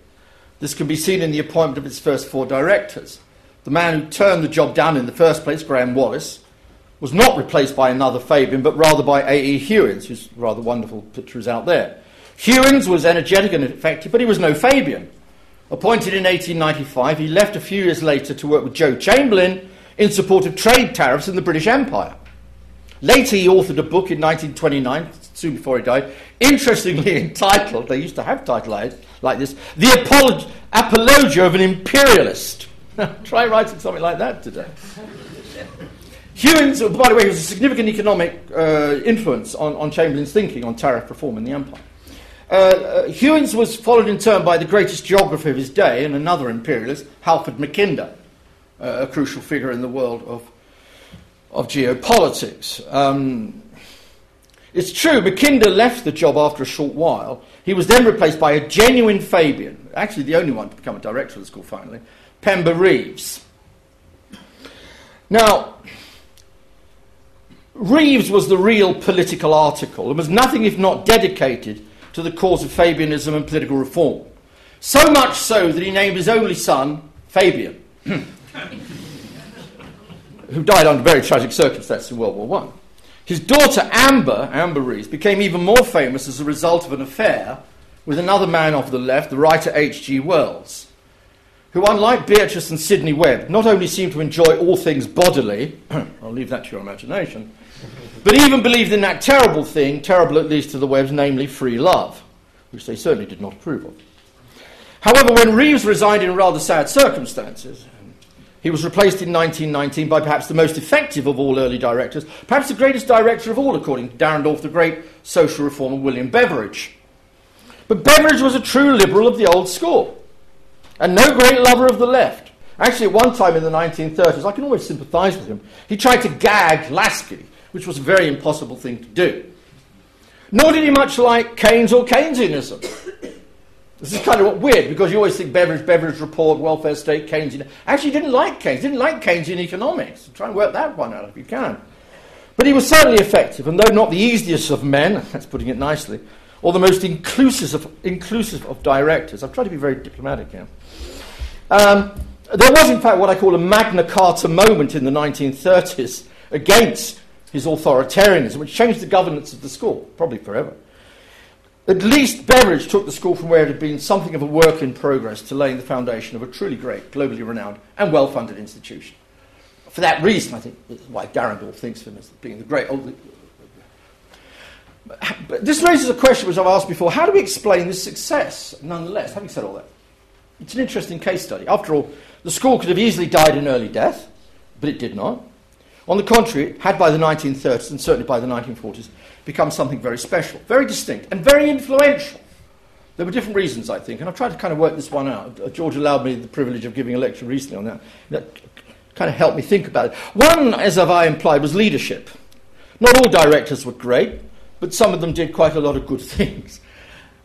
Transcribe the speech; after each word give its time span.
This 0.59 0.75
can 0.75 0.89
be 0.89 0.97
seen 0.97 1.23
in 1.23 1.31
the 1.31 1.39
appointment 1.39 1.79
of 1.79 1.87
its 1.87 2.01
first 2.01 2.29
four 2.29 2.45
directors. 2.45 3.21
The 3.63 3.71
man 3.71 4.01
who 4.01 4.07
turned 4.09 4.43
the 4.43 4.49
job 4.49 4.75
down 4.75 4.97
in 4.97 5.07
the 5.07 5.13
first 5.13 5.45
place, 5.45 5.63
Graham 5.63 5.95
Wallas, 5.95 6.41
was 6.99 7.15
not 7.15 7.39
replaced 7.39 7.77
by 7.77 7.91
another 7.91 8.19
Fabian, 8.19 8.63
but 8.63 8.77
rather 8.77 9.05
by 9.05 9.23
A.E. 9.23 9.59
Hewins, 9.59 10.07
whose 10.07 10.29
rather 10.35 10.61
wonderful 10.61 11.03
picture 11.03 11.39
is 11.39 11.47
out 11.47 11.67
there. 11.67 12.03
Hewins 12.37 12.89
was 12.89 13.07
energetic 13.07 13.53
and 13.53 13.63
effective, 13.63 14.11
but 14.11 14.21
he 14.21 14.27
was 14.27 14.41
no 14.41 14.55
Fabian. 14.55 15.09
Appointed 15.71 16.15
in 16.15 16.25
1895, 16.25 17.19
he 17.19 17.29
left 17.29 17.55
a 17.55 17.61
few 17.61 17.85
years 17.85 18.03
later 18.03 18.35
to 18.35 18.49
work 18.49 18.65
with 18.65 18.75
Joe 18.75 18.97
Chamberlain 18.97 19.69
in 19.99 20.11
support 20.11 20.47
of 20.47 20.57
trade 20.57 20.95
tariffs 20.95 21.29
in 21.29 21.37
the 21.37 21.43
British 21.43 21.69
Empire. 21.69 22.17
Later, 23.01 23.37
he 23.37 23.47
authored 23.47 23.79
a 23.79 23.83
book 23.83 24.11
in 24.11 24.21
1929, 24.21 25.09
soon 25.35 25.57
before 25.57 25.79
he 25.79 25.85
died, 25.85 26.13
interestingly 26.41 27.17
entitled, 27.23 27.89
they 27.89 27.99
used 27.99 28.17
to 28.17 28.23
have 28.23 28.45
titles 28.45 28.95
like 29.23 29.39
this, 29.39 29.55
The 29.77 29.87
Apolog- 29.87 30.51
Apologia 30.73 31.47
of 31.47 31.55
an 31.55 31.61
Imperialist. 31.61 32.69
Try 33.25 33.47
writing 33.47 33.79
something 33.79 34.03
like 34.03 34.19
that 34.19 34.43
today. 34.43 34.67
Hewins, 36.35 36.81
oh, 36.83 36.89
by 36.89 37.09
the 37.09 37.17
way, 37.17 37.27
was 37.27 37.39
a 37.39 37.43
significant 37.43 37.89
economic 37.89 38.41
uh, 38.57 39.01
influence 39.05 39.57
on, 39.57 39.75
on, 39.75 39.91
Chamberlain's 39.91 40.33
thinking 40.33 40.65
on 40.65 40.77
tariff 40.77 41.11
reform 41.11 41.37
in 41.37 41.43
the 41.43 41.51
empire. 41.51 41.83
Uh, 42.49 42.55
uh, 42.55 43.09
Hewins 43.09 43.57
was 43.57 43.75
followed 43.75 44.09
in 44.09 44.19
turn 44.19 44.45
by 44.45 44.57
the 44.57 44.65
greatest 44.65 45.05
geographer 45.05 45.51
of 45.51 45.57
his 45.57 45.69
day 45.69 46.05
and 46.05 46.15
another 46.15 46.49
imperialist, 46.49 47.07
Halford 47.23 47.57
Mackinder, 47.57 48.13
uh, 48.81 48.99
a 49.01 49.07
crucial 49.09 49.43
figure 49.43 49.73
in 49.73 49.83
the 49.83 49.89
world 49.89 50.23
of, 50.29 50.49
of 51.51 51.69
geopolitics. 51.69 52.93
Um, 52.93 53.63
it's 54.75 54.93
true, 54.93 55.21
Mackinder 55.21 55.75
left 55.75 56.05
the 56.05 56.13
job 56.13 56.37
after 56.37 56.63
a 56.63 56.67
short 56.67 56.95
while. 56.95 57.43
He 57.65 57.75
was 57.75 57.87
then 57.87 58.05
replaced 58.05 58.39
by 58.39 58.53
a 58.53 58.69
genuine 58.69 59.21
Fabian, 59.21 59.89
actually 59.95 60.25
the 60.25 60.37
only 60.37 60.53
one 60.53 60.69
to 60.69 60.77
become 60.77 60.97
a 60.97 61.01
director 61.01 61.37
of 61.37 61.41
the 61.41 61.47
school 61.47 61.63
finally, 61.63 62.01
Pember 62.43 62.75
Reeves. 62.75 63.45
Now, 65.31 65.77
Reeves 67.75 68.31
was 68.31 68.49
the 68.49 68.59
real 68.59 68.95
political 68.95 69.55
article 69.55 70.09
and 70.09 70.17
was 70.17 70.29
nothing 70.29 70.65
if 70.65 70.79
not 70.79 71.05
dedicated 71.07 71.85
to 72.13 72.23
the 72.23 72.33
cause 72.33 72.65
of 72.65 72.71
Fabianism 72.71 73.35
and 73.35 73.47
political 73.47 73.77
reform. 73.77 74.27
So 74.81 75.11
much 75.11 75.37
so 75.37 75.71
that 75.73 75.83
he 75.83 75.91
named 75.91 76.17
his 76.17 76.29
only 76.29 76.55
son 76.55 77.11
Fabian, 77.29 77.83
who 80.51 80.63
died 80.63 80.87
under 80.87 81.03
very 81.03 81.23
tragic 81.23 81.53
circumstances 81.53 82.11
in 82.11 82.17
World 82.17 82.37
War 82.37 82.63
I. 82.63 82.69
His 83.25 83.41
daughter 83.41 83.89
Amber, 83.93 84.49
Amber 84.53 84.81
Reeves, 84.81 85.09
became 85.09 85.43
even 85.43 85.63
more 85.63 85.85
famous 85.85 86.29
as 86.29 86.41
a 86.41 86.45
result 86.45 86.87
of 86.87 86.93
an 86.93 87.03
affair 87.03 87.59
with 88.07 88.19
another 88.19 88.47
man 88.47 88.75
off 88.75 88.91
the 88.91 88.99
left, 88.99 89.31
the 89.31 89.37
writer 89.37 89.71
H.G. 89.75 90.21
Wells 90.21 90.89
who, 91.73 91.85
unlike 91.85 92.27
Beatrice 92.27 92.71
and 92.71 92.81
Sidney 92.81 93.13
Webb, 93.13 93.51
not 93.51 93.67
only 93.67 93.87
seemed 93.87 94.13
to 94.13 94.21
enjoy 94.21 94.57
all 94.59 94.77
things 94.77 95.07
bodily, 95.07 95.79
I'll 95.91 96.33
leave 96.33 96.51
that 96.51 96.65
to 96.65 96.71
your 96.73 96.81
imagination, 96.81 97.53
but 98.25 98.35
even 98.35 98.63
believed 98.63 98.93
in 98.93 99.03
that 99.03 99.21
terrible 99.21 99.65
thing, 99.65 100.01
terrible 100.01 100.39
at 100.39 100.49
least 100.49 100.71
to 100.71 100.79
the 100.79 100.87
Webbs, 100.87 101.13
namely 101.13 101.47
free 101.47 101.79
love, 101.79 102.23
which 102.71 102.87
they 102.87 102.97
certainly 102.97 103.27
did 103.27 103.41
not 103.41 103.53
approve 103.53 103.85
of. 103.85 103.95
However, 105.01 105.35
when 105.35 105.55
Reeves 105.55 105.85
resigned 105.85 106.23
in 106.23 106.35
rather 106.35 106.59
sad 106.59 106.89
circumstances, 106.89 107.87
he 108.69 108.71
was 108.71 108.85
replaced 108.85 109.23
in 109.23 109.33
1919 109.33 110.11
by 110.11 110.21
perhaps 110.21 110.47
the 110.47 110.53
most 110.53 110.77
effective 110.77 111.27
of 111.27 111.39
all 111.39 111.59
early 111.59 111.79
directors, 111.79 112.27
perhaps 112.47 112.69
the 112.69 112.75
greatest 112.75 113.07
director 113.07 113.51
of 113.51 113.59
all, 113.59 113.75
according 113.75 114.11
to 114.11 114.16
Dahrendorf, 114.19 114.61
the 114.61 114.69
great 114.69 114.99
social 115.23 115.64
reformer 115.64 115.97
William 115.97 116.29
Beveridge. 116.29 116.93
But 117.87 118.05
Beveridge 118.05 118.43
was 118.43 118.55
a 118.55 118.61
true 118.61 118.93
liberal 118.93 119.27
of 119.27 119.39
the 119.39 119.47
old 119.47 119.71
school 119.71 120.23
and 121.01 121.14
no 121.14 121.33
great 121.39 121.62
lover 121.62 121.87
of 121.87 121.99
the 121.99 122.07
left. 122.07 122.53
Actually, 122.79 123.07
at 123.07 123.12
one 123.14 123.35
time 123.35 123.57
in 123.57 123.62
the 123.62 123.71
1930s, 123.71 124.45
I 124.45 124.53
can 124.53 124.64
always 124.64 124.87
sympathize 124.87 125.35
with 125.39 125.47
him, 125.47 125.62
he 125.89 125.97
tried 125.97 126.21
to 126.21 126.29
gag 126.29 126.91
Laski, 126.91 127.47
which 127.73 127.87
was 127.87 127.97
a 127.97 128.03
very 128.03 128.29
impossible 128.29 128.77
thing 128.77 128.99
to 128.99 129.09
do. 129.09 129.51
Nor 130.53 130.73
did 130.73 130.85
he 130.85 130.91
much 130.91 131.16
like 131.16 131.57
Keynes 131.57 131.95
or 131.95 132.05
Keynesianism. 132.05 132.85
This 134.01 134.13
is 134.13 134.23
kind 134.23 134.41
of 134.41 134.63
weird 134.63 134.89
because 134.89 135.11
you 135.11 135.17
always 135.17 135.37
think 135.37 135.53
Beveridge, 135.53 135.85
Beveridge 135.85 136.21
report, 136.21 136.61
welfare 136.61 136.95
state, 136.95 137.27
Keynesian. 137.27 137.67
Actually, 137.87 138.13
didn't 138.13 138.31
like 138.31 138.61
Keynes. 138.61 138.83
Didn't 138.83 138.99
like 138.99 139.23
Keynesian 139.23 139.59
economics. 139.59 140.31
Try 140.35 140.47
and 140.47 140.55
work 140.55 140.73
that 140.73 140.97
one 140.97 141.13
out 141.13 141.29
if 141.29 141.37
you 141.37 141.45
can. 141.45 141.81
But 142.57 142.67
he 142.67 142.73
was 142.73 142.89
certainly 142.89 143.19
effective, 143.19 143.67
and 143.67 143.79
though 143.79 143.93
not 143.93 144.11
the 144.11 144.17
easiest 144.17 144.71
of 144.71 144.85
men, 144.85 145.25
that's 145.33 145.47
putting 145.47 145.69
it 145.69 145.79
nicely, 145.79 146.21
or 146.63 146.73
the 146.73 146.79
most 146.79 147.03
inclusive 147.05 147.75
of, 147.75 147.93
inclusive 148.05 148.67
of 148.67 148.83
directors, 148.83 149.43
I've 149.43 149.53
tried 149.53 149.65
to 149.65 149.71
be 149.71 149.77
very 149.77 149.97
diplomatic 149.97 150.51
here. 150.51 150.67
Um, 151.71 152.21
there 152.55 152.73
was, 152.73 152.91
in 152.91 153.01
fact, 153.01 153.19
what 153.19 153.31
I 153.31 153.35
call 153.35 153.55
a 153.55 153.59
Magna 153.59 154.05
Carta 154.05 154.49
moment 154.49 154.95
in 154.95 155.05
the 155.05 155.11
1930s 155.11 156.27
against 156.51 157.21
his 157.53 157.67
authoritarianism, 157.67 158.57
which 158.57 158.73
changed 158.73 159.01
the 159.01 159.07
governance 159.07 159.53
of 159.53 159.61
the 159.61 159.69
school, 159.69 160.09
probably 160.17 160.39
forever. 160.39 160.75
At 161.89 162.03
least 162.03 162.47
Beveridge 162.47 162.89
took 162.89 163.07
the 163.07 163.12
school 163.12 163.34
from 163.34 163.49
where 163.49 163.62
it 163.62 163.68
had 163.68 163.78
been 163.78 163.99
something 163.99 164.34
of 164.34 164.43
a 164.43 164.47
work 164.47 164.82
in 164.82 164.93
progress 164.93 165.41
to 165.49 165.55
laying 165.55 165.78
the 165.78 165.82
foundation 165.82 166.36
of 166.36 166.43
a 166.43 166.47
truly 166.47 166.76
great, 166.76 167.11
globally 167.11 167.47
renowned, 167.47 167.78
and 167.97 168.12
well 168.12 168.28
funded 168.28 168.59
institution. 168.59 169.16
for 169.89 170.03
that 170.03 170.22
reason, 170.22 170.55
I 170.55 170.61
think, 170.61 170.76
why 171.09 171.26
Garangol 171.26 171.74
thinks 171.74 172.03
of 172.03 172.09
him 172.09 172.18
as 172.18 172.28
being 172.28 172.59
the 172.59 172.64
great. 172.64 172.91
Old, 172.91 173.14
but 175.49 175.64
this 175.64 175.82
raises 175.82 176.11
a 176.11 176.14
question 176.14 176.47
which 176.47 176.59
I've 176.59 176.66
asked 176.66 176.89
before. 176.89 177.11
How 177.11 177.24
do 177.24 177.32
we 177.32 177.41
explain 177.41 177.86
this 177.86 178.05
success, 178.05 178.74
nonetheless? 178.82 179.32
Having 179.32 179.49
said 179.49 179.64
all 179.64 179.72
that, 179.74 179.86
it's 180.61 180.74
an 180.74 180.80
interesting 180.80 181.18
case 181.18 181.43
study. 181.43 181.66
After 181.66 181.95
all, 181.95 182.11
the 182.43 182.51
school 182.51 182.78
could 182.78 182.91
have 182.91 182.99
easily 182.99 183.26
died 183.26 183.57
an 183.57 183.66
early 183.66 183.89
death, 183.89 184.30
but 184.78 184.91
it 184.91 184.99
did 184.99 185.16
not. 185.16 185.43
On 186.07 186.18
the 186.18 186.22
contrary, 186.22 186.70
it 186.70 186.80
had 186.80 186.99
by 186.99 187.11
the 187.11 187.18
1930s 187.18 187.91
and 187.91 188.01
certainly 188.01 188.26
by 188.26 188.41
the 188.41 188.47
1940s 188.47 189.09
become 189.49 189.71
something 189.71 189.99
very 189.99 190.19
special, 190.19 190.61
very 190.69 190.85
distinct, 190.85 191.29
and 191.33 191.43
very 191.43 191.71
influential. 191.71 192.39
There 193.17 193.25
were 193.25 193.33
different 193.33 193.57
reasons, 193.57 193.89
I 193.89 193.99
think, 193.99 194.21
and 194.21 194.29
I've 194.29 194.37
tried 194.37 194.51
to 194.51 194.59
kind 194.59 194.73
of 194.73 194.79
work 194.79 194.95
this 194.95 195.11
one 195.11 195.27
out. 195.27 195.59
Uh, 195.59 195.71
George 195.71 195.97
allowed 195.97 196.23
me 196.23 196.35
the 196.35 196.47
privilege 196.47 196.85
of 196.85 196.95
giving 196.95 197.15
a 197.15 197.19
lecture 197.19 197.47
recently 197.47 197.79
on 197.79 197.85
that. 197.85 198.01
That 198.29 198.61
kind 199.15 199.31
of 199.31 199.35
helped 199.35 199.57
me 199.57 199.63
think 199.63 199.89
about 199.89 200.13
it. 200.13 200.15
One, 200.35 200.75
as 200.75 200.99
I 200.99 201.27
implied, 201.27 201.63
was 201.63 201.75
leadership. 201.75 202.29
Not 203.01 203.17
all 203.17 203.33
directors 203.33 203.87
were 203.87 203.93
great, 203.93 204.43
but 204.81 204.93
some 204.93 205.15
of 205.15 205.23
them 205.23 205.33
did 205.33 205.55
quite 205.55 205.77
a 205.77 205.81
lot 205.81 205.97
of 205.97 206.07
good 206.07 206.21
things. 206.37 206.81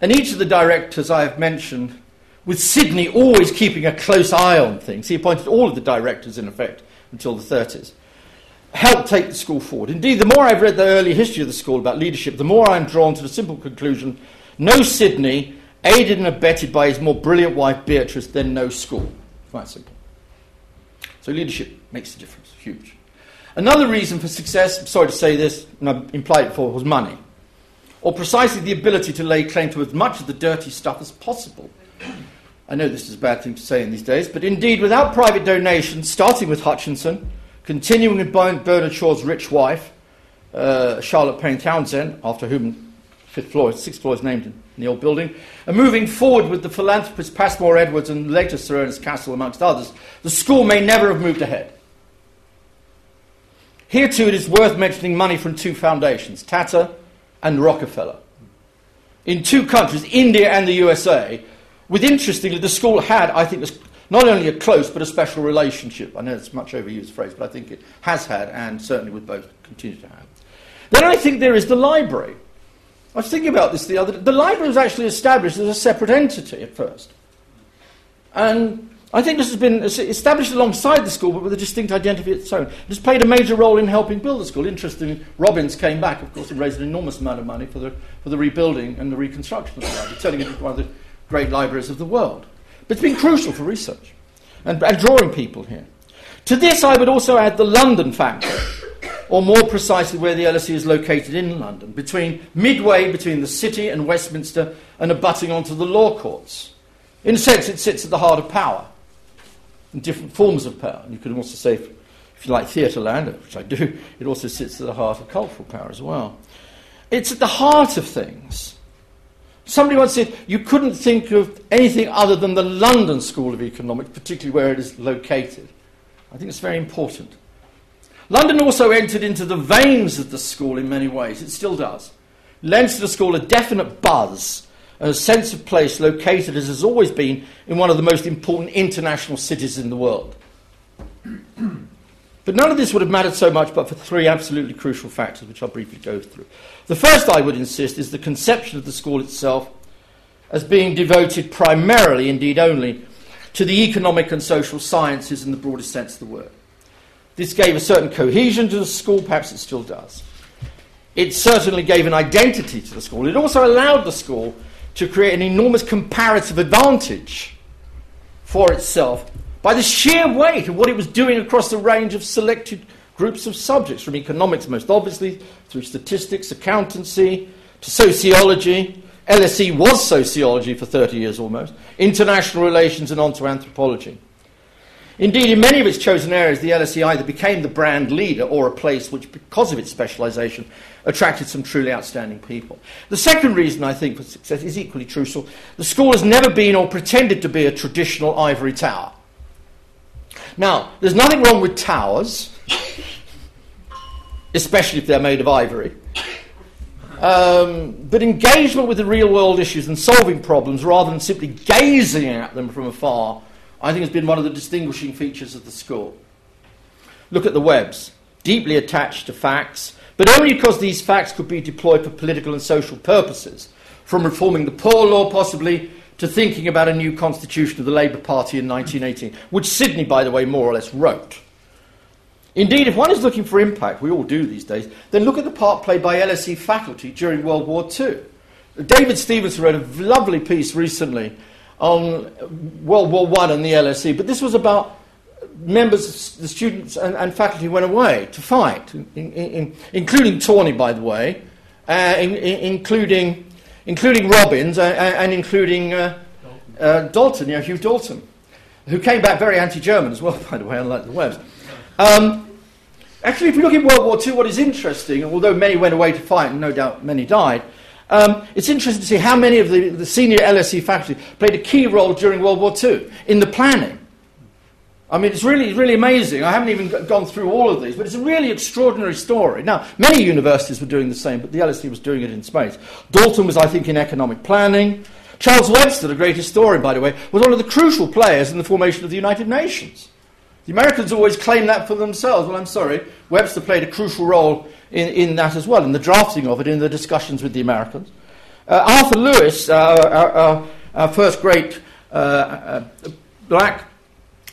And 0.01 0.11
each 0.11 0.33
of 0.33 0.39
the 0.39 0.45
directors 0.45 1.09
I 1.09 1.21
have 1.21 1.39
mentioned, 1.39 1.97
with 2.45 2.59
Sidney 2.59 3.07
always 3.07 3.49
keeping 3.49 3.85
a 3.85 3.95
close 3.95 4.33
eye 4.33 4.59
on 4.59 4.79
things, 4.79 5.07
he 5.07 5.15
appointed 5.15 5.47
all 5.47 5.69
of 5.69 5.75
the 5.75 5.81
directors, 5.81 6.37
in 6.37 6.49
effect, 6.49 6.83
until 7.13 7.35
the 7.35 7.43
30s, 7.43 7.93
helped 8.73 9.07
take 9.07 9.27
the 9.27 9.33
school 9.33 9.59
forward. 9.59 9.89
Indeed, 9.89 10.19
the 10.19 10.25
more 10.25 10.43
I've 10.43 10.61
read 10.61 10.77
the 10.77 10.83
early 10.83 11.13
history 11.13 11.41
of 11.41 11.47
the 11.47 11.53
school 11.53 11.79
about 11.79 11.99
leadership, 11.99 12.37
the 12.37 12.43
more 12.43 12.69
I'm 12.69 12.85
drawn 12.85 13.13
to 13.13 13.21
the 13.21 13.29
simple 13.29 13.57
conclusion 13.57 14.17
no 14.57 14.81
Sidney, 14.83 15.55
aided 15.83 16.17
and 16.19 16.27
abetted 16.27 16.71
by 16.71 16.87
his 16.87 16.99
more 16.99 17.15
brilliant 17.15 17.55
wife 17.55 17.85
Beatrice, 17.85 18.27
then 18.27 18.53
no 18.53 18.69
school. 18.69 19.11
Quite 19.51 19.67
simple. 19.67 19.93
So 21.21 21.31
leadership 21.31 21.71
makes 21.91 22.15
a 22.15 22.19
difference, 22.19 22.51
huge. 22.59 22.95
Another 23.55 23.87
reason 23.87 24.19
for 24.19 24.27
success, 24.27 24.79
I'm 24.79 24.87
sorry 24.87 25.07
to 25.07 25.13
say 25.13 25.35
this, 25.35 25.65
and 25.79 25.89
I 25.89 26.03
implied 26.13 26.45
it 26.45 26.49
before, 26.49 26.71
was 26.71 26.83
money. 26.83 27.17
Or 28.01 28.13
precisely 28.13 28.61
the 28.61 28.73
ability 28.73 29.13
to 29.13 29.23
lay 29.23 29.43
claim 29.43 29.69
to 29.71 29.81
as 29.81 29.93
much 29.93 30.19
of 30.19 30.27
the 30.27 30.33
dirty 30.33 30.69
stuff 30.69 31.01
as 31.01 31.11
possible. 31.11 31.69
I 32.67 32.75
know 32.75 32.89
this 32.89 33.07
is 33.07 33.15
a 33.15 33.19
bad 33.19 33.43
thing 33.43 33.55
to 33.55 33.61
say 33.61 33.83
in 33.83 33.91
these 33.91 34.01
days, 34.01 34.27
but 34.27 34.43
indeed, 34.43 34.81
without 34.81 35.13
private 35.13 35.45
donations, 35.45 36.09
starting 36.09 36.49
with 36.49 36.61
Hutchinson, 36.61 37.29
continuing 37.63 38.17
with 38.17 38.31
Bernard 38.31 38.93
Shaw's 38.93 39.23
rich 39.23 39.51
wife, 39.51 39.91
uh, 40.53 41.01
Charlotte 41.01 41.39
Payne 41.39 41.57
Townshend, 41.57 42.19
after 42.23 42.47
whom 42.47 42.93
fifth 43.27 43.51
floor, 43.51 43.71
sixth 43.73 44.01
floor 44.01 44.13
is 44.13 44.21
named 44.21 44.45
in 44.45 44.53
the 44.77 44.87
old 44.87 44.99
building, 44.99 45.33
and 45.65 45.75
moving 45.75 46.05
forward 46.05 46.49
with 46.49 46.61
the 46.61 46.69
philanthropist 46.69 47.33
Passmore 47.33 47.77
Edwards 47.77 48.09
and 48.09 48.31
later 48.31 48.57
Sir 48.57 48.83
Ernest 48.83 49.01
Cassel, 49.01 49.33
amongst 49.33 49.61
others, 49.61 49.91
the 50.21 50.29
school 50.29 50.63
may 50.63 50.85
never 50.85 51.07
have 51.07 51.21
moved 51.21 51.41
ahead. 51.41 51.73
Here, 53.87 54.07
too, 54.07 54.27
it 54.27 54.33
is 54.33 54.49
worth 54.49 54.77
mentioning 54.77 55.15
money 55.15 55.37
from 55.37 55.55
two 55.55 55.73
foundations, 55.73 56.43
Tata 56.43 56.91
and 57.41 57.59
Rockefeller. 57.59 58.17
In 59.25 59.43
two 59.43 59.65
countries, 59.65 60.03
India 60.05 60.51
and 60.51 60.67
the 60.67 60.73
USA, 60.73 61.43
with 61.89 62.03
interestingly, 62.03 62.57
the 62.57 62.69
school 62.69 62.99
had, 62.99 63.29
I 63.29 63.45
think, 63.45 63.69
not 64.13 64.27
only 64.27 64.47
a 64.47 64.53
close 64.53 64.91
but 64.91 65.01
a 65.01 65.05
special 65.05 65.43
relationship. 65.43 66.15
I 66.15 66.21
know 66.21 66.35
it's 66.35 66.53
a 66.53 66.55
much 66.55 66.73
overused 66.73 67.09
phrase, 67.09 67.33
but 67.33 67.49
I 67.49 67.51
think 67.51 67.71
it 67.71 67.81
has 68.01 68.27
had, 68.27 68.47
and 68.49 68.79
certainly 68.79 69.11
would 69.11 69.25
both 69.25 69.49
continue 69.63 69.97
to 69.97 70.07
have. 70.07 70.25
Then 70.91 71.03
I 71.03 71.15
think 71.15 71.39
there 71.39 71.55
is 71.55 71.65
the 71.65 71.75
library. 71.75 72.35
I 73.15 73.19
was 73.19 73.29
thinking 73.29 73.49
about 73.49 73.71
this 73.71 73.87
the 73.87 73.97
other 73.97 74.13
day. 74.13 74.19
The 74.19 74.31
library 74.31 74.67
was 74.67 74.77
actually 74.77 75.07
established 75.07 75.57
as 75.57 75.67
a 75.67 75.73
separate 75.73 76.11
entity 76.11 76.61
at 76.61 76.75
first. 76.75 77.11
And 78.35 78.91
I 79.11 79.23
think 79.23 79.39
this 79.39 79.49
has 79.49 79.57
been 79.57 79.81
established 79.83 80.53
alongside 80.53 81.05
the 81.05 81.11
school, 81.11 81.33
but 81.33 81.41
with 81.41 81.53
a 81.53 81.57
distinct 81.57 81.91
identity 81.91 82.31
of 82.31 82.37
its 82.39 82.53
own. 82.53 82.67
It 82.67 82.73
has 82.89 82.99
played 82.99 83.23
a 83.23 83.27
major 83.27 83.55
role 83.55 83.79
in 83.79 83.87
helping 83.87 84.19
build 84.19 84.41
the 84.41 84.45
school. 84.45 84.67
Interestingly, 84.67 85.25
Robbins 85.39 85.75
came 85.75 85.99
back, 85.99 86.21
of 86.21 86.31
course, 86.33 86.51
and 86.51 86.59
raised 86.59 86.77
an 86.77 86.87
enormous 86.87 87.19
amount 87.19 87.39
of 87.39 87.47
money 87.47 87.65
for 87.65 87.79
the, 87.79 87.91
for 88.21 88.29
the 88.29 88.37
rebuilding 88.37 88.97
and 88.99 89.11
the 89.11 89.17
reconstruction 89.17 89.83
of 89.83 89.89
the 89.89 89.95
library, 89.95 90.19
turning 90.19 90.41
it 90.41 90.47
into 90.47 90.63
one 90.63 90.71
of 90.71 90.77
the 90.77 90.87
great 91.29 91.49
libraries 91.49 91.89
of 91.89 91.97
the 91.97 92.05
world. 92.05 92.45
But 92.87 92.97
it's 92.97 93.01
been 93.01 93.15
crucial 93.15 93.53
for 93.53 93.63
research 93.63 94.13
and, 94.65 94.81
and 94.83 94.97
drawing 94.97 95.31
people 95.31 95.63
here. 95.63 95.85
To 96.45 96.55
this, 96.55 96.83
I 96.83 96.97
would 96.97 97.09
also 97.09 97.37
add 97.37 97.57
the 97.57 97.63
London 97.65 98.11
factor 98.11 98.49
or 99.29 99.41
more 99.41 99.63
precisely 99.63 100.19
where 100.19 100.35
the 100.35 100.43
LSE 100.43 100.73
is 100.75 100.85
located 100.85 101.33
in 101.33 101.59
London, 101.59 101.91
between 101.91 102.45
midway 102.53 103.11
between 103.11 103.41
the 103.41 103.47
city 103.47 103.89
and 103.89 104.05
Westminster 104.05 104.75
and 104.99 105.11
abutting 105.11 105.51
onto 105.51 105.73
the 105.73 105.85
law 105.85 106.19
courts. 106.19 106.73
In 107.23 107.35
a 107.35 107.37
sense, 107.39 107.69
it 107.69 107.79
sits 107.79 108.03
at 108.03 108.11
the 108.11 108.17
heart 108.17 108.37
of 108.37 108.49
power, 108.49 108.85
and 109.93 110.03
different 110.03 110.33
forms 110.33 110.65
of 110.65 110.79
power. 110.79 111.03
You 111.09 111.17
could 111.17 111.31
also 111.31 111.55
say, 111.55 111.75
if 111.75 112.45
you 112.45 112.51
like 112.51 112.67
Theatreland, 112.67 113.41
which 113.41 113.55
I 113.55 113.63
do, 113.63 113.97
it 114.19 114.27
also 114.27 114.47
sits 114.47 114.79
at 114.81 114.87
the 114.87 114.93
heart 114.93 115.19
of 115.19 115.29
cultural 115.29 115.65
power 115.65 115.89
as 115.89 116.01
well. 116.01 116.37
It's 117.09 117.31
at 117.31 117.39
the 117.39 117.47
heart 117.47 117.97
of 117.97 118.05
things. 118.05 118.77
Somebody 119.65 119.97
once 119.97 120.13
said 120.13 120.35
you 120.47 120.59
couldn't 120.59 120.93
think 120.93 121.31
of 121.31 121.61
anything 121.71 122.09
other 122.09 122.35
than 122.35 122.53
the 122.53 122.63
London 122.63 123.21
School 123.21 123.53
of 123.53 123.61
Economics, 123.61 124.09
particularly 124.09 124.53
where 124.53 124.71
it 124.71 124.79
is 124.79 124.99
located. 124.99 125.69
I 126.31 126.37
think 126.37 126.49
it's 126.49 126.59
very 126.59 126.77
important. 126.77 127.37
London 128.29 128.59
also 128.61 128.91
entered 128.91 129.23
into 129.23 129.45
the 129.45 129.55
veins 129.55 130.19
of 130.19 130.31
the 130.31 130.37
school 130.37 130.77
in 130.77 130.89
many 130.89 131.07
ways. 131.07 131.41
It 131.41 131.49
still 131.49 131.75
does. 131.75 132.11
Lends 132.61 132.95
to 132.95 133.01
the 133.01 133.07
school 133.07 133.35
a 133.35 133.39
definite 133.39 134.01
buzz, 134.01 134.67
a 134.99 135.13
sense 135.13 135.53
of 135.53 135.65
place 135.65 135.99
located 135.99 136.55
as 136.55 136.67
has 136.67 136.83
always 136.83 137.11
been 137.11 137.45
in 137.67 137.77
one 137.77 137.89
of 137.89 137.97
the 137.97 138.03
most 138.03 138.25
important 138.25 138.71
international 138.71 139.37
cities 139.37 139.77
in 139.77 139.89
the 139.89 139.97
world. 139.97 140.35
But 142.45 142.55
none 142.55 142.71
of 142.71 142.77
this 142.77 142.93
would 142.93 143.01
have 143.01 143.09
mattered 143.09 143.33
so 143.33 143.49
much 143.49 143.73
but 143.73 143.87
for 143.87 143.95
three 143.95 144.27
absolutely 144.27 144.73
crucial 144.73 145.09
factors, 145.09 145.47
which 145.47 145.63
I'll 145.63 145.69
briefly 145.69 145.99
go 145.99 146.19
through. 146.19 146.45
The 146.87 146.95
first, 146.95 147.29
I 147.29 147.41
would 147.41 147.55
insist, 147.55 147.97
is 147.97 148.11
the 148.11 148.17
conception 148.17 148.77
of 148.77 148.85
the 148.85 148.91
school 148.91 149.21
itself 149.21 149.69
as 150.51 150.63
being 150.63 150.93
devoted 150.93 151.51
primarily, 151.51 152.29
indeed 152.29 152.59
only, 152.59 153.05
to 153.53 153.65
the 153.65 153.83
economic 153.83 154.31
and 154.31 154.41
social 154.41 154.79
sciences 154.79 155.43
in 155.45 155.51
the 155.51 155.57
broadest 155.57 155.91
sense 155.91 156.13
of 156.13 156.19
the 156.19 156.33
word. 156.33 156.51
This 157.35 157.53
gave 157.53 157.75
a 157.75 157.79
certain 157.79 158.09
cohesion 158.09 158.69
to 158.69 158.79
the 158.79 158.85
school, 158.85 159.21
perhaps 159.21 159.51
it 159.51 159.57
still 159.57 159.83
does. 159.83 160.21
It 161.15 161.33
certainly 161.33 161.83
gave 161.83 162.05
an 162.05 162.13
identity 162.13 162.81
to 162.81 162.93
the 162.93 163.01
school. 163.01 163.27
It 163.27 163.37
also 163.37 163.65
allowed 163.65 164.03
the 164.03 164.11
school 164.11 164.53
to 164.95 165.07
create 165.07 165.33
an 165.33 165.41
enormous 165.41 165.83
comparative 165.83 166.57
advantage 166.57 167.55
for 168.43 168.71
itself 168.71 169.31
by 169.63 169.73
the 169.73 169.81
sheer 169.81 170.31
weight 170.31 170.67
of 170.67 170.75
what 170.75 170.89
it 170.89 170.95
was 170.95 171.07
doing 171.07 171.39
across 171.39 171.71
a 171.71 171.77
range 171.77 172.13
of 172.13 172.23
selected 172.23 172.85
groups 173.15 173.47
of 173.47 173.55
subjects, 173.55 174.03
from 174.03 174.15
economics, 174.15 174.67
most 174.67 174.89
obviously, 174.89 175.39
through 175.69 175.81
statistics, 175.81 176.51
accountancy, 176.51 177.49
to 177.81 177.89
sociology. 177.89 179.01
LSE 179.27 179.75
was 179.77 180.05
sociology 180.05 180.73
for 180.73 180.85
30 180.85 181.17
years 181.17 181.39
almost, 181.39 181.73
international 181.97 182.65
relations, 182.65 183.09
and 183.09 183.21
on 183.21 183.31
to 183.31 183.47
anthropology. 183.47 184.19
Indeed, 185.17 185.51
in 185.51 185.61
many 185.61 185.79
of 185.79 185.87
its 185.87 185.97
chosen 185.97 186.33
areas, 186.33 186.59
the 186.59 186.71
LSE 186.71 187.05
either 187.05 187.23
became 187.23 187.61
the 187.61 187.69
brand 187.69 188.11
leader 188.11 188.43
or 188.43 188.67
a 188.67 188.71
place 188.71 189.13
which, 189.13 189.31
because 189.31 189.71
of 189.71 189.79
its 189.79 189.89
specialisation, 189.89 190.65
attracted 191.05 191.47
some 191.47 191.63
truly 191.63 191.93
outstanding 191.93 192.39
people. 192.39 192.79
The 193.07 193.15
second 193.15 193.55
reason 193.55 193.83
I 193.85 193.93
think 193.93 194.17
for 194.17 194.23
success 194.23 194.63
is 194.63 194.77
equally 194.77 195.05
crucial. 195.05 195.47
The 195.77 195.85
school 195.85 196.11
has 196.11 196.23
never 196.23 196.49
been 196.49 196.75
or 196.75 196.89
pretended 196.89 197.41
to 197.43 197.49
be 197.49 197.67
a 197.67 197.71
traditional 197.71 198.37
ivory 198.37 198.73
tower. 198.73 199.13
Now, 200.57 200.91
there's 200.99 201.15
nothing 201.15 201.43
wrong 201.43 201.61
with 201.61 201.75
towers, 201.75 202.57
especially 204.53 204.99
if 204.99 205.07
they're 205.07 205.19
made 205.19 205.41
of 205.41 205.47
ivory. 205.47 205.95
Um, 207.19 207.93
but 208.09 208.21
engagement 208.21 208.87
with 208.87 208.97
the 208.97 209.05
real 209.05 209.31
world 209.31 209.59
issues 209.59 209.87
and 209.87 209.97
solving 209.97 210.41
problems 210.41 210.83
rather 210.83 211.09
than 211.09 211.19
simply 211.19 211.47
gazing 211.47 212.27
at 212.27 212.53
them 212.53 212.69
from 212.69 212.87
afar 212.87 213.41
I 213.83 213.91
think 213.91 213.99
has 213.99 214.09
been 214.09 214.25
one 214.25 214.37
of 214.37 214.45
the 214.45 214.49
distinguishing 214.49 215.11
features 215.11 215.55
of 215.55 215.65
the 215.65 215.71
school. 215.71 216.15
Look 217.31 217.45
at 217.45 217.53
the 217.53 217.59
Webbs, 217.59 218.11
deeply 218.41 218.77
attached 218.77 219.25
to 219.25 219.33
facts, 219.33 219.97
but 220.15 220.29
only 220.39 220.53
because 220.53 220.79
these 220.79 221.01
facts 221.01 221.33
could 221.33 221.49
be 221.49 221.59
deployed 221.59 222.05
for 222.05 222.09
political 222.09 222.53
and 222.53 222.61
social 222.61 222.95
purposes, 222.95 223.67
from 224.05 224.23
reforming 224.23 224.63
the 224.63 224.71
poor 224.71 225.05
law 225.05 225.29
possibly 225.29 225.91
to 226.17 226.27
thinking 226.27 226.67
about 226.67 226.87
a 226.87 226.93
new 226.93 227.15
constitution 227.15 227.79
of 227.79 227.85
the 227.85 227.91
Labour 227.91 228.19
Party 228.19 228.59
in 228.59 228.67
1918, 228.67 229.39
which 229.49 229.67
Sidney, 229.67 230.05
by 230.05 230.23
the 230.23 230.31
way, 230.31 230.45
more 230.45 230.67
or 230.67 230.73
less 230.73 230.93
wrote. 230.93 231.39
Indeed, 232.55 232.87
if 232.87 232.95
one 232.95 233.09
is 233.11 233.23
looking 233.23 233.43
for 233.43 233.59
impact, 233.59 234.01
we 234.01 234.11
all 234.11 234.23
do 234.23 234.45
these 234.45 234.63
days, 234.63 234.87
then 235.11 235.23
look 235.23 235.37
at 235.37 235.43
the 235.43 235.51
part 235.51 235.83
played 235.83 236.03
by 236.03 236.19
LSE 236.19 236.57
faculty 236.57 237.11
during 237.11 237.43
World 237.43 237.67
War 237.67 237.89
II. 237.99 238.17
David 238.85 239.17
Stevenson 239.17 239.63
wrote 239.63 239.75
a 239.75 239.85
lovely 240.01 240.39
piece 240.39 240.75
recently 240.75 241.35
on 241.79 242.31
World 242.85 243.11
War 243.11 243.31
I 243.39 243.51
and 243.51 243.65
the 243.65 243.71
LSE, 243.71 244.15
but 244.15 244.27
this 244.27 244.41
was 244.41 244.53
about 244.53 244.99
members, 245.57 246.35
the 246.37 246.47
students 246.47 246.95
and, 246.97 247.15
and 247.15 247.33
faculty 247.33 247.67
went 247.67 247.85
away 247.85 248.27
to 248.31 248.41
fight, 248.41 248.93
in, 248.93 249.07
in, 249.15 249.75
including 249.91 250.39
Tawney, 250.39 250.71
by 250.71 250.93
the 250.93 251.01
way, 251.01 251.41
uh, 251.87 252.15
in, 252.17 252.35
including, 252.35 253.45
including 253.85 254.29
Robbins 254.29 254.77
uh, 254.77 254.83
and 254.83 255.33
including 255.33 255.93
uh, 255.93 256.19
uh, 256.79 257.07
Dalton, 257.09 257.49
you 257.49 257.55
know, 257.55 257.61
Hugh 257.61 257.77
Dalton, 257.77 258.25
who 258.87 258.99
came 258.99 259.21
back 259.21 259.39
very 259.39 259.59
anti-German 259.59 260.11
as 260.11 260.21
well, 260.21 260.39
by 260.51 260.57
the 260.57 260.65
way, 260.65 260.77
unlike 260.77 261.05
the 261.05 261.11
Webbs. 261.11 261.37
Um, 261.99 262.49
actually, 263.23 263.49
if 263.49 263.55
you 263.55 263.61
look 263.61 263.73
at 263.73 263.83
World 263.83 264.05
War 264.05 264.19
II, 264.25 264.33
what 264.33 264.47
is 264.47 264.57
interesting, 264.57 265.23
although 265.23 265.53
many 265.53 265.75
went 265.75 265.93
away 265.93 266.11
to 266.11 266.19
fight, 266.19 266.51
and 266.51 266.61
no 266.61 266.71
doubt 266.71 267.05
many 267.05 267.25
died, 267.25 267.63
um, 268.09 268.47
it's 268.53 268.69
interesting 268.69 269.01
to 269.01 269.07
see 269.07 269.17
how 269.17 269.35
many 269.35 269.59
of 269.59 269.69
the, 269.69 269.89
the 269.89 270.05
senior 270.05 270.37
LSE 270.37 270.83
faculty 270.83 271.19
played 271.39 271.55
a 271.55 271.57
key 271.57 271.87
role 271.87 272.13
during 272.13 272.41
World 272.41 272.59
War 272.59 272.73
II 272.81 273.11
in 273.27 273.39
the 273.39 273.47
planning. 273.47 273.97
I 275.13 275.19
mean, 275.19 275.31
it's 275.31 275.43
really, 275.43 275.73
really 275.73 275.93
amazing. 275.93 276.43
I 276.43 276.51
haven't 276.51 276.69
even 276.69 277.05
gone 277.05 277.27
through 277.27 277.51
all 277.51 277.69
of 277.69 277.83
these, 277.83 277.95
but 277.95 278.07
it's 278.07 278.15
a 278.15 278.23
really 278.23 278.49
extraordinary 278.49 279.13
story. 279.13 279.61
Now, 279.61 279.85
many 279.99 280.23
universities 280.23 280.81
were 280.81 280.87
doing 280.87 281.07
the 281.07 281.13
same, 281.13 281.39
but 281.39 281.51
the 281.51 281.59
LSE 281.59 281.87
was 281.87 281.99
doing 281.99 282.23
it 282.23 282.31
in 282.31 282.41
space. 282.41 282.79
Dalton 283.11 283.45
was, 283.45 283.55
I 283.55 283.67
think, 283.67 283.87
in 283.87 283.95
economic 283.95 284.41
planning. 284.41 285.05
Charles 285.37 285.69
Webster, 285.69 286.07
the 286.07 286.15
great 286.15 286.35
historian, 286.35 286.81
by 286.81 286.95
the 286.95 286.99
way, 286.99 287.15
was 287.31 287.43
one 287.43 287.51
of 287.51 287.59
the 287.59 287.63
crucial 287.63 288.07
players 288.07 288.51
in 288.51 288.57
the 288.57 288.63
formation 288.63 289.03
of 289.03 289.11
the 289.11 289.15
United 289.15 289.47
Nations. 289.47 290.09
The 290.65 290.71
Americans 290.71 291.11
always 291.11 291.37
claim 291.37 291.67
that 291.67 291.87
for 291.87 291.93
themselves. 291.93 292.47
Well, 292.47 292.57
I'm 292.57 292.65
sorry, 292.65 293.05
Webster 293.29 293.61
played 293.61 293.83
a 293.83 293.91
crucial 293.91 294.25
role 294.25 294.67
in, 294.89 295.09
in 295.09 295.35
that 295.35 295.55
as 295.55 295.67
well, 295.67 295.83
in 295.83 295.91
the 295.91 295.99
drafting 295.99 296.47
of 296.47 296.59
it, 296.59 296.67
in 296.67 296.79
the 296.79 296.89
discussions 296.89 297.43
with 297.43 297.53
the 297.53 297.61
Americans. 297.61 298.09
Uh, 298.67 299.03
Arthur 299.03 299.19
Lewis, 299.19 299.69
uh, 299.69 299.75
our, 299.75 300.31
our, 300.31 300.67
our, 300.95 301.07
first 301.13 301.39
great 301.39 301.79
uh, 302.11 302.15
uh, 302.15 302.83
black 303.47 303.83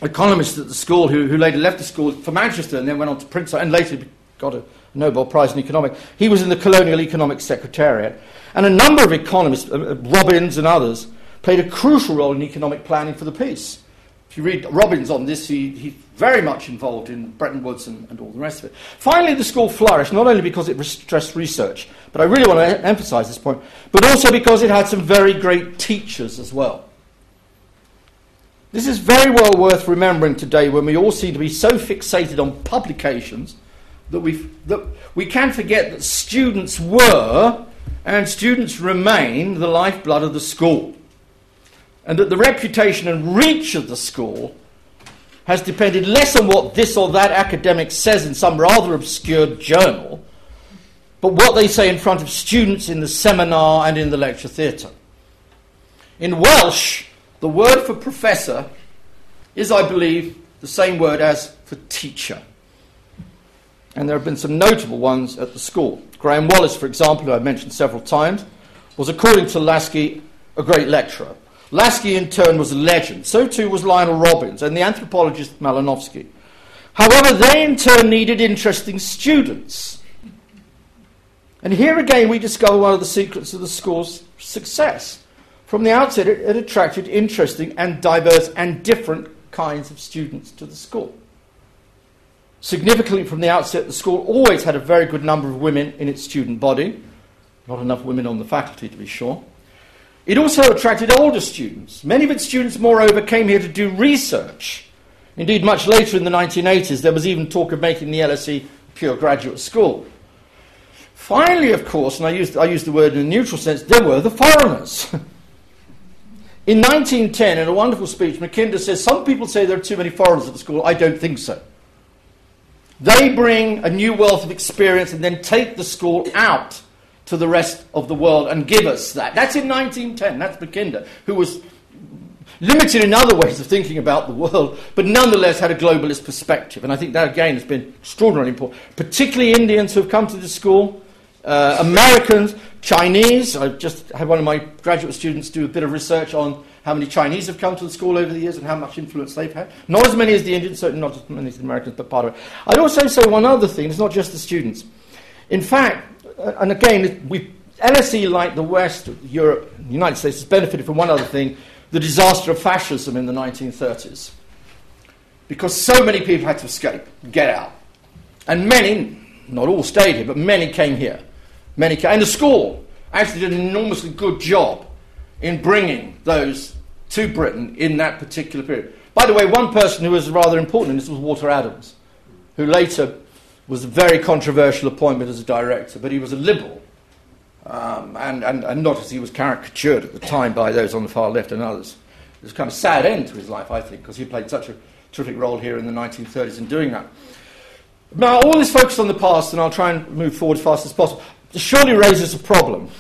economist 0.03 0.59
at 0.59 0.69
the 0.69 0.75
school, 0.75 1.09
who, 1.09 1.27
who 1.27 1.37
later 1.37 1.59
left 1.59 1.79
the 1.79 1.85
school 1.85 2.13
for 2.13 2.33
Manchester 2.33 2.79
and 2.79 2.89
then 2.89 2.99
went 2.99 3.11
on 3.11 3.19
to 3.19 3.27
Princeton 3.27 3.61
and 3.61 3.73
later 3.73 3.99
got 4.39 4.55
a 4.55 4.63
Nobel 4.95 5.27
Prize 5.27 5.53
in 5.53 5.59
economics, 5.59 6.01
he 6.17 6.29
was 6.29 6.43
in 6.43 6.49
the 6.49 6.57
Colonial 6.57 7.01
Economic 7.01 7.41
Secretariat. 7.41 8.21
And 8.55 8.67
a 8.67 8.71
number 8.71 9.05
of 9.05 9.13
economists, 9.13 9.71
uh, 9.71 9.75
uh, 9.75 9.95
Robbins 9.95 10.59
and 10.59 10.67
others, 10.67 11.07
played 11.43 11.61
a 11.61 11.71
crucial 11.71 12.17
role 12.17 12.33
in 12.33 12.43
economic 12.43 12.85
planning 12.85 13.15
for 13.15 13.25
the 13.25 13.33
peace. 13.33 13.83
If 14.29 14.37
you 14.37 14.43
read 14.43 14.67
Robbins 14.71 15.11
on 15.11 15.25
this, 15.25 15.49
he, 15.49 15.71
he's 15.71 15.95
very 16.17 16.43
much 16.43 16.69
involved 16.69 17.11
in 17.11 17.31
Bretton 17.33 17.63
Woods 17.63 17.87
and, 17.87 18.09
and, 18.11 18.21
all 18.21 18.31
the 18.31 18.39
rest 18.39 18.61
of 18.61 18.67
it. 18.67 18.77
Finally, 18.99 19.35
the 19.35 19.45
school 19.45 19.69
flourished, 19.69 20.13
not 20.13 20.27
only 20.27 20.43
because 20.43 20.69
it 20.69 20.83
stressed 20.85 21.35
research, 21.35 21.89
but 22.13 22.21
I 22.21 22.25
really 22.25 22.47
want 22.47 22.61
to 22.61 22.87
emphasize 22.87 23.27
this 23.27 23.39
point, 23.39 23.61
but 23.91 24.05
also 24.05 24.31
because 24.31 24.63
it 24.63 24.71
had 24.71 24.87
some 24.87 25.03
very 25.03 25.33
great 25.33 25.79
teachers 25.79 26.39
as 26.39 26.53
well. 26.53 26.89
This 28.73 28.87
is 28.87 28.99
very 28.99 29.33
well 29.33 29.53
worth 29.57 29.89
remembering 29.89 30.37
today 30.37 30.68
when 30.68 30.85
we 30.85 30.97
all 30.97 31.11
seem 31.11 31.33
to 31.33 31.41
be 31.41 31.49
so 31.49 31.71
fixated 31.71 32.39
on 32.39 32.62
publications 32.62 33.57
that, 34.11 34.21
we 34.21 34.49
that 34.66 34.87
we 35.16 35.27
can 35.27 35.53
forget 35.53 35.91
that 35.91 36.05
students 36.05 36.79
were 36.79 37.66
and 38.05 38.29
students 38.29 38.79
remain 38.79 39.59
the 39.59 39.66
lifeblood 39.66 40.23
of 40.23 40.35
the 40.35 40.41
school. 40.41 40.95
And 42.07 42.18
that 42.18 42.31
the 42.31 42.37
reputation 42.37 43.09
and 43.09 43.37
reach 43.37 43.75
of 43.75 43.89
the 43.89 43.97
school 43.97 44.55
has 45.45 45.61
depended 45.62 46.07
less 46.07 46.37
on 46.37 46.47
what 46.47 46.75
this 46.75 46.97
or 46.97 47.09
that 47.11 47.33
academic 47.33 47.91
says 47.91 48.25
in 48.25 48.35
some 48.35 48.57
rather 48.57 48.95
obscure 48.95 49.49
journal, 49.57 50.25
but 51.21 51.33
what 51.33 51.57
they 51.57 51.66
say 51.66 51.89
in 51.89 51.99
front 51.99 52.23
of 52.23 52.31
students 52.31 52.89
in 52.89 53.01
the 53.01 53.09
seminar 53.09 53.89
and 53.89 53.99
in 53.99 54.11
the 54.11 54.16
lecture 54.16 54.49
theatre. 54.49 54.91
In 56.21 56.39
Welsh, 56.39 57.10
the 57.41 57.49
word 57.49 57.82
for 57.86 57.95
professor 57.95 58.68
is, 59.55 59.72
I 59.72 59.86
believe, 59.86 60.36
the 60.61 60.68
same 60.68 60.99
word 60.99 61.20
as 61.20 61.55
for 61.64 61.76
teacher. 61.88 62.41
And 63.97 64.09
there 64.09 64.16
have 64.16 64.24
been 64.24 64.36
some 64.36 64.59
notable 64.59 64.99
ones 64.99 65.38
at 65.38 65.53
the 65.53 65.59
school. 65.59 66.03
Graham 66.18 66.49
Wallas, 66.49 66.76
for 66.76 66.86
example, 66.86 67.24
who 67.24 67.32
I've 67.32 67.43
mentioned 67.43 67.72
several 67.72 68.01
times, 68.01 68.45
was, 68.97 69.09
according 69.09 69.47
to 69.49 69.59
Laski, 69.59 70.22
a 70.57 70.62
great 70.62 70.88
lecturer. 70.88 71.34
Laski, 71.70 72.16
in 72.16 72.28
turn, 72.28 72.59
was 72.59 72.72
a 72.72 72.76
legend. 72.76 73.26
So 73.26 73.49
too 73.49 73.70
was 73.70 73.84
Lionel 73.84 74.18
Robbins 74.18 74.62
and 74.62 74.76
the 74.76 74.82
anthropologist 74.82 75.61
Malinowski. 75.61 76.26
However, 76.93 77.34
they 77.34 77.64
in 77.64 77.76
turn 77.76 78.11
needed 78.11 78.41
interesting 78.41 78.99
students. 78.99 80.03
And 81.62 81.72
here 81.72 81.99
again, 81.99 82.28
we 82.28 82.38
discover 82.38 82.76
one 82.76 82.95
of 82.95 83.01
the 83.01 83.07
secrets 83.07 83.55
of 83.55 83.61
the 83.61 83.68
school's 83.68 84.24
success. 84.38 85.22
From 85.71 85.85
the 85.85 85.93
outset, 85.93 86.27
it, 86.27 86.41
it 86.41 86.57
attracted 86.57 87.07
interesting 87.07 87.75
and 87.79 88.03
diverse 88.03 88.49
and 88.57 88.83
different 88.83 89.29
kinds 89.53 89.93
of 89.93 90.01
students 90.01 90.51
to 90.51 90.66
the 90.66 90.75
school. 90.75 91.14
Significantly, 92.61 93.23
from 93.23 93.39
the 93.39 93.51
outset, 93.51 93.87
the 93.87 93.93
school 93.93 94.27
always 94.27 94.64
had 94.64 94.75
a 94.75 94.81
very 94.81 95.07
good 95.07 95.23
number 95.23 95.47
of 95.47 95.61
women 95.61 95.93
in 96.01 96.09
its 96.09 96.25
student 96.25 96.59
body. 96.59 97.01
Not 97.68 97.79
enough 97.79 98.03
women 98.03 98.27
on 98.27 98.41
the 98.41 98.45
faculty, 98.45 98.89
to 98.89 98.97
be 98.97 99.07
sure. 99.07 99.45
It 100.27 100.39
also 100.39 100.73
attracted 100.73 101.16
older 101.16 101.41
students. 101.41 102.03
Many 102.03 102.25
of 102.25 102.33
its 102.33 102.45
students, 102.45 102.77
moreover, 102.77 103.23
came 103.23 103.47
here 103.47 103.61
to 103.61 103.68
do 103.68 103.91
research. 103.91 104.87
Indeed, 105.37 105.62
much 105.62 105.87
later 105.87 106.16
in 106.16 106.25
the 106.25 106.33
1980s, 106.33 107.01
there 107.01 107.12
was 107.12 107.29
even 107.29 107.49
talk 107.49 107.71
of 107.71 107.81
making 107.81 108.11
the 108.11 108.18
LSE 108.18 108.64
a 108.64 108.93
pure 108.97 109.16
graduate 109.16 109.61
school. 109.61 110.05
Finally, 111.14 111.71
of 111.71 111.87
course, 111.87 112.18
and 112.18 112.27
I 112.27 112.31
used, 112.31 112.57
I 112.57 112.64
used 112.64 112.87
the 112.87 112.93
word 112.93 113.12
in 113.12 113.21
a 113.21 113.23
neutral 113.23 113.57
sense, 113.57 113.85
there 113.85 114.03
were 114.03 114.21
the 114.21 114.33
foreigners. 114.33 115.14
in 116.71 116.79
1910, 116.79 117.59
in 117.59 117.66
a 117.66 117.73
wonderful 117.73 118.07
speech, 118.07 118.37
Mackinder 118.37 118.79
says, 118.79 119.03
Some 119.03 119.25
people 119.25 119.49
say 119.49 119.66
there 119.66 119.77
are 119.77 119.83
too 119.83 119.97
many 119.97 120.09
foreigners 120.09 120.47
at 120.47 120.53
the 120.53 120.59
school. 120.61 120.87
I 120.87 120.95
don't 120.95 121.18
think 121.18 121.39
so. 121.39 121.61
They 123.01 123.35
bring 123.35 123.83
a 123.83 123.91
new 123.91 124.12
wealth 124.12 124.45
of 124.45 124.53
experience 124.53 125.12
and 125.12 125.25
then 125.25 125.43
take 125.43 125.77
the 125.77 125.83
school 125.83 126.29
out 126.33 126.81
to 127.27 127.37
the 127.37 127.49
rest 127.49 127.85
of 127.93 128.07
the 128.07 128.14
world 128.14 128.47
and 128.47 128.68
give 128.68 128.87
us 128.87 129.14
that. 129.14 129.35
That's 129.35 129.57
in 129.57 129.66
1910. 129.66 130.39
That's 130.39 130.59
Mackinder, 130.59 131.09
who 131.27 131.35
was 131.35 131.61
limited 132.61 133.03
in 133.03 133.14
other 133.14 133.35
ways 133.35 133.59
of 133.59 133.66
thinking 133.66 133.99
about 133.99 134.29
the 134.29 134.35
world, 134.35 134.79
but 134.95 135.07
nonetheless 135.07 135.59
had 135.59 135.73
a 135.73 135.75
globalist 135.75 136.25
perspective. 136.25 136.85
And 136.85 136.93
I 136.93 136.97
think 136.97 137.14
that, 137.14 137.33
again, 137.33 137.55
has 137.55 137.64
been 137.64 137.95
extraordinarily 138.01 138.51
important, 138.51 138.81
particularly 138.95 139.55
Indians 139.55 139.93
who 139.93 140.03
have 140.03 140.11
come 140.11 140.29
to 140.29 140.37
the 140.37 140.49
school, 140.49 141.03
uh, 141.45 141.76
Americans, 141.80 142.55
Chinese. 142.80 143.57
I 143.57 143.68
just 143.68 144.09
had 144.11 144.28
one 144.28 144.38
of 144.38 144.45
my 144.45 144.59
graduate 144.82 145.14
students 145.14 145.51
do 145.51 145.64
a 145.64 145.68
bit 145.68 145.82
of 145.82 145.93
research 145.93 146.34
on 146.34 146.64
how 146.84 146.95
many 146.95 147.07
Chinese 147.07 147.47
have 147.47 147.59
come 147.59 147.76
to 147.76 147.84
the 147.84 147.91
school 147.91 148.16
over 148.16 148.32
the 148.32 148.38
years 148.38 148.57
and 148.57 148.66
how 148.66 148.76
much 148.76 148.99
influence 148.99 149.34
they've 149.34 149.53
had. 149.53 149.70
Not 149.88 150.07
as 150.07 150.16
many 150.16 150.32
as 150.32 150.45
the 150.45 150.55
Indians, 150.55 150.78
certainly 150.78 151.01
not 151.01 151.16
as 151.16 151.28
many 151.28 151.49
as 151.49 151.59
the 151.59 151.64
Americans, 151.64 151.97
but 151.97 152.09
part 152.09 152.26
of 152.26 152.34
it. 152.34 152.41
I'd 152.66 152.78
also 152.78 153.07
say 153.07 153.24
one 153.26 153.45
other 153.45 153.68
thing, 153.68 153.91
it's 153.91 153.99
not 153.99 154.12
just 154.12 154.32
the 154.32 154.38
students. 154.38 154.84
In 155.51 155.61
fact, 155.61 156.24
uh, 156.38 156.55
and 156.61 156.72
again, 156.72 157.26
we, 157.28 157.53
LSE, 157.78 158.30
like 158.30 158.55
the 158.55 158.62
West, 158.62 159.09
Europe, 159.24 159.74
the 159.78 159.93
United 159.93 160.16
States, 160.16 160.38
has 160.38 160.45
benefited 160.45 160.86
from 160.86 160.97
one 160.97 161.11
other 161.11 161.24
thing 161.24 161.57
the 161.91 162.01
disaster 162.01 162.51
of 162.51 162.59
fascism 162.59 163.16
in 163.16 163.26
the 163.26 163.32
1930s. 163.32 164.30
Because 165.49 165.74
so 165.74 166.05
many 166.05 166.20
people 166.20 166.47
had 166.47 166.59
to 166.59 166.66
escape, 166.66 167.03
get 167.32 167.51
out. 167.51 167.72
And 168.47 168.68
many, 168.68 169.18
not 169.49 169.68
all 169.68 169.82
stayed 169.82 170.16
here, 170.16 170.24
but 170.24 170.36
many 170.36 170.72
came 170.72 170.97
here. 170.97 171.20
Many 171.81 171.97
came, 171.97 172.11
and 172.11 172.20
the 172.20 172.26
school 172.26 172.85
actually 173.11 173.41
did 173.41 173.55
an 173.55 173.66
enormously 173.66 174.11
good 174.11 174.39
job 174.39 174.85
in 175.41 175.62
bringing 175.62 176.18
those 176.24 176.76
to 177.09 177.26
Britain 177.26 177.74
in 177.78 177.97
that 177.97 178.18
particular 178.18 178.62
period. 178.62 178.93
By 179.14 179.24
the 179.24 179.33
way, 179.33 179.47
one 179.47 179.72
person 179.72 180.05
who 180.05 180.11
was 180.11 180.28
rather 180.28 180.59
important 180.59 180.91
in 180.91 180.97
this 180.99 181.09
was 181.09 181.18
Walter 181.18 181.49
Adams, 181.49 181.95
who 182.57 182.66
later 182.66 183.16
was 183.66 183.85
a 183.85 183.89
very 183.89 184.18
controversial 184.18 184.89
appointment 184.89 185.31
as 185.31 185.41
a 185.41 185.43
director, 185.43 185.99
but 185.99 186.12
he 186.12 186.18
was 186.18 186.35
a 186.35 186.37
liberal, 186.37 186.83
um, 187.64 188.14
and, 188.18 188.45
and, 188.45 188.62
and 188.62 188.83
not 188.83 188.99
as 188.99 189.11
he 189.11 189.18
was 189.18 189.31
caricatured 189.31 190.05
at 190.05 190.12
the 190.12 190.18
time 190.18 190.53
by 190.53 190.72
those 190.72 190.95
on 190.95 191.03
the 191.03 191.09
far 191.09 191.31
left 191.31 191.51
and 191.51 191.62
others. 191.62 191.97
It 192.43 192.43
was 192.43 192.53
kind 192.53 192.68
of 192.68 192.74
a 192.74 192.76
sad 192.76 193.07
end 193.07 193.28
to 193.28 193.35
his 193.37 193.49
life, 193.49 193.70
I 193.70 193.81
think, 193.81 194.03
because 194.03 194.18
he 194.18 194.26
played 194.26 194.51
such 194.51 194.68
a 194.68 194.76
terrific 195.12 195.39
role 195.39 195.57
here 195.57 195.78
in 195.78 195.87
the 195.87 195.93
1930s 195.93 196.59
in 196.59 196.66
doing 196.66 196.91
that. 196.91 197.07
Now, 198.14 198.39
all 198.41 198.59
this 198.59 198.70
focus 198.70 198.99
on 198.99 199.09
the 199.09 199.14
past, 199.14 199.55
and 199.55 199.62
I'll 199.62 199.70
try 199.70 199.93
and 199.93 200.07
move 200.11 200.37
forward 200.37 200.59
as 200.59 200.64
fast 200.64 200.85
as 200.85 200.93
possible, 200.93 201.22
surely 201.59 201.93
raises 201.93 202.35
a 202.35 202.39
problem 202.39 202.91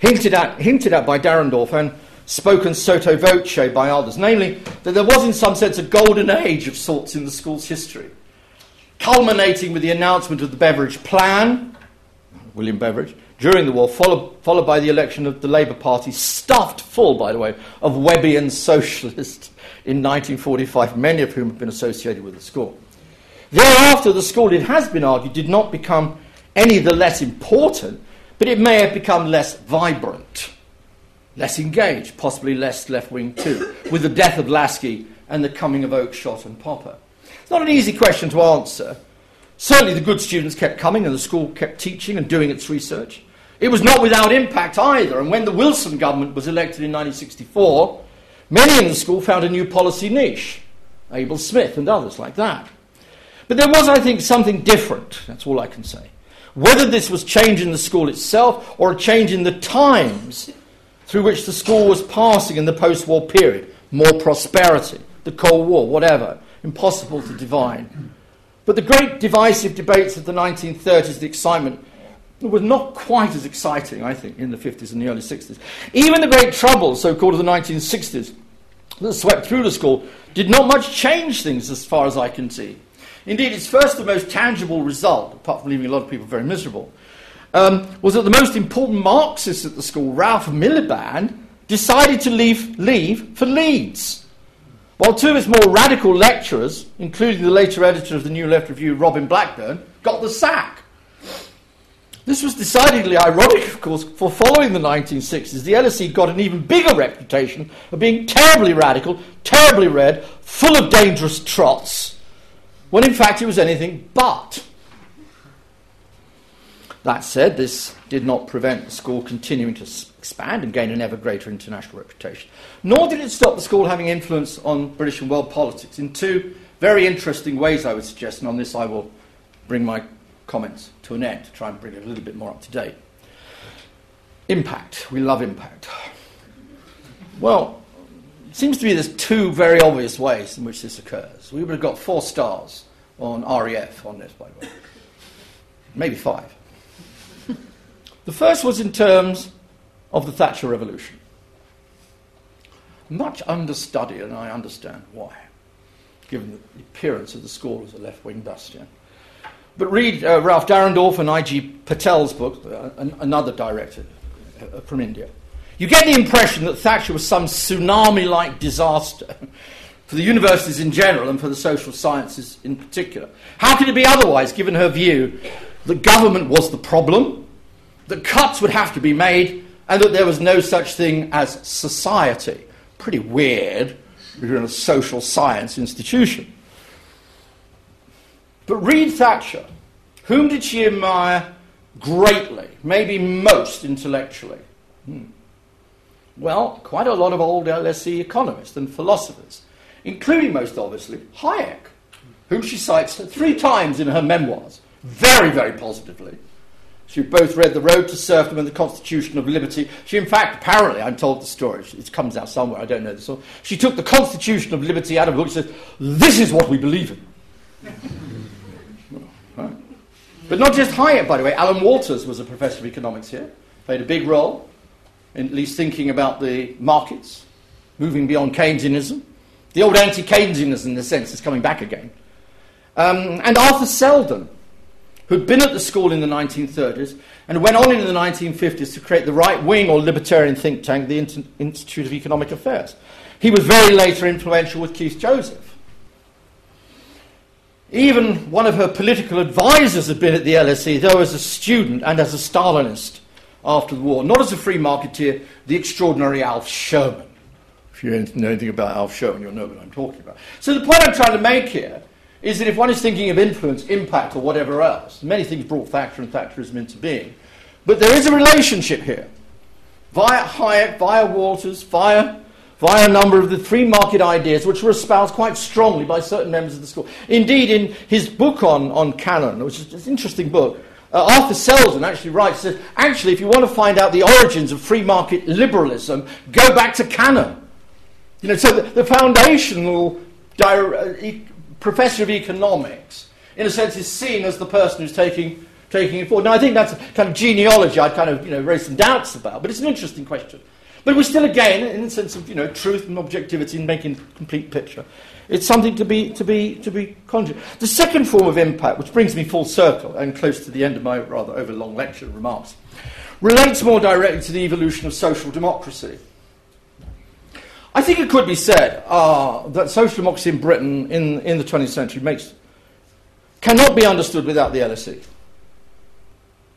hinted 0.00 0.34
at, 0.34 0.60
hinted 0.60 0.92
at 0.92 1.06
by 1.06 1.18
Dahrendorf 1.18 1.72
and 1.72 1.92
spoken 2.26 2.74
sotto 2.74 3.16
voce 3.16 3.72
by 3.72 3.90
others, 3.90 4.18
namely 4.18 4.54
that 4.82 4.92
there 4.92 5.04
was 5.04 5.24
in 5.24 5.32
some 5.32 5.54
sense 5.54 5.78
a 5.78 5.82
golden 5.82 6.30
age 6.30 6.66
of 6.66 6.76
sorts 6.76 7.14
in 7.14 7.24
the 7.24 7.30
school's 7.30 7.66
history, 7.66 8.10
culminating 8.98 9.72
with 9.72 9.82
the 9.82 9.90
announcement 9.90 10.42
of 10.42 10.50
the 10.50 10.56
Beveridge 10.56 11.02
Plan, 11.04 11.76
William 12.54 12.78
Beveridge, 12.78 13.14
during 13.38 13.64
the 13.64 13.72
war, 13.72 13.88
followed, 13.88 14.36
followed 14.42 14.66
by 14.66 14.80
the 14.80 14.88
election 14.88 15.26
of 15.26 15.40
the 15.40 15.48
Labour 15.48 15.74
Party, 15.74 16.10
stuffed 16.10 16.80
full, 16.80 17.14
by 17.14 17.32
the 17.32 17.38
way, 17.38 17.54
of 17.80 17.92
Webbian 17.94 18.50
socialists 18.50 19.48
in 19.84 20.02
1945, 20.02 20.96
many 20.96 21.22
of 21.22 21.32
whom 21.32 21.48
have 21.48 21.58
been 21.58 21.68
associated 21.68 22.22
with 22.22 22.34
the 22.34 22.40
school. 22.40 22.78
Thereafter, 23.50 24.12
the 24.12 24.22
school, 24.22 24.52
it 24.52 24.62
has 24.62 24.88
been 24.88 25.04
argued, 25.04 25.32
did 25.32 25.48
not 25.48 25.72
become 25.72 26.18
any 26.54 26.78
the 26.78 26.94
less 26.94 27.22
important 27.22 28.00
but 28.40 28.48
it 28.48 28.58
may 28.58 28.80
have 28.80 28.94
become 28.94 29.26
less 29.26 29.58
vibrant, 29.58 30.50
less 31.36 31.58
engaged, 31.58 32.16
possibly 32.16 32.54
less 32.54 32.88
left 32.88 33.12
wing 33.12 33.34
too, 33.34 33.74
with 33.92 34.00
the 34.00 34.08
death 34.08 34.38
of 34.38 34.48
Laski 34.48 35.04
and 35.28 35.44
the 35.44 35.50
coming 35.50 35.84
of 35.84 35.90
Oakeshott 35.90 36.46
and 36.46 36.58
Popper. 36.58 36.96
It's 37.42 37.50
not 37.50 37.60
an 37.60 37.68
easy 37.68 37.92
question 37.92 38.30
to 38.30 38.40
answer. 38.40 38.96
Certainly, 39.58 39.92
the 39.92 40.00
good 40.00 40.22
students 40.22 40.54
kept 40.54 40.80
coming 40.80 41.04
and 41.04 41.14
the 41.14 41.18
school 41.18 41.50
kept 41.50 41.78
teaching 41.78 42.16
and 42.16 42.26
doing 42.26 42.48
its 42.48 42.70
research. 42.70 43.22
It 43.60 43.68
was 43.68 43.82
not 43.82 44.00
without 44.00 44.32
impact 44.32 44.78
either, 44.78 45.20
and 45.20 45.30
when 45.30 45.44
the 45.44 45.52
Wilson 45.52 45.98
government 45.98 46.34
was 46.34 46.48
elected 46.48 46.82
in 46.82 46.92
1964, 46.92 48.02
many 48.48 48.82
in 48.82 48.88
the 48.88 48.94
school 48.94 49.20
found 49.20 49.44
a 49.44 49.50
new 49.50 49.66
policy 49.66 50.08
niche. 50.08 50.62
Abel 51.12 51.36
Smith 51.36 51.76
and 51.76 51.90
others 51.90 52.18
like 52.18 52.36
that. 52.36 52.70
But 53.48 53.58
there 53.58 53.68
was, 53.68 53.86
I 53.86 53.98
think, 53.98 54.22
something 54.22 54.62
different. 54.62 55.20
That's 55.26 55.46
all 55.46 55.60
I 55.60 55.66
can 55.66 55.84
say. 55.84 56.08
Whether 56.60 56.84
this 56.84 57.08
was 57.08 57.24
change 57.24 57.62
in 57.62 57.72
the 57.72 57.78
school 57.78 58.10
itself 58.10 58.74
or 58.76 58.92
a 58.92 58.94
change 58.94 59.32
in 59.32 59.44
the 59.44 59.58
times 59.60 60.50
through 61.06 61.22
which 61.22 61.46
the 61.46 61.54
school 61.54 61.88
was 61.88 62.02
passing 62.02 62.58
in 62.58 62.66
the 62.66 62.72
post 62.74 63.08
war 63.08 63.26
period 63.26 63.74
more 63.90 64.12
prosperity, 64.20 65.00
the 65.24 65.32
Cold 65.32 65.66
War, 65.66 65.88
whatever, 65.88 66.38
impossible 66.62 67.22
to 67.22 67.32
divine. 67.38 68.12
But 68.66 68.76
the 68.76 68.82
great 68.82 69.20
divisive 69.20 69.74
debates 69.74 70.18
of 70.18 70.26
the 70.26 70.32
1930s, 70.32 71.18
the 71.18 71.26
excitement, 71.26 71.82
was 72.42 72.60
not 72.60 72.94
quite 72.94 73.34
as 73.34 73.46
exciting, 73.46 74.04
I 74.04 74.12
think, 74.12 74.38
in 74.38 74.50
the 74.50 74.58
50s 74.58 74.92
and 74.92 75.00
the 75.00 75.08
early 75.08 75.22
60s. 75.22 75.58
Even 75.94 76.20
the 76.20 76.28
great 76.28 76.52
troubles, 76.52 77.00
so 77.00 77.14
called, 77.14 77.32
of 77.32 77.38
the 77.38 77.50
1960s, 77.50 78.34
that 79.00 79.14
swept 79.14 79.46
through 79.46 79.62
the 79.62 79.70
school, 79.70 80.04
did 80.34 80.50
not 80.50 80.66
much 80.66 80.94
change 80.94 81.42
things 81.42 81.70
as 81.70 81.86
far 81.86 82.06
as 82.06 82.18
I 82.18 82.28
can 82.28 82.50
see. 82.50 82.76
Indeed, 83.26 83.52
its 83.52 83.66
first 83.66 83.98
and 83.98 84.06
most 84.06 84.30
tangible 84.30 84.82
result, 84.82 85.34
apart 85.34 85.62
from 85.62 85.70
leaving 85.70 85.86
a 85.86 85.90
lot 85.90 86.02
of 86.02 86.10
people 86.10 86.26
very 86.26 86.44
miserable, 86.44 86.92
um, 87.52 87.88
was 88.00 88.14
that 88.14 88.22
the 88.22 88.30
most 88.30 88.56
important 88.56 89.02
Marxist 89.02 89.64
at 89.64 89.76
the 89.76 89.82
school, 89.82 90.12
Ralph 90.12 90.46
Miliband, 90.46 91.36
decided 91.68 92.20
to 92.22 92.30
leave, 92.30 92.78
leave 92.78 93.36
for 93.36 93.46
Leeds. 93.46 94.26
While 94.98 95.14
two 95.14 95.30
of 95.30 95.36
its 95.36 95.46
more 95.46 95.72
radical 95.72 96.14
lecturers, 96.14 96.86
including 96.98 97.42
the 97.42 97.50
later 97.50 97.84
editor 97.84 98.16
of 98.16 98.24
the 98.24 98.30
New 98.30 98.46
Left 98.46 98.68
Review, 98.68 98.94
Robin 98.94 99.26
Blackburn, 99.26 99.82
got 100.02 100.20
the 100.20 100.28
sack. 100.28 100.82
This 102.26 102.42
was 102.42 102.54
decidedly 102.54 103.16
ironic, 103.16 103.66
of 103.68 103.80
course, 103.80 104.04
for 104.04 104.30
following 104.30 104.72
the 104.72 104.78
1960s, 104.78 105.62
the 105.62 105.72
LSE 105.72 106.12
got 106.12 106.28
an 106.28 106.38
even 106.38 106.60
bigger 106.60 106.94
reputation 106.94 107.70
of 107.92 107.98
being 107.98 108.26
terribly 108.26 108.74
radical, 108.74 109.18
terribly 109.42 109.88
red, 109.88 110.24
full 110.42 110.76
of 110.76 110.90
dangerous 110.90 111.42
trots, 111.42 112.19
when 112.90 113.04
in 113.04 113.14
fact 113.14 113.42
it 113.42 113.46
was 113.46 113.58
anything 113.58 114.08
but. 114.14 114.64
That 117.02 117.24
said, 117.24 117.56
this 117.56 117.94
did 118.10 118.26
not 118.26 118.46
prevent 118.46 118.84
the 118.84 118.90
school 118.90 119.22
continuing 119.22 119.72
to 119.74 119.84
expand 119.84 120.64
and 120.64 120.72
gain 120.72 120.90
an 120.90 121.00
ever 121.00 121.16
greater 121.16 121.48
international 121.48 121.98
reputation. 121.98 122.50
Nor 122.82 123.08
did 123.08 123.20
it 123.20 123.30
stop 123.30 123.56
the 123.56 123.62
school 123.62 123.86
having 123.86 124.08
influence 124.08 124.58
on 124.58 124.94
British 124.94 125.22
and 125.22 125.30
world 125.30 125.50
politics 125.50 125.98
in 125.98 126.12
two 126.12 126.54
very 126.78 127.06
interesting 127.06 127.56
ways, 127.56 127.86
I 127.86 127.94
would 127.94 128.04
suggest, 128.04 128.40
and 128.40 128.48
on 128.48 128.56
this 128.56 128.74
I 128.74 128.86
will 128.86 129.10
bring 129.68 129.84
my 129.84 130.02
comments 130.46 130.90
to 131.02 131.14
an 131.14 131.22
end 131.22 131.44
to 131.44 131.52
try 131.52 131.68
and 131.68 131.80
bring 131.80 131.94
it 131.94 132.02
a 132.02 132.06
little 132.06 132.24
bit 132.24 132.36
more 132.36 132.50
up 132.50 132.60
to 132.62 132.70
date. 132.70 132.94
Impact. 134.48 135.12
We 135.12 135.20
love 135.20 135.42
impact. 135.42 135.88
Well, 137.38 137.79
seems 138.56 138.78
to 138.78 138.86
me 138.86 138.94
there's 138.94 139.14
two 139.16 139.52
very 139.52 139.80
obvious 139.80 140.18
ways 140.18 140.58
in 140.58 140.64
which 140.64 140.82
this 140.82 140.98
occurs. 140.98 141.52
We 141.52 141.60
would 141.60 141.70
have 141.70 141.80
got 141.80 141.98
four 141.98 142.22
stars 142.22 142.84
on 143.18 143.42
REF 143.42 144.04
on 144.06 144.18
this, 144.18 144.32
by 144.32 144.48
the 144.48 144.66
way. 144.66 144.72
Maybe 145.94 146.14
five. 146.14 146.52
the 148.24 148.32
first 148.32 148.64
was 148.64 148.80
in 148.80 148.92
terms 148.92 149.50
of 150.12 150.26
the 150.26 150.32
Thatcher 150.32 150.68
Revolution. 150.68 151.18
Much 153.08 153.42
understudied, 153.46 154.22
and 154.22 154.32
I 154.32 154.50
understand 154.50 155.02
why, 155.12 155.34
given 156.28 156.60
the 156.76 156.80
appearance 156.80 157.34
of 157.34 157.42
the 157.42 157.48
school 157.48 157.82
as 157.84 157.92
a 157.94 157.98
left 157.98 158.24
wing 158.24 158.40
bastion. 158.40 158.86
But 159.76 159.90
read 159.90 160.24
uh, 160.24 160.40
Ralph 160.40 160.66
Dahrendorf 160.66 161.18
and 161.18 161.28
I.G. 161.28 161.60
Patel's 161.86 162.32
book, 162.32 162.64
uh, 162.66 162.90
an, 162.98 163.16
another 163.20 163.52
director 163.52 164.04
uh, 164.60 164.80
from 164.80 165.00
India. 165.00 165.28
You 165.80 165.86
get 165.86 166.04
the 166.04 166.12
impression 166.12 166.66
that 166.66 166.76
Thatcher 166.76 167.14
was 167.14 167.26
some 167.26 167.46
tsunami 167.46 168.28
like 168.28 168.58
disaster 168.58 169.34
for 170.06 170.14
the 170.14 170.22
universities 170.22 170.78
in 170.78 170.92
general 170.92 171.30
and 171.30 171.40
for 171.40 171.48
the 171.48 171.56
social 171.56 171.90
sciences 171.90 172.58
in 172.64 172.76
particular. 172.76 173.30
How 173.56 173.78
could 173.78 173.88
it 173.88 173.94
be 173.94 174.04
otherwise, 174.04 174.52
given 174.52 174.74
her 174.74 174.90
view 174.90 175.40
that 175.86 176.02
government 176.02 176.50
was 176.50 176.70
the 176.70 176.76
problem, 176.76 177.46
that 178.08 178.24
cuts 178.24 178.60
would 178.60 178.72
have 178.72 178.92
to 178.92 179.00
be 179.00 179.14
made, 179.14 179.64
and 179.88 180.02
that 180.02 180.12
there 180.12 180.26
was 180.26 180.38
no 180.38 180.60
such 180.60 180.92
thing 180.96 181.30
as 181.32 181.66
society? 181.66 182.62
Pretty 182.98 183.18
weird 183.18 183.96
if 184.36 184.42
you're 184.42 184.58
in 184.58 184.64
a 184.64 184.68
social 184.68 185.22
science 185.22 185.78
institution. 185.78 186.52
But 188.66 188.76
read 188.76 189.14
Thatcher. 189.14 189.64
Whom 190.24 190.48
did 190.48 190.62
she 190.62 190.84
admire 190.84 191.54
greatly, 191.98 192.68
maybe 192.82 193.16
most 193.16 193.86
intellectually? 193.86 194.60
Hmm. 195.06 195.24
Well, 196.40 196.80
quite 196.82 197.06
a 197.06 197.14
lot 197.14 197.32
of 197.32 197.40
old 197.40 197.66
LSE 197.66 198.18
economists 198.18 198.76
and 198.76 198.92
philosophers 198.92 199.62
including 200.04 200.52
most 200.52 200.78
obviously 200.78 201.18
Hayek, 201.36 201.78
whom 202.48 202.62
she 202.62 202.76
cites 202.76 203.16
three 203.16 203.54
times 203.54 204.00
in 204.00 204.08
her 204.08 204.22
memoirs, 204.22 204.80
very, 205.02 205.50
very 205.50 205.72
positively. 205.72 206.38
She 207.06 207.22
both 207.22 207.56
read 207.56 207.74
The 207.74 207.80
Road 207.80 208.06
to 208.08 208.16
Serfdom 208.16 208.58
and 208.58 208.68
The 208.68 208.72
Constitution 208.72 209.36
of 209.36 209.48
Liberty. 209.48 209.88
She, 210.04 210.16
in 210.16 210.26
fact, 210.26 210.62
apparently, 210.62 211.02
I'm 211.02 211.16
told 211.16 211.42
the 211.42 211.46
story, 211.46 211.84
it 211.98 212.12
comes 212.12 212.36
out 212.36 212.48
somewhere, 212.48 212.80
I 212.80 212.84
don't 212.84 213.02
know 213.02 213.14
the 213.14 213.20
source. 213.20 213.40
She 213.64 213.76
took 213.76 213.96
the 213.96 214.02
Constitution 214.02 214.74
of 214.74 214.84
Liberty 214.84 215.18
out 215.18 215.26
of 215.28 215.34
a 215.34 215.36
book 215.36 215.46
and 215.46 215.66
said, 215.66 215.74
This 215.98 216.38
is 216.38 216.52
what 216.52 216.68
we 216.68 216.78
believe 216.78 217.10
in. 217.10 217.26
But 220.48 220.58
not 220.58 220.74
just 220.74 220.90
Hayek, 220.92 221.28
by 221.28 221.36
the 221.36 221.44
way. 221.44 221.54
Alan 221.54 221.80
Walters 221.80 222.26
was 222.26 222.40
a 222.40 222.44
professor 222.44 222.80
of 222.80 222.86
economics 222.86 223.28
here, 223.28 223.52
played 223.86 224.00
a 224.00 224.04
big 224.04 224.26
role 224.26 224.69
at 225.34 225.52
least 225.52 225.76
thinking 225.76 226.10
about 226.10 226.40
the 226.40 226.74
markets, 226.78 227.44
moving 227.98 228.26
beyond 228.26 228.54
Keynesianism. 228.54 229.22
The 229.72 229.82
old 229.82 229.96
anti 229.96 230.22
Keynesianism, 230.22 230.86
in 230.86 230.98
a 230.98 231.02
sense, 231.02 231.32
is 231.32 231.40
coming 231.40 231.62
back 231.62 231.80
again. 231.80 232.10
Um, 232.96 233.40
and 233.44 233.56
Arthur 233.56 233.86
Seldon, 233.86 234.48
who'd 235.28 235.46
been 235.46 235.62
at 235.62 235.72
the 235.72 235.80
school 235.80 236.10
in 236.10 236.20
the 236.20 236.26
1930s 236.26 237.18
and 237.46 237.62
went 237.62 237.76
on 237.76 237.92
in 237.92 238.04
the 238.04 238.12
1950s 238.12 238.94
to 238.94 239.00
create 239.00 239.26
the 239.26 239.32
right 239.32 239.62
wing 239.62 239.88
or 239.88 240.00
libertarian 240.00 240.56
think 240.56 240.82
tank, 240.82 241.08
the 241.08 241.18
Inter- 241.18 241.44
Institute 241.60 242.06
of 242.06 242.12
Economic 242.12 242.50
Affairs. 242.50 242.96
He 243.38 243.50
was 243.50 243.60
very 243.60 243.94
later 243.94 244.26
influential 244.26 244.80
with 244.80 244.92
Keith 244.92 245.18
Joseph. 245.18 245.76
Even 247.92 248.50
one 248.50 248.66
of 248.66 248.74
her 248.74 248.86
political 248.86 249.38
advisors 249.38 250.06
had 250.08 250.20
been 250.20 250.34
at 250.34 250.44
the 250.44 250.54
LSE, 250.54 251.00
though 251.00 251.20
as 251.20 251.32
a 251.32 251.38
student 251.38 252.02
and 252.04 252.20
as 252.20 252.34
a 252.34 252.36
Stalinist 252.36 253.20
after 253.64 253.94
the 253.94 254.00
war, 254.00 254.24
not 254.24 254.40
as 254.40 254.52
a 254.52 254.56
free 254.56 254.78
marketeer, 254.78 255.44
the 255.66 255.76
extraordinary 255.76 256.42
Alf 256.42 256.66
Sherman. 256.66 257.26
If 257.92 258.04
you 258.04 258.10
know 258.10 258.48
anything 258.48 258.70
about 258.70 258.96
Alf 258.96 259.14
Sherman, 259.14 259.42
you'll 259.42 259.52
know 259.52 259.66
what 259.66 259.78
I'm 259.78 259.90
talking 259.90 260.20
about. 260.20 260.38
So 260.60 260.72
the 260.72 260.86
point 260.86 261.02
I'm 261.02 261.14
trying 261.14 261.36
to 261.36 261.42
make 261.42 261.68
here 261.68 262.02
is 262.42 262.58
that 262.58 262.68
if 262.68 262.76
one 262.76 262.88
is 262.88 263.02
thinking 263.02 263.28
of 263.28 263.38
influence, 263.38 263.84
impact, 263.86 264.34
or 264.34 264.40
whatever 264.40 264.80
else, 264.80 265.22
many 265.22 265.44
things 265.44 265.64
brought 265.64 265.88
Thatcher 265.88 266.22
and 266.22 266.32
Thatcherism 266.32 266.76
into 266.76 266.96
being. 266.96 267.34
But 267.84 268.00
there 268.00 268.16
is 268.16 268.26
a 268.26 268.34
relationship 268.34 269.02
here. 269.02 269.28
Via 270.12 270.44
Hayek, 270.44 270.98
via 270.98 271.26
Walters, 271.26 271.82
via, 271.82 272.40
via 272.78 273.08
a 273.08 273.12
number 273.12 273.38
of 273.38 273.50
the 273.50 273.58
free 273.58 273.84
market 273.84 274.22
ideas 274.22 274.66
which 274.66 274.82
were 274.82 274.90
espoused 274.90 275.34
quite 275.34 275.56
strongly 275.56 276.04
by 276.04 276.20
certain 276.20 276.50
members 276.50 276.74
of 276.74 276.80
the 276.80 276.86
school. 276.86 277.06
Indeed, 277.28 277.70
in 277.70 277.92
his 278.08 278.28
book 278.28 278.62
on, 278.62 278.90
on 278.92 279.12
Cannan, 279.12 279.62
which 279.62 279.78
is 279.78 280.06
an 280.06 280.12
interesting 280.12 280.48
book, 280.48 280.82
uh, 281.12 281.24
Arthur 281.24 281.54
Seldon 281.54 282.04
actually 282.04 282.30
writes, 282.30 282.60
says, 282.60 282.80
actually, 282.96 283.32
if 283.32 283.40
you 283.40 283.48
want 283.48 283.60
to 283.60 283.74
find 283.74 283.98
out 283.98 284.12
the 284.12 284.22
origins 284.22 284.70
of 284.72 284.80
free 284.80 285.02
market 285.02 285.46
liberalism, 285.48 286.26
go 286.52 286.74
back 286.74 286.94
to 286.94 287.04
Cannan. 287.04 287.68
You 288.42 288.48
know, 288.50 288.56
so 288.56 288.72
the, 288.72 288.82
the 288.82 289.04
foundational 289.04 290.20
uh, 290.64 291.12
e- 291.20 291.44
professor 291.80 292.22
of 292.22 292.30
economics, 292.30 293.28
in 293.56 293.66
a 293.66 293.70
sense, 293.70 293.96
is 293.96 294.06
seen 294.06 294.44
as 294.44 294.56
the 294.56 294.66
person 294.66 295.00
who's 295.02 295.12
taking, 295.12 295.66
taking 295.90 296.20
it 296.20 296.28
forward. 296.28 296.44
Now, 296.44 296.52
I 296.52 296.58
think 296.58 296.74
that's 296.74 296.94
kind 297.14 297.28
of 297.28 297.34
genealogy 297.34 297.98
I'd 297.98 298.14
kind 298.14 298.30
of, 298.30 298.44
you 298.44 298.52
know, 298.52 298.60
raise 298.60 298.86
some 298.86 298.96
doubts 298.96 299.34
about, 299.34 299.62
but 299.62 299.70
it's 299.70 299.80
an 299.80 299.86
interesting 299.86 300.24
question. 300.24 300.60
But 301.04 301.16
we're 301.16 301.22
still, 301.22 301.44
again, 301.44 301.86
in 301.86 302.02
the 302.02 302.10
sense 302.10 302.36
of, 302.36 302.48
you 302.48 302.54
know, 302.54 302.68
truth 302.68 303.08
and 303.08 303.18
objectivity 303.18 303.78
and 303.78 303.86
making 303.86 304.12
a 304.12 304.36
complete 304.36 304.70
picture. 304.70 305.04
It's 305.50 305.66
something 305.66 305.96
to 305.96 306.04
be, 306.04 306.30
to 306.34 306.44
be, 306.44 306.76
to 306.76 306.92
be 306.92 307.16
conscious. 307.26 307.56
The 307.80 307.86
second 307.88 308.26
form 308.26 308.46
of 308.46 308.56
impact, 308.56 308.98
which 308.98 309.12
brings 309.12 309.34
me 309.34 309.42
full 309.42 309.64
circle 309.64 310.16
and 310.16 310.34
close 310.34 310.64
to 310.64 310.70
the 310.70 310.84
end 310.84 310.96
of 310.96 311.02
my 311.02 311.18
rather 311.18 311.52
overlong 311.54 311.96
lecture 311.96 312.26
remarks, 312.26 312.76
relates 313.40 313.82
more 313.82 313.98
directly 313.98 314.40
to 314.42 314.52
the 314.52 314.60
evolution 314.60 315.08
of 315.08 315.12
social 315.12 315.50
democracy. 315.50 316.18
I 317.92 318.00
think 318.00 318.20
it 318.20 318.30
could 318.30 318.46
be 318.46 318.54
said 318.54 319.02
uh, 319.08 319.66
that 319.70 319.90
social 319.90 320.16
democracy 320.16 320.50
in 320.50 320.60
Britain 320.60 321.10
in, 321.10 321.40
in 321.40 321.58
the 321.58 321.64
20th 321.64 321.88
century 321.88 322.22
makes, 322.22 322.54
cannot 323.60 323.96
be 323.96 324.06
understood 324.06 324.44
without 324.44 324.72
the 324.72 324.78
LSE. 324.78 325.24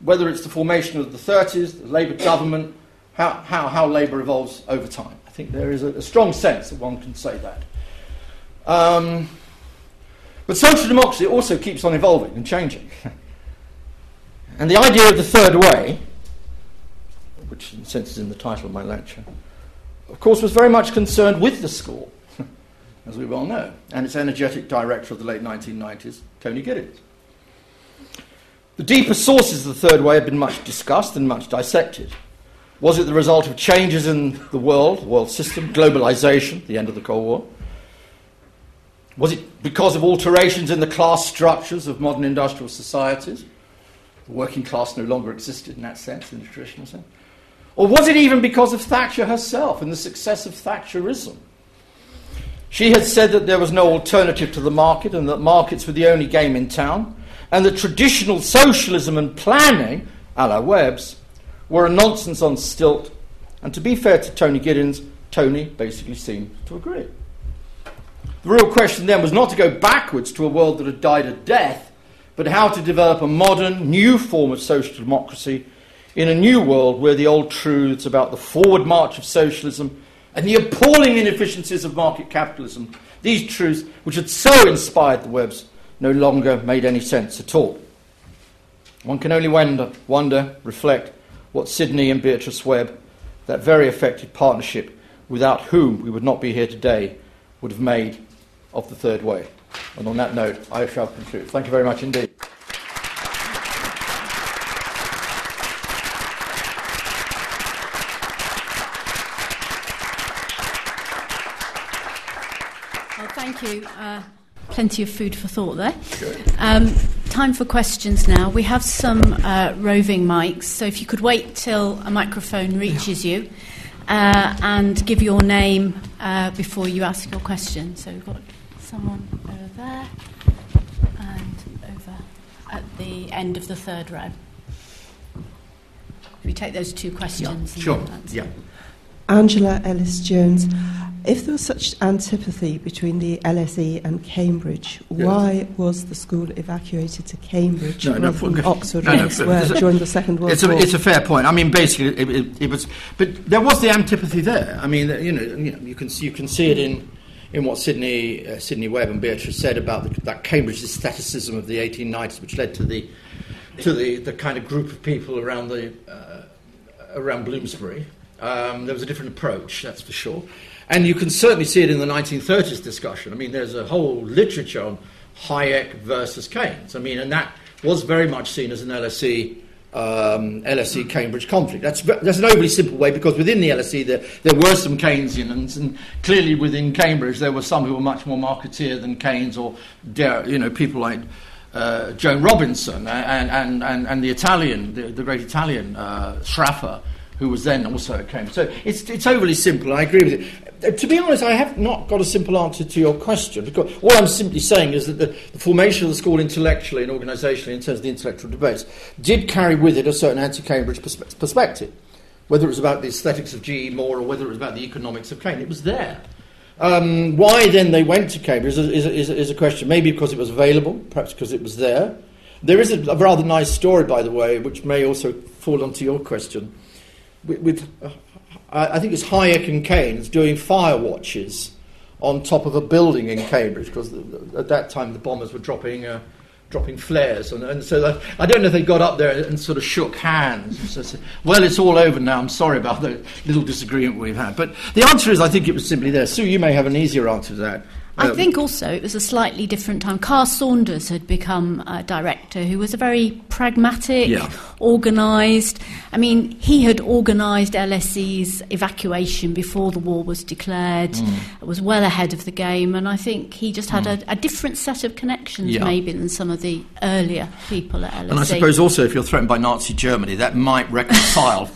Whether 0.00 0.28
it's 0.28 0.42
the 0.42 0.48
formation 0.48 0.98
of 0.98 1.12
the 1.12 1.32
30s, 1.32 1.80
the 1.80 1.86
Labour 1.86 2.14
government, 2.14 2.74
how, 3.12 3.30
how, 3.30 3.68
how 3.68 3.86
Labour 3.86 4.20
evolves 4.20 4.64
over 4.66 4.88
time. 4.88 5.16
I 5.28 5.30
think 5.30 5.52
there 5.52 5.70
is 5.70 5.84
a, 5.84 5.90
a 5.90 6.02
strong 6.02 6.32
sense 6.32 6.70
that 6.70 6.80
one 6.80 7.00
can 7.00 7.14
say 7.14 7.38
that. 7.38 7.62
Um, 8.66 9.28
but 10.46 10.56
social 10.56 10.88
democracy 10.88 11.26
also 11.26 11.56
keeps 11.58 11.84
on 11.84 11.94
evolving 11.94 12.34
and 12.34 12.46
changing. 12.46 12.90
and 14.58 14.70
the 14.70 14.76
idea 14.76 15.08
of 15.08 15.16
the 15.16 15.22
third 15.22 15.54
way, 15.54 15.98
which 17.48 17.74
in 17.74 17.80
a 17.80 17.84
sense 17.84 18.10
is 18.12 18.18
in 18.18 18.28
the 18.28 18.34
title 18.34 18.66
of 18.66 18.72
my 18.72 18.82
lecture, 18.82 19.24
of 20.08 20.20
course, 20.20 20.42
was 20.42 20.52
very 20.52 20.68
much 20.68 20.92
concerned 20.92 21.40
with 21.40 21.62
the 21.62 21.68
school 21.68 22.12
as 23.06 23.16
we 23.16 23.24
well 23.24 23.46
know, 23.46 23.72
and 23.92 24.04
its 24.04 24.16
energetic 24.16 24.68
director 24.68 25.14
of 25.14 25.20
the 25.20 25.26
late 25.26 25.42
1990s, 25.42 26.20
Tony 26.40 26.62
Giddens. 26.62 26.98
The 28.76 28.82
deeper 28.82 29.14
sources 29.14 29.66
of 29.66 29.80
the 29.80 29.88
third 29.88 30.00
way 30.00 30.16
have 30.16 30.24
been 30.24 30.38
much 30.38 30.62
discussed 30.64 31.16
and 31.16 31.28
much 31.28 31.48
dissected. 31.48 32.12
Was 32.80 32.98
it 32.98 33.04
the 33.04 33.14
result 33.14 33.46
of 33.46 33.56
changes 33.56 34.06
in 34.06 34.40
the 34.50 34.58
world, 34.58 35.02
the 35.02 35.06
world 35.06 35.30
system, 35.30 35.72
globalization, 35.72 36.66
the 36.66 36.76
end 36.76 36.88
of 36.88 36.96
the 36.96 37.00
Cold 37.00 37.24
War? 37.24 37.46
Was 39.16 39.32
it 39.32 39.62
because 39.62 39.94
of 39.94 40.02
alterations 40.02 40.70
in 40.70 40.80
the 40.80 40.86
class 40.86 41.26
structures 41.26 41.86
of 41.86 42.00
modern 42.00 42.24
industrial 42.24 42.68
societies? 42.68 43.44
The 44.26 44.32
working 44.32 44.62
class 44.62 44.96
no 44.96 45.04
longer 45.04 45.30
existed 45.30 45.76
in 45.76 45.82
that 45.82 45.98
sense, 45.98 46.32
in 46.32 46.40
the 46.40 46.46
traditional 46.46 46.86
sense. 46.86 47.04
Or 47.76 47.86
was 47.86 48.08
it 48.08 48.16
even 48.16 48.40
because 48.40 48.72
of 48.72 48.80
Thatcher 48.80 49.26
herself 49.26 49.82
and 49.82 49.90
the 49.90 49.96
success 49.96 50.46
of 50.46 50.52
Thatcherism? 50.54 51.36
She 52.70 52.90
had 52.90 53.04
said 53.04 53.30
that 53.32 53.46
there 53.46 53.58
was 53.58 53.70
no 53.70 53.92
alternative 53.92 54.52
to 54.52 54.60
the 54.60 54.70
market 54.70 55.14
and 55.14 55.28
that 55.28 55.38
markets 55.38 55.86
were 55.86 55.92
the 55.92 56.08
only 56.08 56.26
game 56.26 56.56
in 56.56 56.68
town, 56.68 57.14
and 57.52 57.64
that 57.64 57.76
traditional 57.76 58.40
socialism 58.40 59.16
and 59.16 59.36
planning, 59.36 60.08
a 60.36 60.48
la 60.48 60.60
Webb's, 60.60 61.16
were 61.68 61.86
a 61.86 61.90
nonsense 61.90 62.42
on 62.42 62.56
stilt. 62.56 63.12
And 63.62 63.72
to 63.74 63.80
be 63.80 63.94
fair 63.94 64.18
to 64.18 64.30
Tony 64.32 64.58
Giddens, 64.58 65.06
Tony 65.30 65.66
basically 65.66 66.16
seemed 66.16 66.54
to 66.66 66.76
agree. 66.76 67.06
The 68.44 68.50
real 68.50 68.70
question 68.70 69.06
then 69.06 69.22
was 69.22 69.32
not 69.32 69.48
to 69.50 69.56
go 69.56 69.70
backwards 69.70 70.30
to 70.32 70.44
a 70.44 70.50
world 70.50 70.76
that 70.76 70.86
had 70.86 71.00
died 71.00 71.24
a 71.24 71.32
death, 71.32 71.90
but 72.36 72.46
how 72.46 72.68
to 72.68 72.82
develop 72.82 73.22
a 73.22 73.26
modern, 73.26 73.90
new 73.90 74.18
form 74.18 74.52
of 74.52 74.60
social 74.60 74.94
democracy 74.94 75.64
in 76.14 76.28
a 76.28 76.34
new 76.34 76.60
world 76.60 77.00
where 77.00 77.14
the 77.14 77.26
old 77.26 77.50
truths 77.50 78.04
about 78.04 78.30
the 78.30 78.36
forward 78.36 78.86
march 78.86 79.16
of 79.16 79.24
socialism 79.24 80.02
and 80.34 80.46
the 80.46 80.56
appalling 80.56 81.16
inefficiencies 81.16 81.86
of 81.86 81.96
market 81.96 82.28
capitalism, 82.28 82.92
these 83.22 83.50
truths 83.50 83.88
which 84.04 84.16
had 84.16 84.28
so 84.28 84.68
inspired 84.68 85.22
the 85.22 85.28
Webbs, 85.30 85.64
no 85.98 86.10
longer 86.10 86.58
made 86.58 86.84
any 86.84 87.00
sense 87.00 87.40
at 87.40 87.54
all. 87.54 87.80
One 89.04 89.18
can 89.18 89.32
only 89.32 89.48
wonder, 89.48 89.90
wonder 90.06 90.56
reflect, 90.64 91.14
what 91.52 91.66
Sidney 91.66 92.10
and 92.10 92.20
Beatrice 92.20 92.66
Webb, 92.66 92.98
that 93.46 93.60
very 93.60 93.88
effective 93.88 94.34
partnership 94.34 94.98
without 95.30 95.62
whom 95.62 96.02
we 96.02 96.10
would 96.10 96.22
not 96.22 96.42
be 96.42 96.52
here 96.52 96.66
today, 96.66 97.16
would 97.62 97.72
have 97.72 97.80
made 97.80 98.23
of 98.74 98.88
the 98.88 98.94
third 98.94 99.22
way. 99.22 99.46
And 99.96 100.06
on 100.08 100.16
that 100.16 100.34
note, 100.34 100.58
I 100.70 100.86
shall 100.86 101.06
conclude. 101.06 101.48
Thank 101.48 101.66
you 101.66 101.70
very 101.70 101.84
much 101.84 102.02
indeed. 102.02 102.30
Well, 113.18 113.28
thank 113.28 113.62
you. 113.62 113.86
Uh, 113.98 114.22
plenty 114.68 115.02
of 115.02 115.10
food 115.10 115.36
for 115.36 115.48
thought 115.48 115.74
there. 115.74 115.94
Um, 116.58 116.92
time 117.30 117.52
for 117.52 117.64
questions 117.64 118.26
now. 118.26 118.50
We 118.50 118.62
have 118.64 118.82
some 118.82 119.20
uh, 119.44 119.74
roving 119.78 120.24
mics, 120.24 120.64
so 120.64 120.84
if 120.84 121.00
you 121.00 121.06
could 121.06 121.20
wait 121.20 121.54
till 121.54 122.00
a 122.04 122.10
microphone 122.10 122.78
reaches 122.78 123.24
you 123.24 123.48
uh, 124.08 124.56
and 124.62 125.04
give 125.06 125.22
your 125.22 125.42
name 125.42 126.00
uh, 126.20 126.50
before 126.52 126.88
you 126.88 127.02
ask 127.02 127.30
your 127.30 127.40
question. 127.40 127.96
So 127.96 128.12
we've 128.12 128.26
got 128.26 128.40
someone 128.94 129.26
over 129.48 129.70
there 129.76 130.06
and 131.18 131.54
over 131.96 132.14
at 132.70 132.82
the 132.96 133.30
end 133.32 133.56
of 133.56 133.66
the 133.66 133.74
third 133.74 134.08
row. 134.08 134.30
We 136.44 136.52
take 136.52 136.74
those 136.74 136.92
two 136.92 137.10
questions. 137.10 137.76
Sure. 137.76 138.00
Yeah. 138.28 138.46
Angela 139.28 139.80
Ellis 139.84 140.20
Jones. 140.20 140.68
If 141.24 141.44
there 141.46 141.52
was 141.52 141.62
such 141.62 141.96
antipathy 142.02 142.78
between 142.78 143.18
the 143.18 143.38
LSE 143.44 144.04
and 144.04 144.22
Cambridge, 144.22 145.00
Yes. 145.10 145.26
why 145.26 145.66
was 145.76 146.04
the 146.04 146.14
school 146.14 146.50
evacuated 146.52 147.26
to 147.26 147.36
Cambridge 147.38 148.06
No, 148.06 148.18
no, 148.18 148.30
than 148.30 148.64
Oxford, 148.64 149.04
no, 149.06 149.12
or 149.12 149.16
no, 149.16 149.22
elsewhere 149.24 149.62
it's 149.62 149.70
a- 149.70 149.80
during 149.80 149.98
the 149.98 150.06
Second 150.06 150.38
World 150.38 150.52
It's 150.52 150.62
a, 150.62 150.68
War? 150.68 150.78
it's 150.80 150.92
a 150.94 150.98
fair 151.00 151.20
point. 151.22 151.46
I 151.46 151.50
mean, 151.50 151.70
basically, 151.72 152.08
it, 152.16 152.30
it, 152.30 152.62
it 152.64 152.70
was, 152.70 152.86
but 153.16 153.44
there 153.46 153.62
was 153.62 153.80
the 153.80 153.88
antipathy 153.90 154.42
there. 154.42 154.78
I 154.80 154.86
mean, 154.86 155.08
you 155.08 155.32
know, 155.32 155.40
you, 155.42 155.72
know, 155.72 155.78
you 155.78 155.94
can 155.96 156.10
see, 156.10 156.26
you 156.26 156.30
can 156.30 156.46
see 156.46 156.70
it 156.70 156.78
in 156.78 157.08
in 157.54 157.64
what 157.64 157.78
Sidney 157.78 158.46
uh, 158.46 158.58
Sidney 158.58 158.88
Webb 158.88 159.08
and 159.08 159.20
Beatrice 159.20 159.56
said 159.56 159.78
about 159.78 160.02
the, 160.02 160.20
that 160.22 160.44
Cambridge 160.44 160.82
aestheticism 160.82 161.56
of 161.56 161.66
the 161.66 161.78
1890s, 161.78 162.40
which 162.40 162.58
led 162.58 162.74
to 162.74 162.84
the 162.84 163.08
to 163.78 163.92
the, 163.92 164.16
the 164.16 164.32
kind 164.32 164.58
of 164.58 164.68
group 164.68 164.88
of 164.88 165.02
people 165.02 165.38
around 165.38 165.68
the 165.68 165.92
uh, 166.08 166.42
around 167.14 167.44
Bloomsbury. 167.44 168.06
Um, 168.40 168.86
there 168.86 168.92
was 168.92 169.02
a 169.02 169.06
different 169.06 169.30
approach, 169.30 169.82
that's 169.82 170.02
for 170.02 170.12
sure. 170.12 170.42
And 170.90 171.06
you 171.06 171.14
can 171.14 171.30
certainly 171.30 171.64
see 171.64 171.82
it 171.82 171.88
in 171.88 171.98
the 171.98 172.06
1930s 172.06 172.82
discussion. 172.82 173.32
I 173.32 173.36
mean, 173.36 173.52
there's 173.52 173.74
a 173.74 173.86
whole 173.86 174.20
literature 174.20 174.84
on 174.84 174.98
Hayek 175.44 175.94
versus 175.94 176.46
Keynes. 176.46 176.94
I 176.94 176.98
mean, 176.98 177.18
and 177.18 177.32
that 177.32 177.56
was 177.82 178.02
very 178.02 178.28
much 178.28 178.50
seen 178.50 178.70
as 178.70 178.82
an 178.82 178.88
LSE 178.88 179.56
um, 179.94 180.62
LSE 180.62 181.08
Cambridge 181.08 181.48
conflict. 181.48 181.82
That's, 181.82 182.02
that's 182.02 182.38
an 182.38 182.44
overly 182.44 182.68
simple 182.68 182.98
way 182.98 183.12
because 183.12 183.38
within 183.38 183.60
the 183.60 183.70
LSE 183.70 184.04
there, 184.04 184.22
there 184.42 184.54
were 184.54 184.74
some 184.74 184.98
Keynesians, 184.98 185.76
and 185.76 185.96
clearly 186.22 186.54
within 186.54 186.92
Cambridge 186.92 187.38
there 187.38 187.52
were 187.52 187.62
some 187.62 187.84
who 187.84 187.94
were 187.94 188.00
much 188.00 188.26
more 188.26 188.36
marketeer 188.36 189.00
than 189.00 189.16
Keynes, 189.16 189.56
or 189.56 189.76
you 190.16 190.58
know 190.58 190.70
people 190.70 191.00
like 191.00 191.20
uh, 191.74 192.12
Joan 192.12 192.42
Robinson 192.42 193.06
and, 193.06 193.50
and, 193.50 193.82
and, 193.82 194.06
and 194.06 194.22
the 194.22 194.30
Italian, 194.30 194.94
the, 194.94 195.02
the 195.02 195.22
great 195.22 195.40
Italian 195.40 195.96
uh, 195.96 196.36
Sraffa, 196.42 197.00
who 197.38 197.48
was 197.48 197.64
then 197.64 197.86
also 197.86 198.14
at 198.14 198.28
Cambridge. 198.28 198.54
So 198.54 198.72
it's, 198.84 199.08
it's 199.10 199.26
overly 199.26 199.54
simple. 199.54 199.92
I 199.92 200.02
agree 200.02 200.24
with 200.24 200.40
you. 200.40 200.46
Uh, 200.88 200.90
To 200.92 201.06
be 201.06 201.18
honest, 201.18 201.42
I 201.42 201.52
have 201.52 201.78
not 201.78 202.08
got 202.08 202.20
a 202.20 202.24
simple 202.24 202.58
answer 202.58 202.84
to 202.84 203.00
your 203.00 203.14
question 203.14 203.64
because 203.64 203.92
all 204.02 204.12
I'm 204.12 204.28
simply 204.28 204.60
saying 204.60 204.92
is 204.92 205.06
that 205.06 205.14
the, 205.14 205.26
the 205.52 205.58
formation 205.58 206.04
of 206.04 206.10
the 206.10 206.16
school 206.16 206.38
intellectually 206.38 207.02
and 207.02 207.12
organisationally, 207.12 207.74
in 207.74 207.80
terms 207.80 207.98
of 207.98 208.02
the 208.02 208.08
intellectual 208.08 208.50
debates, 208.50 208.84
did 209.20 209.48
carry 209.48 209.74
with 209.74 209.96
it 209.96 210.06
a 210.06 210.12
certain 210.12 210.38
anti-Cambridge 210.38 211.00
perspe- 211.00 211.38
perspective. 211.38 211.92
Whether 212.48 212.66
it 212.66 212.68
was 212.68 212.78
about 212.78 213.00
the 213.00 213.08
aesthetics 213.08 213.54
of 213.54 213.62
G.E. 213.62 213.90
Moore 213.90 214.18
or 214.18 214.22
whether 214.22 214.44
it 214.44 214.48
was 214.48 214.58
about 214.58 214.74
the 214.74 214.84
economics 214.84 215.32
of 215.32 215.40
Keynes, 215.40 215.62
it 215.62 215.68
was 215.68 215.82
there. 215.82 216.20
Um, 216.78 217.36
why 217.36 217.68
then 217.68 217.92
they 217.92 218.02
went 218.02 218.30
to 218.30 218.38
Cambridge 218.38 218.76
is 218.76 218.78
a, 218.78 218.92
is, 218.92 219.06
a, 219.06 219.12
is, 219.12 219.30
a, 219.30 219.36
is 219.36 219.50
a 219.50 219.54
question. 219.54 219.88
Maybe 219.88 220.12
because 220.12 220.32
it 220.32 220.38
was 220.38 220.50
available, 220.50 221.00
perhaps 221.10 221.32
because 221.32 221.52
it 221.52 221.62
was 221.62 221.76
there. 221.76 222.16
There 222.62 222.80
is 222.80 222.92
a, 222.92 223.10
a 223.10 223.16
rather 223.16 223.44
nice 223.44 223.70
story, 223.70 224.04
by 224.04 224.22
the 224.22 224.30
way, 224.30 224.58
which 224.58 224.84
may 224.84 225.04
also 225.04 225.32
fall 225.32 225.82
onto 225.82 226.04
your 226.04 226.18
question. 226.18 226.74
With, 227.46 227.58
with 227.60 227.88
uh, 228.02 228.10
I 228.70 228.98
think 228.98 229.12
it's 229.12 229.24
Hayek 229.24 229.68
and 229.68 229.84
Keynes 229.84 230.28
doing 230.28 230.56
fire 230.56 230.96
watches 230.96 231.72
on 232.20 232.42
top 232.42 232.66
of 232.66 232.74
a 232.74 232.80
building 232.80 233.28
in 233.28 233.38
Cambridge 233.46 233.86
because 233.86 234.12
at 234.54 234.68
that 234.68 234.90
time 234.90 235.12
the 235.12 235.18
bombers 235.18 235.52
were 235.52 235.58
dropping. 235.58 236.06
Uh, 236.06 236.20
dropping 236.70 236.96
flares, 236.96 237.52
and, 237.52 237.62
and 237.62 237.84
so 237.84 238.00
that, 238.00 238.20
I 238.36 238.46
don't 238.46 238.60
know 238.60 238.66
if 238.66 238.72
they 238.72 238.82
got 238.82 239.00
up 239.00 239.16
there 239.16 239.30
and 239.46 239.60
sort 239.60 239.78
of 239.78 239.84
shook 239.84 240.16
hands. 240.16 240.80
and 240.80 240.88
so 240.88 241.02
said, 241.02 241.20
well, 241.44 241.62
it's 241.62 241.78
all 241.78 241.96
over 241.96 242.18
now. 242.18 242.36
I'm 242.36 242.48
sorry 242.48 242.78
about 242.78 243.00
the 243.00 243.24
little 243.46 243.62
disagreement 243.62 244.18
we've 244.18 244.34
had, 244.34 244.56
but 244.56 244.74
the 244.94 245.04
answer 245.04 245.30
is 245.30 245.40
I 245.40 245.48
think 245.48 245.68
it 245.68 245.72
was 245.72 245.88
simply 245.88 246.10
there. 246.10 246.26
Sue, 246.26 246.44
you 246.44 246.58
may 246.58 246.72
have 246.72 246.86
an 246.86 246.96
easier 246.96 247.28
answer 247.28 247.50
to 247.50 247.60
that. 247.60 247.86
I 248.16 248.28
Um, 248.28 248.36
think 248.36 248.56
also 248.56 248.88
it 248.92 249.02
was 249.02 249.16
a 249.16 249.20
slightly 249.20 249.66
different 249.66 250.00
time. 250.02 250.20
Carr-Saunders 250.20 251.08
had 251.08 251.26
become 251.26 251.82
a 251.86 252.04
director 252.04 252.62
who 252.62 252.78
was 252.78 252.94
a 252.94 252.96
very 252.96 253.40
pragmatic, 253.48 254.28
Yeah. 254.28 254.48
organised. 254.80 255.80
I 256.12 256.18
mean, 256.18 256.54
he 256.60 256.84
had 256.84 257.00
organised 257.00 257.74
LSE's 257.74 258.62
evacuation 258.70 259.52
before 259.52 259.90
the 259.90 259.98
war 259.98 260.22
was 260.22 260.44
declared, 260.44 261.10
Mm. 261.12 261.66
was 261.66 261.80
well 261.80 262.04
ahead 262.04 262.32
of 262.32 262.44
the 262.44 262.52
game, 262.52 262.94
and 262.94 263.08
I 263.08 263.16
think 263.16 263.52
he 263.54 263.72
just 263.72 263.90
had 263.90 264.06
a, 264.06 264.18
a 264.28 264.36
different 264.36 264.76
set 264.78 265.02
of 265.02 265.16
connections 265.16 265.70
Yeah. 265.72 265.82
maybe 265.82 266.12
than 266.12 266.28
some 266.28 266.50
of 266.52 266.60
the 266.62 266.82
earlier 267.02 267.48
people 267.68 268.04
at 268.04 268.12
LSE. 268.12 268.30
And 268.30 268.38
I 268.40 268.44
suppose 268.44 268.78
also, 268.78 269.04
if 269.04 269.12
you're 269.12 269.24
threatened 269.24 269.48
by 269.48 269.58
Nazi 269.58 269.92
Germany, 269.92 270.36
that 270.36 270.54
might 270.56 270.88
reconcile. 270.92 271.68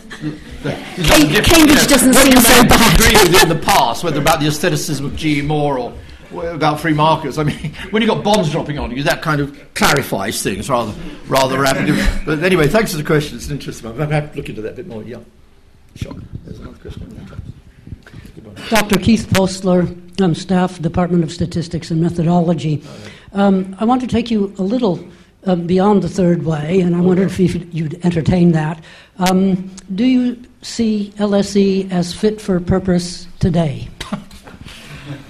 Cam- 0.63 1.43
Cambridge 1.43 1.87
doesn't 1.87 2.15
whether 2.15 2.21
seem 2.21 2.33
you 2.33 2.41
so 2.41 2.63
bad. 2.63 2.97
Disagree 2.97 3.21
with 3.23 3.35
it 3.35 3.43
in 3.43 3.49
the 3.49 3.55
past, 3.55 4.05
whether 4.05 4.21
about 4.21 4.39
the 4.39 4.47
aestheticism 4.47 5.05
of 5.05 5.15
G. 5.17 5.41
Moore 5.41 5.77
or 5.79 5.93
about 6.31 6.79
free 6.79 6.93
markets. 6.93 7.37
I 7.37 7.43
mean, 7.43 7.73
when 7.91 8.01
you've 8.01 8.09
got 8.09 8.23
bombs 8.23 8.51
dropping 8.51 8.79
on 8.79 8.95
you, 8.95 9.03
that 9.03 9.21
kind 9.21 9.41
of 9.41 9.73
clarifies 9.73 10.41
things 10.41 10.69
rather 10.69 10.93
rather 11.27 11.59
rapidly. 11.59 12.01
But 12.25 12.43
anyway, 12.43 12.67
thanks 12.67 12.91
for 12.91 12.97
the 12.97 13.03
question. 13.03 13.37
It's 13.37 13.47
an 13.47 13.53
interesting 13.53 13.89
one. 13.89 14.01
I'm 14.01 14.11
happy 14.11 14.29
to 14.29 14.37
look 14.37 14.49
into 14.49 14.61
that 14.61 14.73
a 14.73 14.75
bit 14.75 14.87
more. 14.87 15.03
Yeah, 15.03 15.19
sure. 15.95 16.15
There's 16.45 16.59
another 16.59 16.77
question. 16.77 17.27
Good 18.35 18.45
one. 18.45 18.55
Dr. 18.69 18.99
Keith 18.99 19.27
Postler, 19.29 20.21
um, 20.21 20.35
staff, 20.35 20.81
Department 20.81 21.23
of 21.23 21.31
Statistics 21.31 21.91
and 21.91 22.01
Methodology. 22.01 22.83
Um, 23.33 23.75
I 23.79 23.85
want 23.85 24.01
to 24.01 24.07
take 24.07 24.29
you 24.29 24.53
a 24.57 24.63
little 24.63 24.99
um, 25.45 25.65
beyond 25.65 26.01
the 26.01 26.09
third 26.09 26.45
way, 26.45 26.81
and 26.81 26.95
I 26.95 27.01
wondered 27.01 27.27
if 27.27 27.39
you'd, 27.39 27.73
you'd 27.73 28.05
entertain 28.05 28.51
that. 28.51 28.83
Um, 29.17 29.71
do 29.95 30.05
you 30.05 30.41
see 30.61 31.13
LSE 31.17 31.91
as 31.91 32.13
fit 32.13 32.41
for 32.41 32.59
purpose 32.59 33.27
today? 33.39 33.89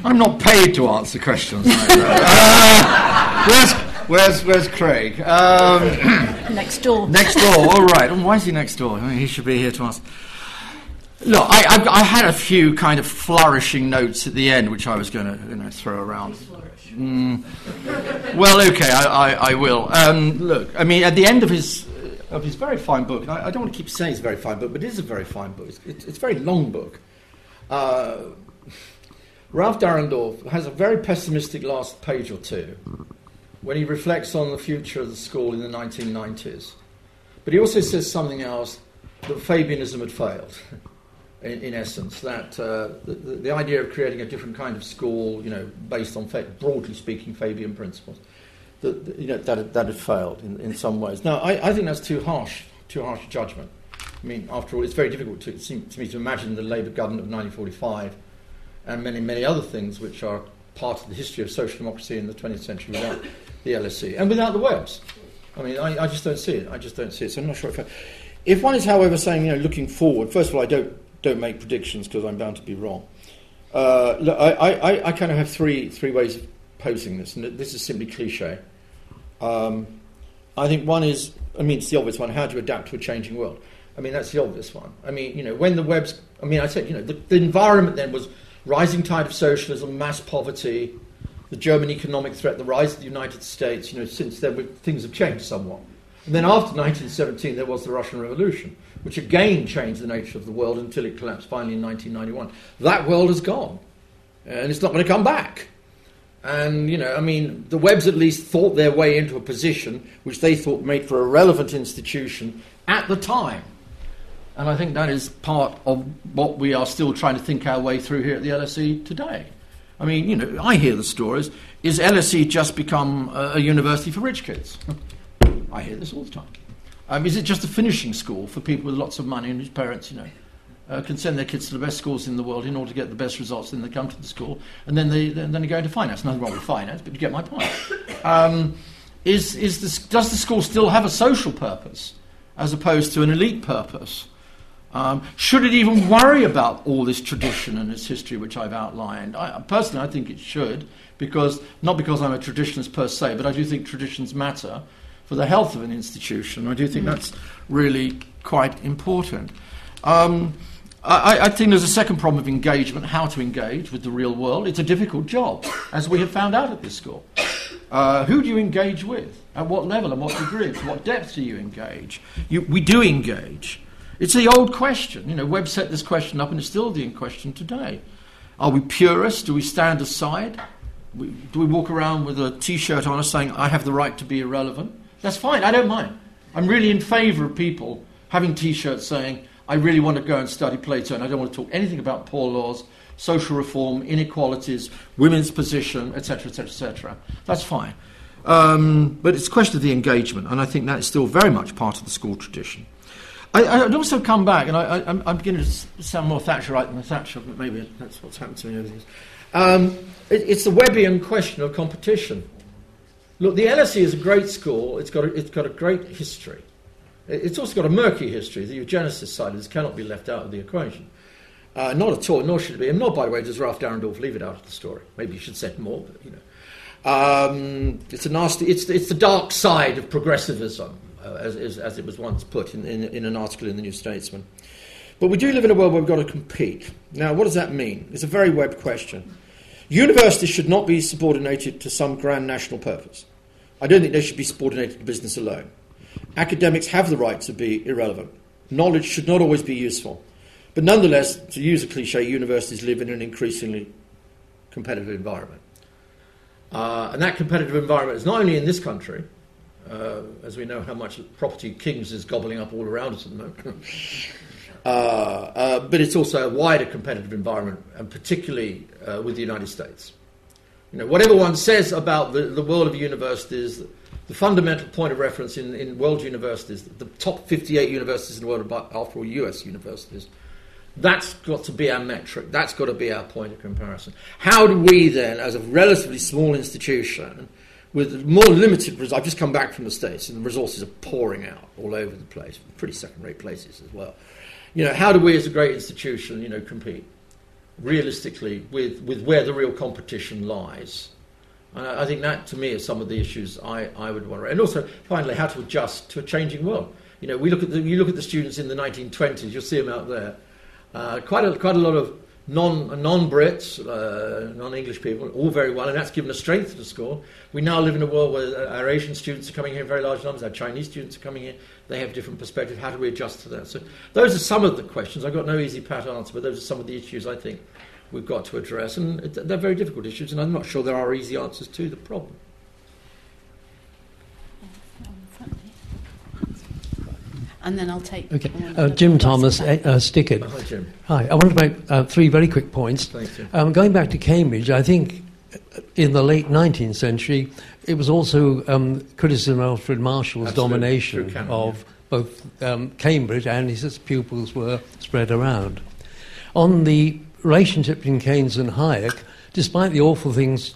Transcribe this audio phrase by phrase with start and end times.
[0.04, 2.86] I'm not paid to answer questions like that.
[3.40, 3.74] Uh, where's,
[4.08, 5.22] where's, where's Craig?
[5.22, 5.84] Um,
[6.54, 7.08] next door.
[7.08, 8.12] Next door, all right.
[8.12, 8.98] Why is he next door?
[8.98, 10.04] I mean, he should be here to ask.
[11.26, 14.88] Look, I, I, I, had a few kind of flourishing notes at the end, which
[14.88, 16.36] I was going to you know, throw around.
[16.92, 17.44] Mm.
[18.36, 19.92] Well, okay, I, I, I will.
[19.94, 21.86] Um, look, I mean, at the end of his
[22.32, 24.24] of his very fine book, and I, I, don't want to keep saying it's a
[24.24, 25.68] very fine book, but it is a very fine book.
[25.68, 27.00] It's, it's, it's a very long book.
[27.70, 28.18] Uh,
[29.52, 32.78] Ralph Dahrendorf has a very pessimistic last page or two
[33.62, 36.74] when he reflects on the future of the school in the 1990s.
[37.46, 38.80] But he also says something else
[39.22, 40.58] that Fabianism had failed,
[41.42, 45.44] in, in essence, that uh, the, the, idea of creating a different kind of school,
[45.44, 46.26] you know, based on,
[46.60, 48.20] broadly speaking, Fabian principles,
[48.82, 51.26] that, you know, that, that had failed in, in some ways.
[51.26, 53.72] Now, I, I think that's too harsh, too harsh a judgment.
[53.94, 57.26] I mean, after all, it's very difficult to, to me to imagine the Labour government
[57.26, 58.16] of 1945
[58.86, 60.42] and many, many other things which are
[60.76, 63.22] part of the history of social democracy in the 20th century without
[63.64, 65.02] the LSE and without the Webbs.
[65.58, 66.70] I mean, I, I, just don't see it.
[66.70, 67.32] I just don't see it.
[67.32, 67.80] So I'm not sure if.
[67.80, 67.86] I,
[68.46, 71.40] if one is, however, saying, you know, looking forward, first of all, I don't don't
[71.40, 73.06] make predictions because I'm bound to be wrong.
[73.74, 74.14] Uh,
[74.60, 76.48] I, I, I kind of have three three ways of
[76.78, 78.60] posing this, and this is simply cliche.
[79.42, 79.88] Um,
[80.58, 83.00] I think one is, I mean, it's the obvious one: how to adapt to a
[83.00, 83.62] changing world.
[83.98, 84.94] I mean, that's the obvious one.
[85.06, 87.36] I mean, you know, when the Webbs, I mean, I said, you know, the, the
[87.36, 88.30] environment then was
[88.66, 90.94] rising tide of socialism, mass poverty,
[91.50, 93.92] the German economic threat, the rise of the United States.
[93.92, 95.80] You know, since then things have changed somewhat.
[96.26, 100.46] And then after 1917, there was the Russian Revolution, which again changed the nature of
[100.46, 102.52] the world until it collapsed finally in 1991.
[102.82, 103.80] That world is gone,
[104.46, 105.70] and it's not going to come back.
[106.44, 110.08] And, you know, I mean, the Webbs at least thought their way into a position
[110.24, 113.64] which they thought made for a relevant institution at the time.
[114.60, 116.06] And I think that is part of
[116.36, 119.46] what we are still trying to think our way through here at the LSE today.
[120.02, 121.50] I mean, you know, I hear the stories.
[121.82, 124.78] Is LSE just become a, a university for rich kids?
[125.72, 126.50] I hear this all the time.
[127.08, 129.70] Um, is it just a finishing school for people with lots of money and whose
[129.70, 130.28] parents, you know,
[130.90, 132.96] uh, can send their kids to the best schools in the world in order to
[132.96, 135.62] get the best results, then they come to the school, and then they, then, then
[135.62, 136.26] they go into finance.
[136.26, 137.72] Nothing wrong with finance, but you get my point.
[138.26, 138.76] Um,
[139.24, 142.16] is, is this, does the school still have a social purpose
[142.58, 144.28] as opposed to an elite purpose?
[144.94, 149.36] Um, should it even worry about all this tradition and its history, which I've outlined?
[149.36, 150.88] I, personally, I think it should,
[151.18, 154.82] because not because I'm a traditionalist per se, but I do think traditions matter
[155.26, 156.68] for the health of an institution.
[156.68, 157.32] I do think that's
[157.70, 159.52] really quite important.
[160.04, 160.54] Um,
[161.04, 164.34] I, I, think there's a second problem of engagement how to engage with the real
[164.34, 164.68] world.
[164.68, 167.24] It's a difficult job, as we have found out at this school.
[167.92, 169.42] Uh, who do you engage with?
[169.56, 170.72] At what level and what degree?
[170.72, 172.22] To what depth do you engage?
[172.50, 173.82] You, we do engage.
[174.20, 175.30] It's the old question.
[175.30, 178.02] You know, Webb set this question up, and it's still the question today.
[178.60, 179.44] Are we purists?
[179.44, 180.62] Do we stand aside?
[181.16, 184.18] We, do we walk around with a T-shirt on us saying, "I have the right
[184.18, 184.92] to be irrelevant"?
[185.22, 185.64] That's fine.
[185.64, 186.20] I don't mind.
[186.54, 190.50] I'm really in favour of people having T-shirts saying, "I really want to go and
[190.50, 192.84] study Plato, and I don't want to talk anything about poor laws,
[193.16, 197.94] social reform, inequalities, women's position, etc., etc., etc." That's fine.
[198.44, 201.50] Um, but it's a question of the engagement, and I think that is still very
[201.50, 202.86] much part of the school tradition.
[203.54, 207.40] I, would also come back, and I, am beginning to sound more Thatcherite than Thatcher,
[207.40, 209.06] but maybe that's what's happened to me over the years.
[209.54, 209.86] Um,
[210.30, 212.48] it, it's the Webbian question of competition.
[213.40, 215.00] Look, the LSE is a great school.
[215.00, 216.62] It's got a, it's got a great history.
[217.28, 218.66] It's also got a murky history.
[218.66, 221.10] The eugenicist side of this cannot be left out of the equation.
[221.76, 222.90] Uh, not at all, nor should it be.
[222.90, 225.02] And nor, by the way, does Ralph Dahrendorf leave it out of the story.
[225.18, 226.38] Maybe you should say more, but you know.
[227.06, 228.66] Um, it's a nasty.
[228.66, 231.00] It's, it's the dark side of progressivism
[231.38, 233.92] as, as, as, it was once put in, in, in, an article in the New
[233.92, 234.46] Statesman.
[235.20, 236.90] But we do live in a world where we've got to compete.
[237.12, 238.10] Now, what does that mean?
[238.14, 239.38] It's a very Webb question.
[239.90, 243.26] Universities should not be subordinated to some grand national purpose.
[243.82, 245.70] I don't think they should be subordinated to business alone.
[246.38, 248.32] Academics have the right to be irrelevant.
[248.70, 250.24] Knowledge should not always be useful.
[250.76, 253.92] But nonetheless, to use a cliche, universities live in an increasingly
[254.72, 255.62] competitive environment.
[256.72, 259.24] Uh, and that competitive environment is not only in this country,
[259.90, 263.32] uh, as we know how much property Kings is gobbling up all around us at
[263.32, 263.60] the moment.
[264.86, 269.68] uh, uh, but it's also a wider competitive environment, and particularly uh, with the United
[269.68, 270.14] States.
[270.92, 273.84] You know, whatever one says about the, the world of universities,
[274.28, 278.48] the fundamental point of reference in, in world universities, the top 58 universities in the
[278.48, 280.28] world after all, US universities,
[280.98, 282.52] that's got to be our metric.
[282.52, 284.14] That's got to be our point of comparison.
[284.40, 287.50] How do we then, as a relatively small institution,
[287.94, 289.14] with more limited resources.
[289.14, 292.16] I've just come back from the States and the resources are pouring out all over
[292.16, 294.16] the place, pretty second rate places as well.
[294.76, 297.04] You know, how do we as a great institution, you know, compete
[297.80, 301.10] realistically with, with where the real competition lies?
[301.76, 304.44] And I think that, to me, is some of the issues I, I would want
[304.44, 304.50] to.
[304.50, 306.94] And also, finally, how to adjust to a changing world.
[307.22, 309.62] You know, we look at the, you look at the students in the 1920s, you'll
[309.62, 310.36] see them out there.
[310.94, 312.20] Uh, quite, a, quite a lot of
[312.50, 316.86] non, non-Brits, uh, non-English people, all very well, and that's given a strength to the
[316.86, 317.24] school.
[317.54, 320.02] We now live in a world where our Asian students are coming here in very
[320.02, 321.56] large numbers, our Chinese students are coming here,
[321.88, 322.80] they have different perspectives.
[322.80, 323.68] How do we adjust to that?
[323.68, 323.80] So
[324.14, 325.26] those are some of the questions.
[325.26, 327.62] I've got no easy pat answer, but those are some of the issues I think
[328.12, 331.14] we've got to address, and they're very difficult issues, and I'm not sure there are
[331.14, 332.36] easy answers to the problem.
[337.62, 338.32] And then I'll take.
[338.32, 340.44] Okay, uh, Jim Thomas, uh, uh, STICERD.
[340.44, 340.94] Hi, Jim.
[341.06, 343.06] Hi, I want to make uh, three very quick points.
[343.06, 343.50] Thanks, Jim.
[343.52, 345.24] Um, going back to Cambridge, I think
[345.96, 347.52] in the late 19th century,
[347.86, 350.74] it was also um, criticism of Alfred Marshall's Absolutely.
[350.74, 355.82] domination Through canon, of both um, Cambridge and his pupils were spread around.
[356.56, 359.22] On the relationship between Keynes and Hayek,
[359.54, 360.76] despite the awful things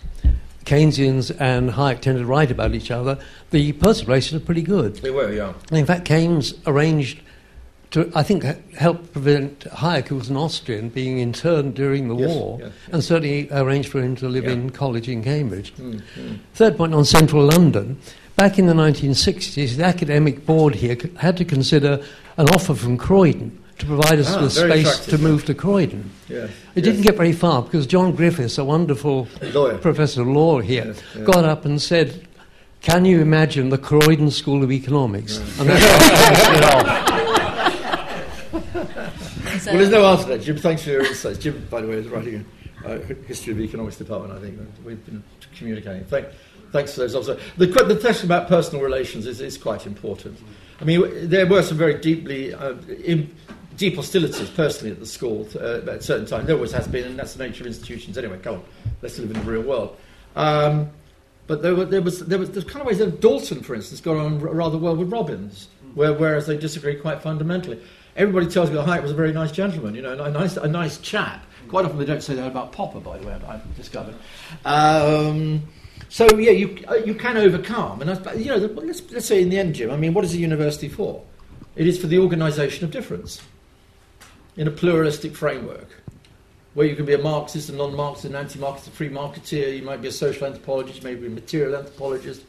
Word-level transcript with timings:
Keynesians 0.65 1.35
and 1.39 1.71
Hayek 1.71 2.01
tended 2.01 2.23
to 2.23 2.25
write 2.27 2.51
about 2.51 2.73
each 2.73 2.91
other, 2.91 3.17
the 3.51 3.73
personal 3.73 4.07
relations 4.09 4.41
are 4.41 4.45
pretty 4.45 4.61
good. 4.61 4.95
They 4.97 5.11
were, 5.11 5.31
yeah. 5.31 5.53
And 5.69 5.77
in 5.79 5.85
fact, 5.85 6.05
Keynes 6.05 6.53
arranged 6.65 7.19
to, 7.91 8.11
I 8.15 8.23
think, 8.23 8.43
help 8.73 9.11
prevent 9.13 9.61
Hayek, 9.61 10.07
who 10.07 10.15
was 10.15 10.29
an 10.29 10.37
Austrian, 10.37 10.89
being 10.89 11.19
interned 11.19 11.75
during 11.75 12.07
the 12.07 12.15
Yes, 12.15 12.27
war, 12.29 12.57
yes, 12.59 12.71
and 12.91 13.03
certainly 13.03 13.47
arranged 13.51 13.89
for 13.89 14.01
him 14.01 14.15
to 14.15 14.27
live 14.27 14.45
Yeah. 14.45 14.51
in 14.51 14.69
college 14.71 15.07
in 15.07 15.23
Cambridge. 15.23 15.73
Mm, 15.75 16.01
mm. 16.17 16.39
Third 16.55 16.75
point 16.77 16.93
on 16.95 17.05
central 17.05 17.45
London. 17.45 17.97
Back 18.35 18.57
in 18.57 18.65
the 18.65 18.73
1960s, 18.73 19.75
the 19.77 19.83
academic 19.83 20.43
board 20.45 20.73
here 20.75 20.97
had 21.17 21.37
to 21.37 21.45
consider 21.45 22.01
an 22.37 22.49
offer 22.49 22.73
from 22.73 22.97
Croydon 22.97 23.59
to 23.83 23.87
provide 23.87 24.19
us 24.19 24.33
Ah, 24.33 24.41
with 24.41 24.53
space 24.53 25.05
to 25.07 25.17
move 25.17 25.45
to 25.45 25.53
Croydon. 25.53 26.09
Yes, 26.29 26.49
It 26.75 26.83
yes. 26.83 26.85
didn't 26.85 27.01
get 27.01 27.15
very 27.17 27.33
far 27.33 27.61
because 27.61 27.85
John 27.85 28.15
Griffiths, 28.15 28.57
a 28.57 28.63
wonderful 28.63 29.27
Lawyer. 29.53 29.77
professor 29.77 30.21
of 30.21 30.27
law 30.27 30.59
here, 30.61 30.85
Yes, 30.87 31.01
yeah. 31.17 31.23
got 31.23 31.45
up 31.45 31.65
and 31.65 31.81
said, 31.81 32.27
Can 32.81 33.05
you 33.05 33.21
imagine 33.21 33.69
the 33.69 33.77
Croydon 33.77 34.31
School 34.31 34.63
of 34.63 34.71
Economics? 34.71 35.37
And 35.59 35.69
that's 35.69 37.19
Well, 39.65 39.77
there's 39.77 39.89
no 39.89 40.05
answer 40.05 40.23
to 40.25 40.29
that, 40.31 40.41
Jim. 40.41 40.57
Thanks 40.57 40.83
for 40.83 40.89
your 40.89 41.05
insights. 41.05 41.37
Jim, 41.39 41.65
by 41.69 41.79
the 41.81 41.87
way, 41.87 41.93
is 41.95 42.07
writing 42.07 42.45
a 42.83 42.95
uh, 42.95 42.99
history 43.27 43.51
of 43.53 43.57
the 43.59 43.63
economics 43.63 43.95
department. 43.97 44.37
I 44.37 44.41
think 44.41 44.59
we've 44.83 45.03
been 45.05 45.23
communicating. 45.55 46.03
Thank, 46.05 46.27
thanks 46.73 46.93
for 46.93 46.99
those. 47.01 47.15
Also, 47.15 47.39
the, 47.57 47.67
the 47.67 47.95
question 47.95 48.27
about 48.27 48.49
personal 48.49 48.83
relations 48.83 49.25
is, 49.25 49.39
is 49.39 49.57
quite 49.57 49.85
important. 49.87 50.37
I 50.81 50.83
mean, 50.83 51.29
there 51.29 51.47
were 51.47 51.61
some 51.61 51.77
very 51.77 51.93
deeply 52.01 52.53
uh, 52.53 52.73
in, 53.05 53.33
deep 53.77 53.95
hostilities 53.95 54.49
personally 54.49 54.91
at 54.91 54.99
the 54.99 55.05
school 55.05 55.47
uh, 55.59 55.89
at 55.89 56.03
certain 56.03 56.25
times. 56.25 56.47
There 56.47 56.55
always 56.55 56.71
has 56.71 56.87
been, 56.87 57.05
and 57.05 57.19
that's 57.19 57.33
the 57.33 57.47
nature 57.47 57.63
of 57.63 57.67
institutions. 57.67 58.17
Anyway, 58.17 58.39
come 58.39 58.55
on, 58.55 58.63
let's 59.01 59.17
live 59.19 59.31
in 59.31 59.45
the 59.45 59.51
real 59.51 59.61
world. 59.61 59.97
Um, 60.35 60.89
but 61.47 61.61
there, 61.61 61.75
were, 61.75 61.85
there 61.85 62.01
was 62.01 62.19
there 62.19 62.39
was 62.39 62.51
there's 62.51 62.65
kind 62.65 62.81
of 62.81 62.87
ways 62.87 62.99
that 62.99 63.19
Dalton, 63.19 63.61
for 63.61 63.75
instance, 63.75 64.01
got 64.01 64.17
on 64.17 64.39
rather 64.39 64.77
well 64.77 64.95
with 64.95 65.11
Robbins, 65.11 65.67
where, 65.93 66.13
whereas 66.13 66.47
they 66.47 66.57
disagree 66.57 66.95
quite 66.95 67.21
fundamentally. 67.21 67.81
Everybody 68.15 68.47
tells 68.47 68.69
me 68.69 68.75
that 68.75 68.85
Hayek 68.85 69.01
was 69.01 69.11
a 69.11 69.15
very 69.15 69.33
nice 69.33 69.51
gentleman, 69.51 69.95
you 69.95 70.01
know, 70.01 70.13
a 70.13 70.29
nice 70.29 70.55
a 70.57 70.67
nice 70.67 70.99
chap. 70.99 71.45
Quite 71.67 71.85
often 71.85 71.97
they 71.97 72.05
don't 72.05 72.21
say 72.21 72.35
that 72.35 72.47
about 72.47 72.71
Popper, 72.71 72.99
by 72.99 73.17
the 73.17 73.27
way. 73.27 73.37
I've 73.47 73.75
discovered. 73.75 74.15
Um, 74.65 75.63
so 76.09 76.27
yeah, 76.37 76.51
you 76.51 76.83
uh, 76.87 76.95
you 76.95 77.15
can 77.15 77.37
overcome, 77.37 78.01
and 78.01 78.11
I, 78.11 78.33
you 78.33 78.45
know, 78.45 78.57
let's 78.57 79.01
let's 79.11 79.25
say 79.25 79.41
in 79.41 79.49
the 79.49 79.57
end, 79.57 79.75
Jim. 79.75 79.91
I 79.91 79.97
mean, 79.97 80.13
what 80.13 80.23
is 80.23 80.33
a 80.33 80.37
university 80.37 80.87
for? 80.87 81.23
It 81.75 81.87
is 81.87 81.99
for 81.99 82.07
the 82.07 82.19
organisation 82.19 82.85
of 82.85 82.91
difference 82.91 83.41
in 84.57 84.67
a 84.67 84.71
pluralistic 84.71 85.35
framework 85.35 85.87
where 86.73 86.87
you 86.87 86.95
can 86.95 87.05
be 87.05 87.13
a 87.13 87.17
Marxist, 87.17 87.69
a 87.69 87.73
non-Marxist, 87.73 88.25
an 88.25 88.35
anti-Marxist, 88.35 88.87
a 88.87 88.91
free 88.91 89.09
marketeer. 89.09 89.75
You 89.75 89.83
might 89.83 90.01
be 90.01 90.07
a 90.07 90.11
social 90.11 90.47
anthropologist, 90.47 90.97
you 90.97 91.03
may 91.03 91.15
be 91.15 91.27
a 91.27 91.29
material 91.29 91.75
anthropologist. 91.75 92.43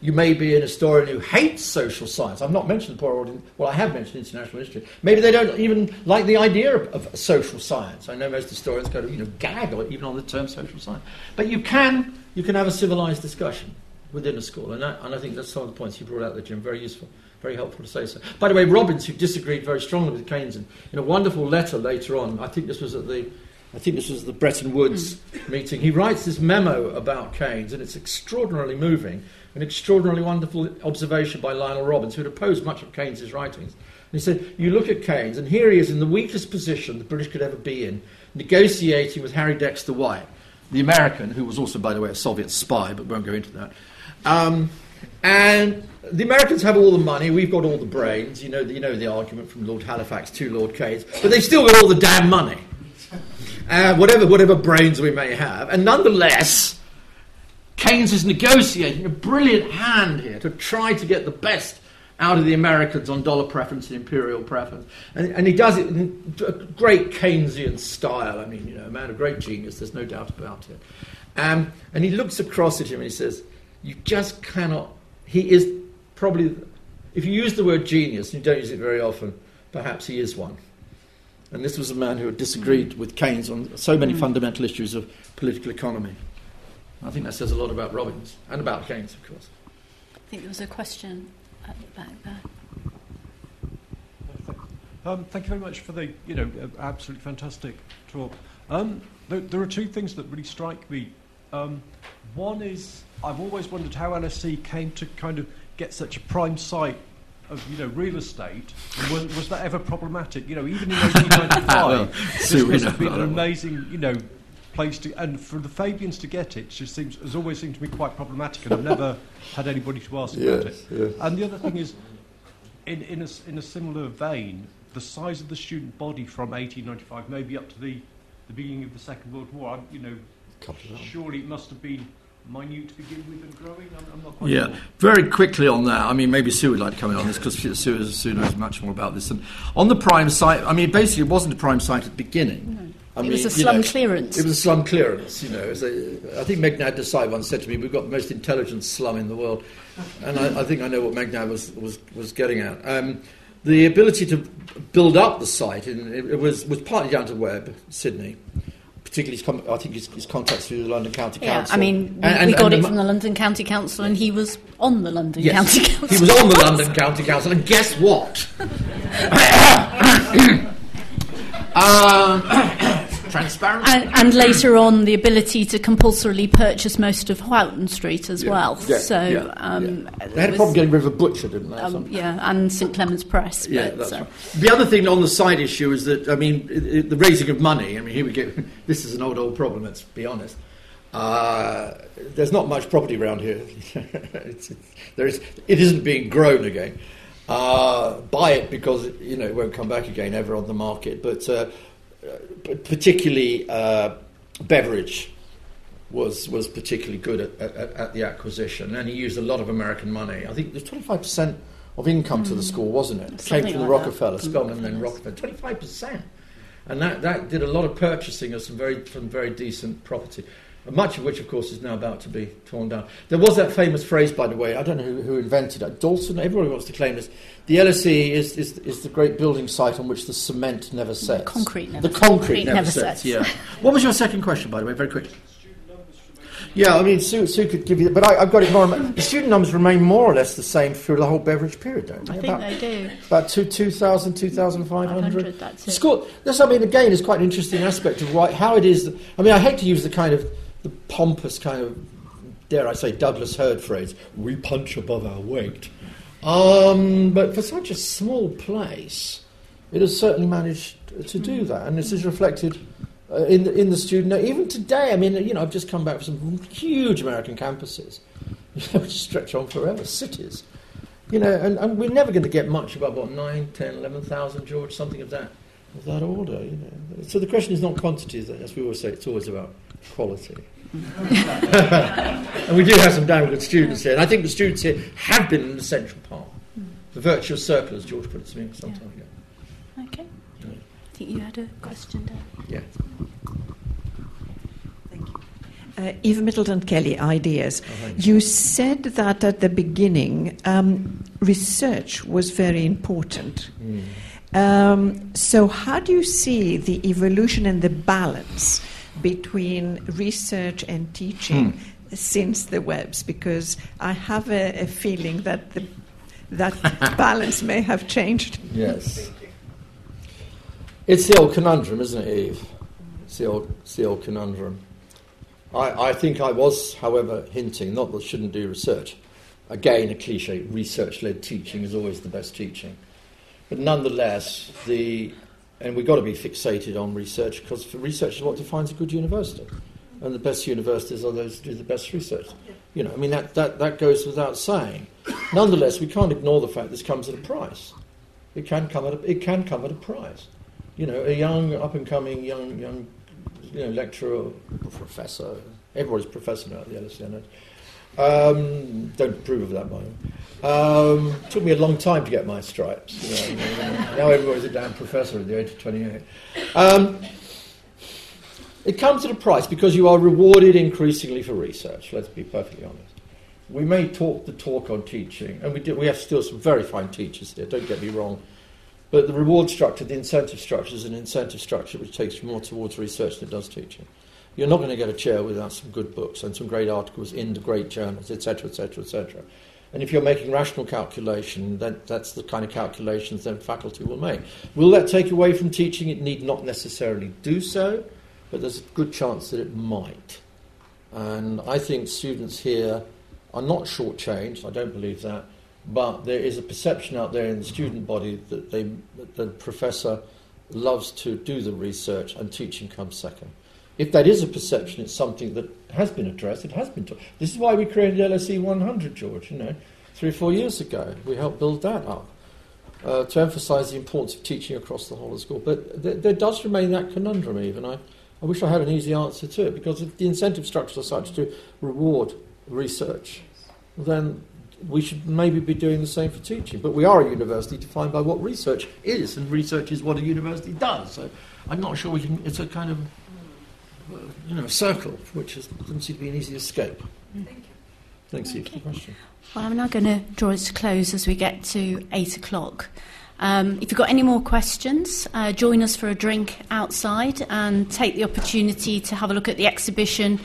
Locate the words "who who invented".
225.04-225.82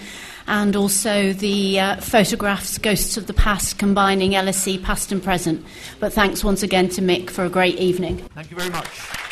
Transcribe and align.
and 0.48 0.76
also 0.76 1.34
the 1.34 1.80
uh, 1.80 1.96
photographs 2.02 2.78
Ghosts 2.78 3.18
of 3.18 3.28
the 3.28 3.34
Past 3.34 3.80
combining 3.80 4.32
LSE 4.32 4.82
past 4.84 5.12
and 5.12 5.24
present. 5.24 5.66
But 6.00 6.14
thanks 6.14 6.44
once 6.44 6.64
again 6.64 6.90
to 6.90 7.02
Mick 7.02 7.30
for 7.30 7.46
a 7.46 7.50
great 7.50 7.80
evening. 7.80 8.18
Thank 8.36 8.52
you 8.52 8.58
very 8.58 8.70
much. 8.70 9.23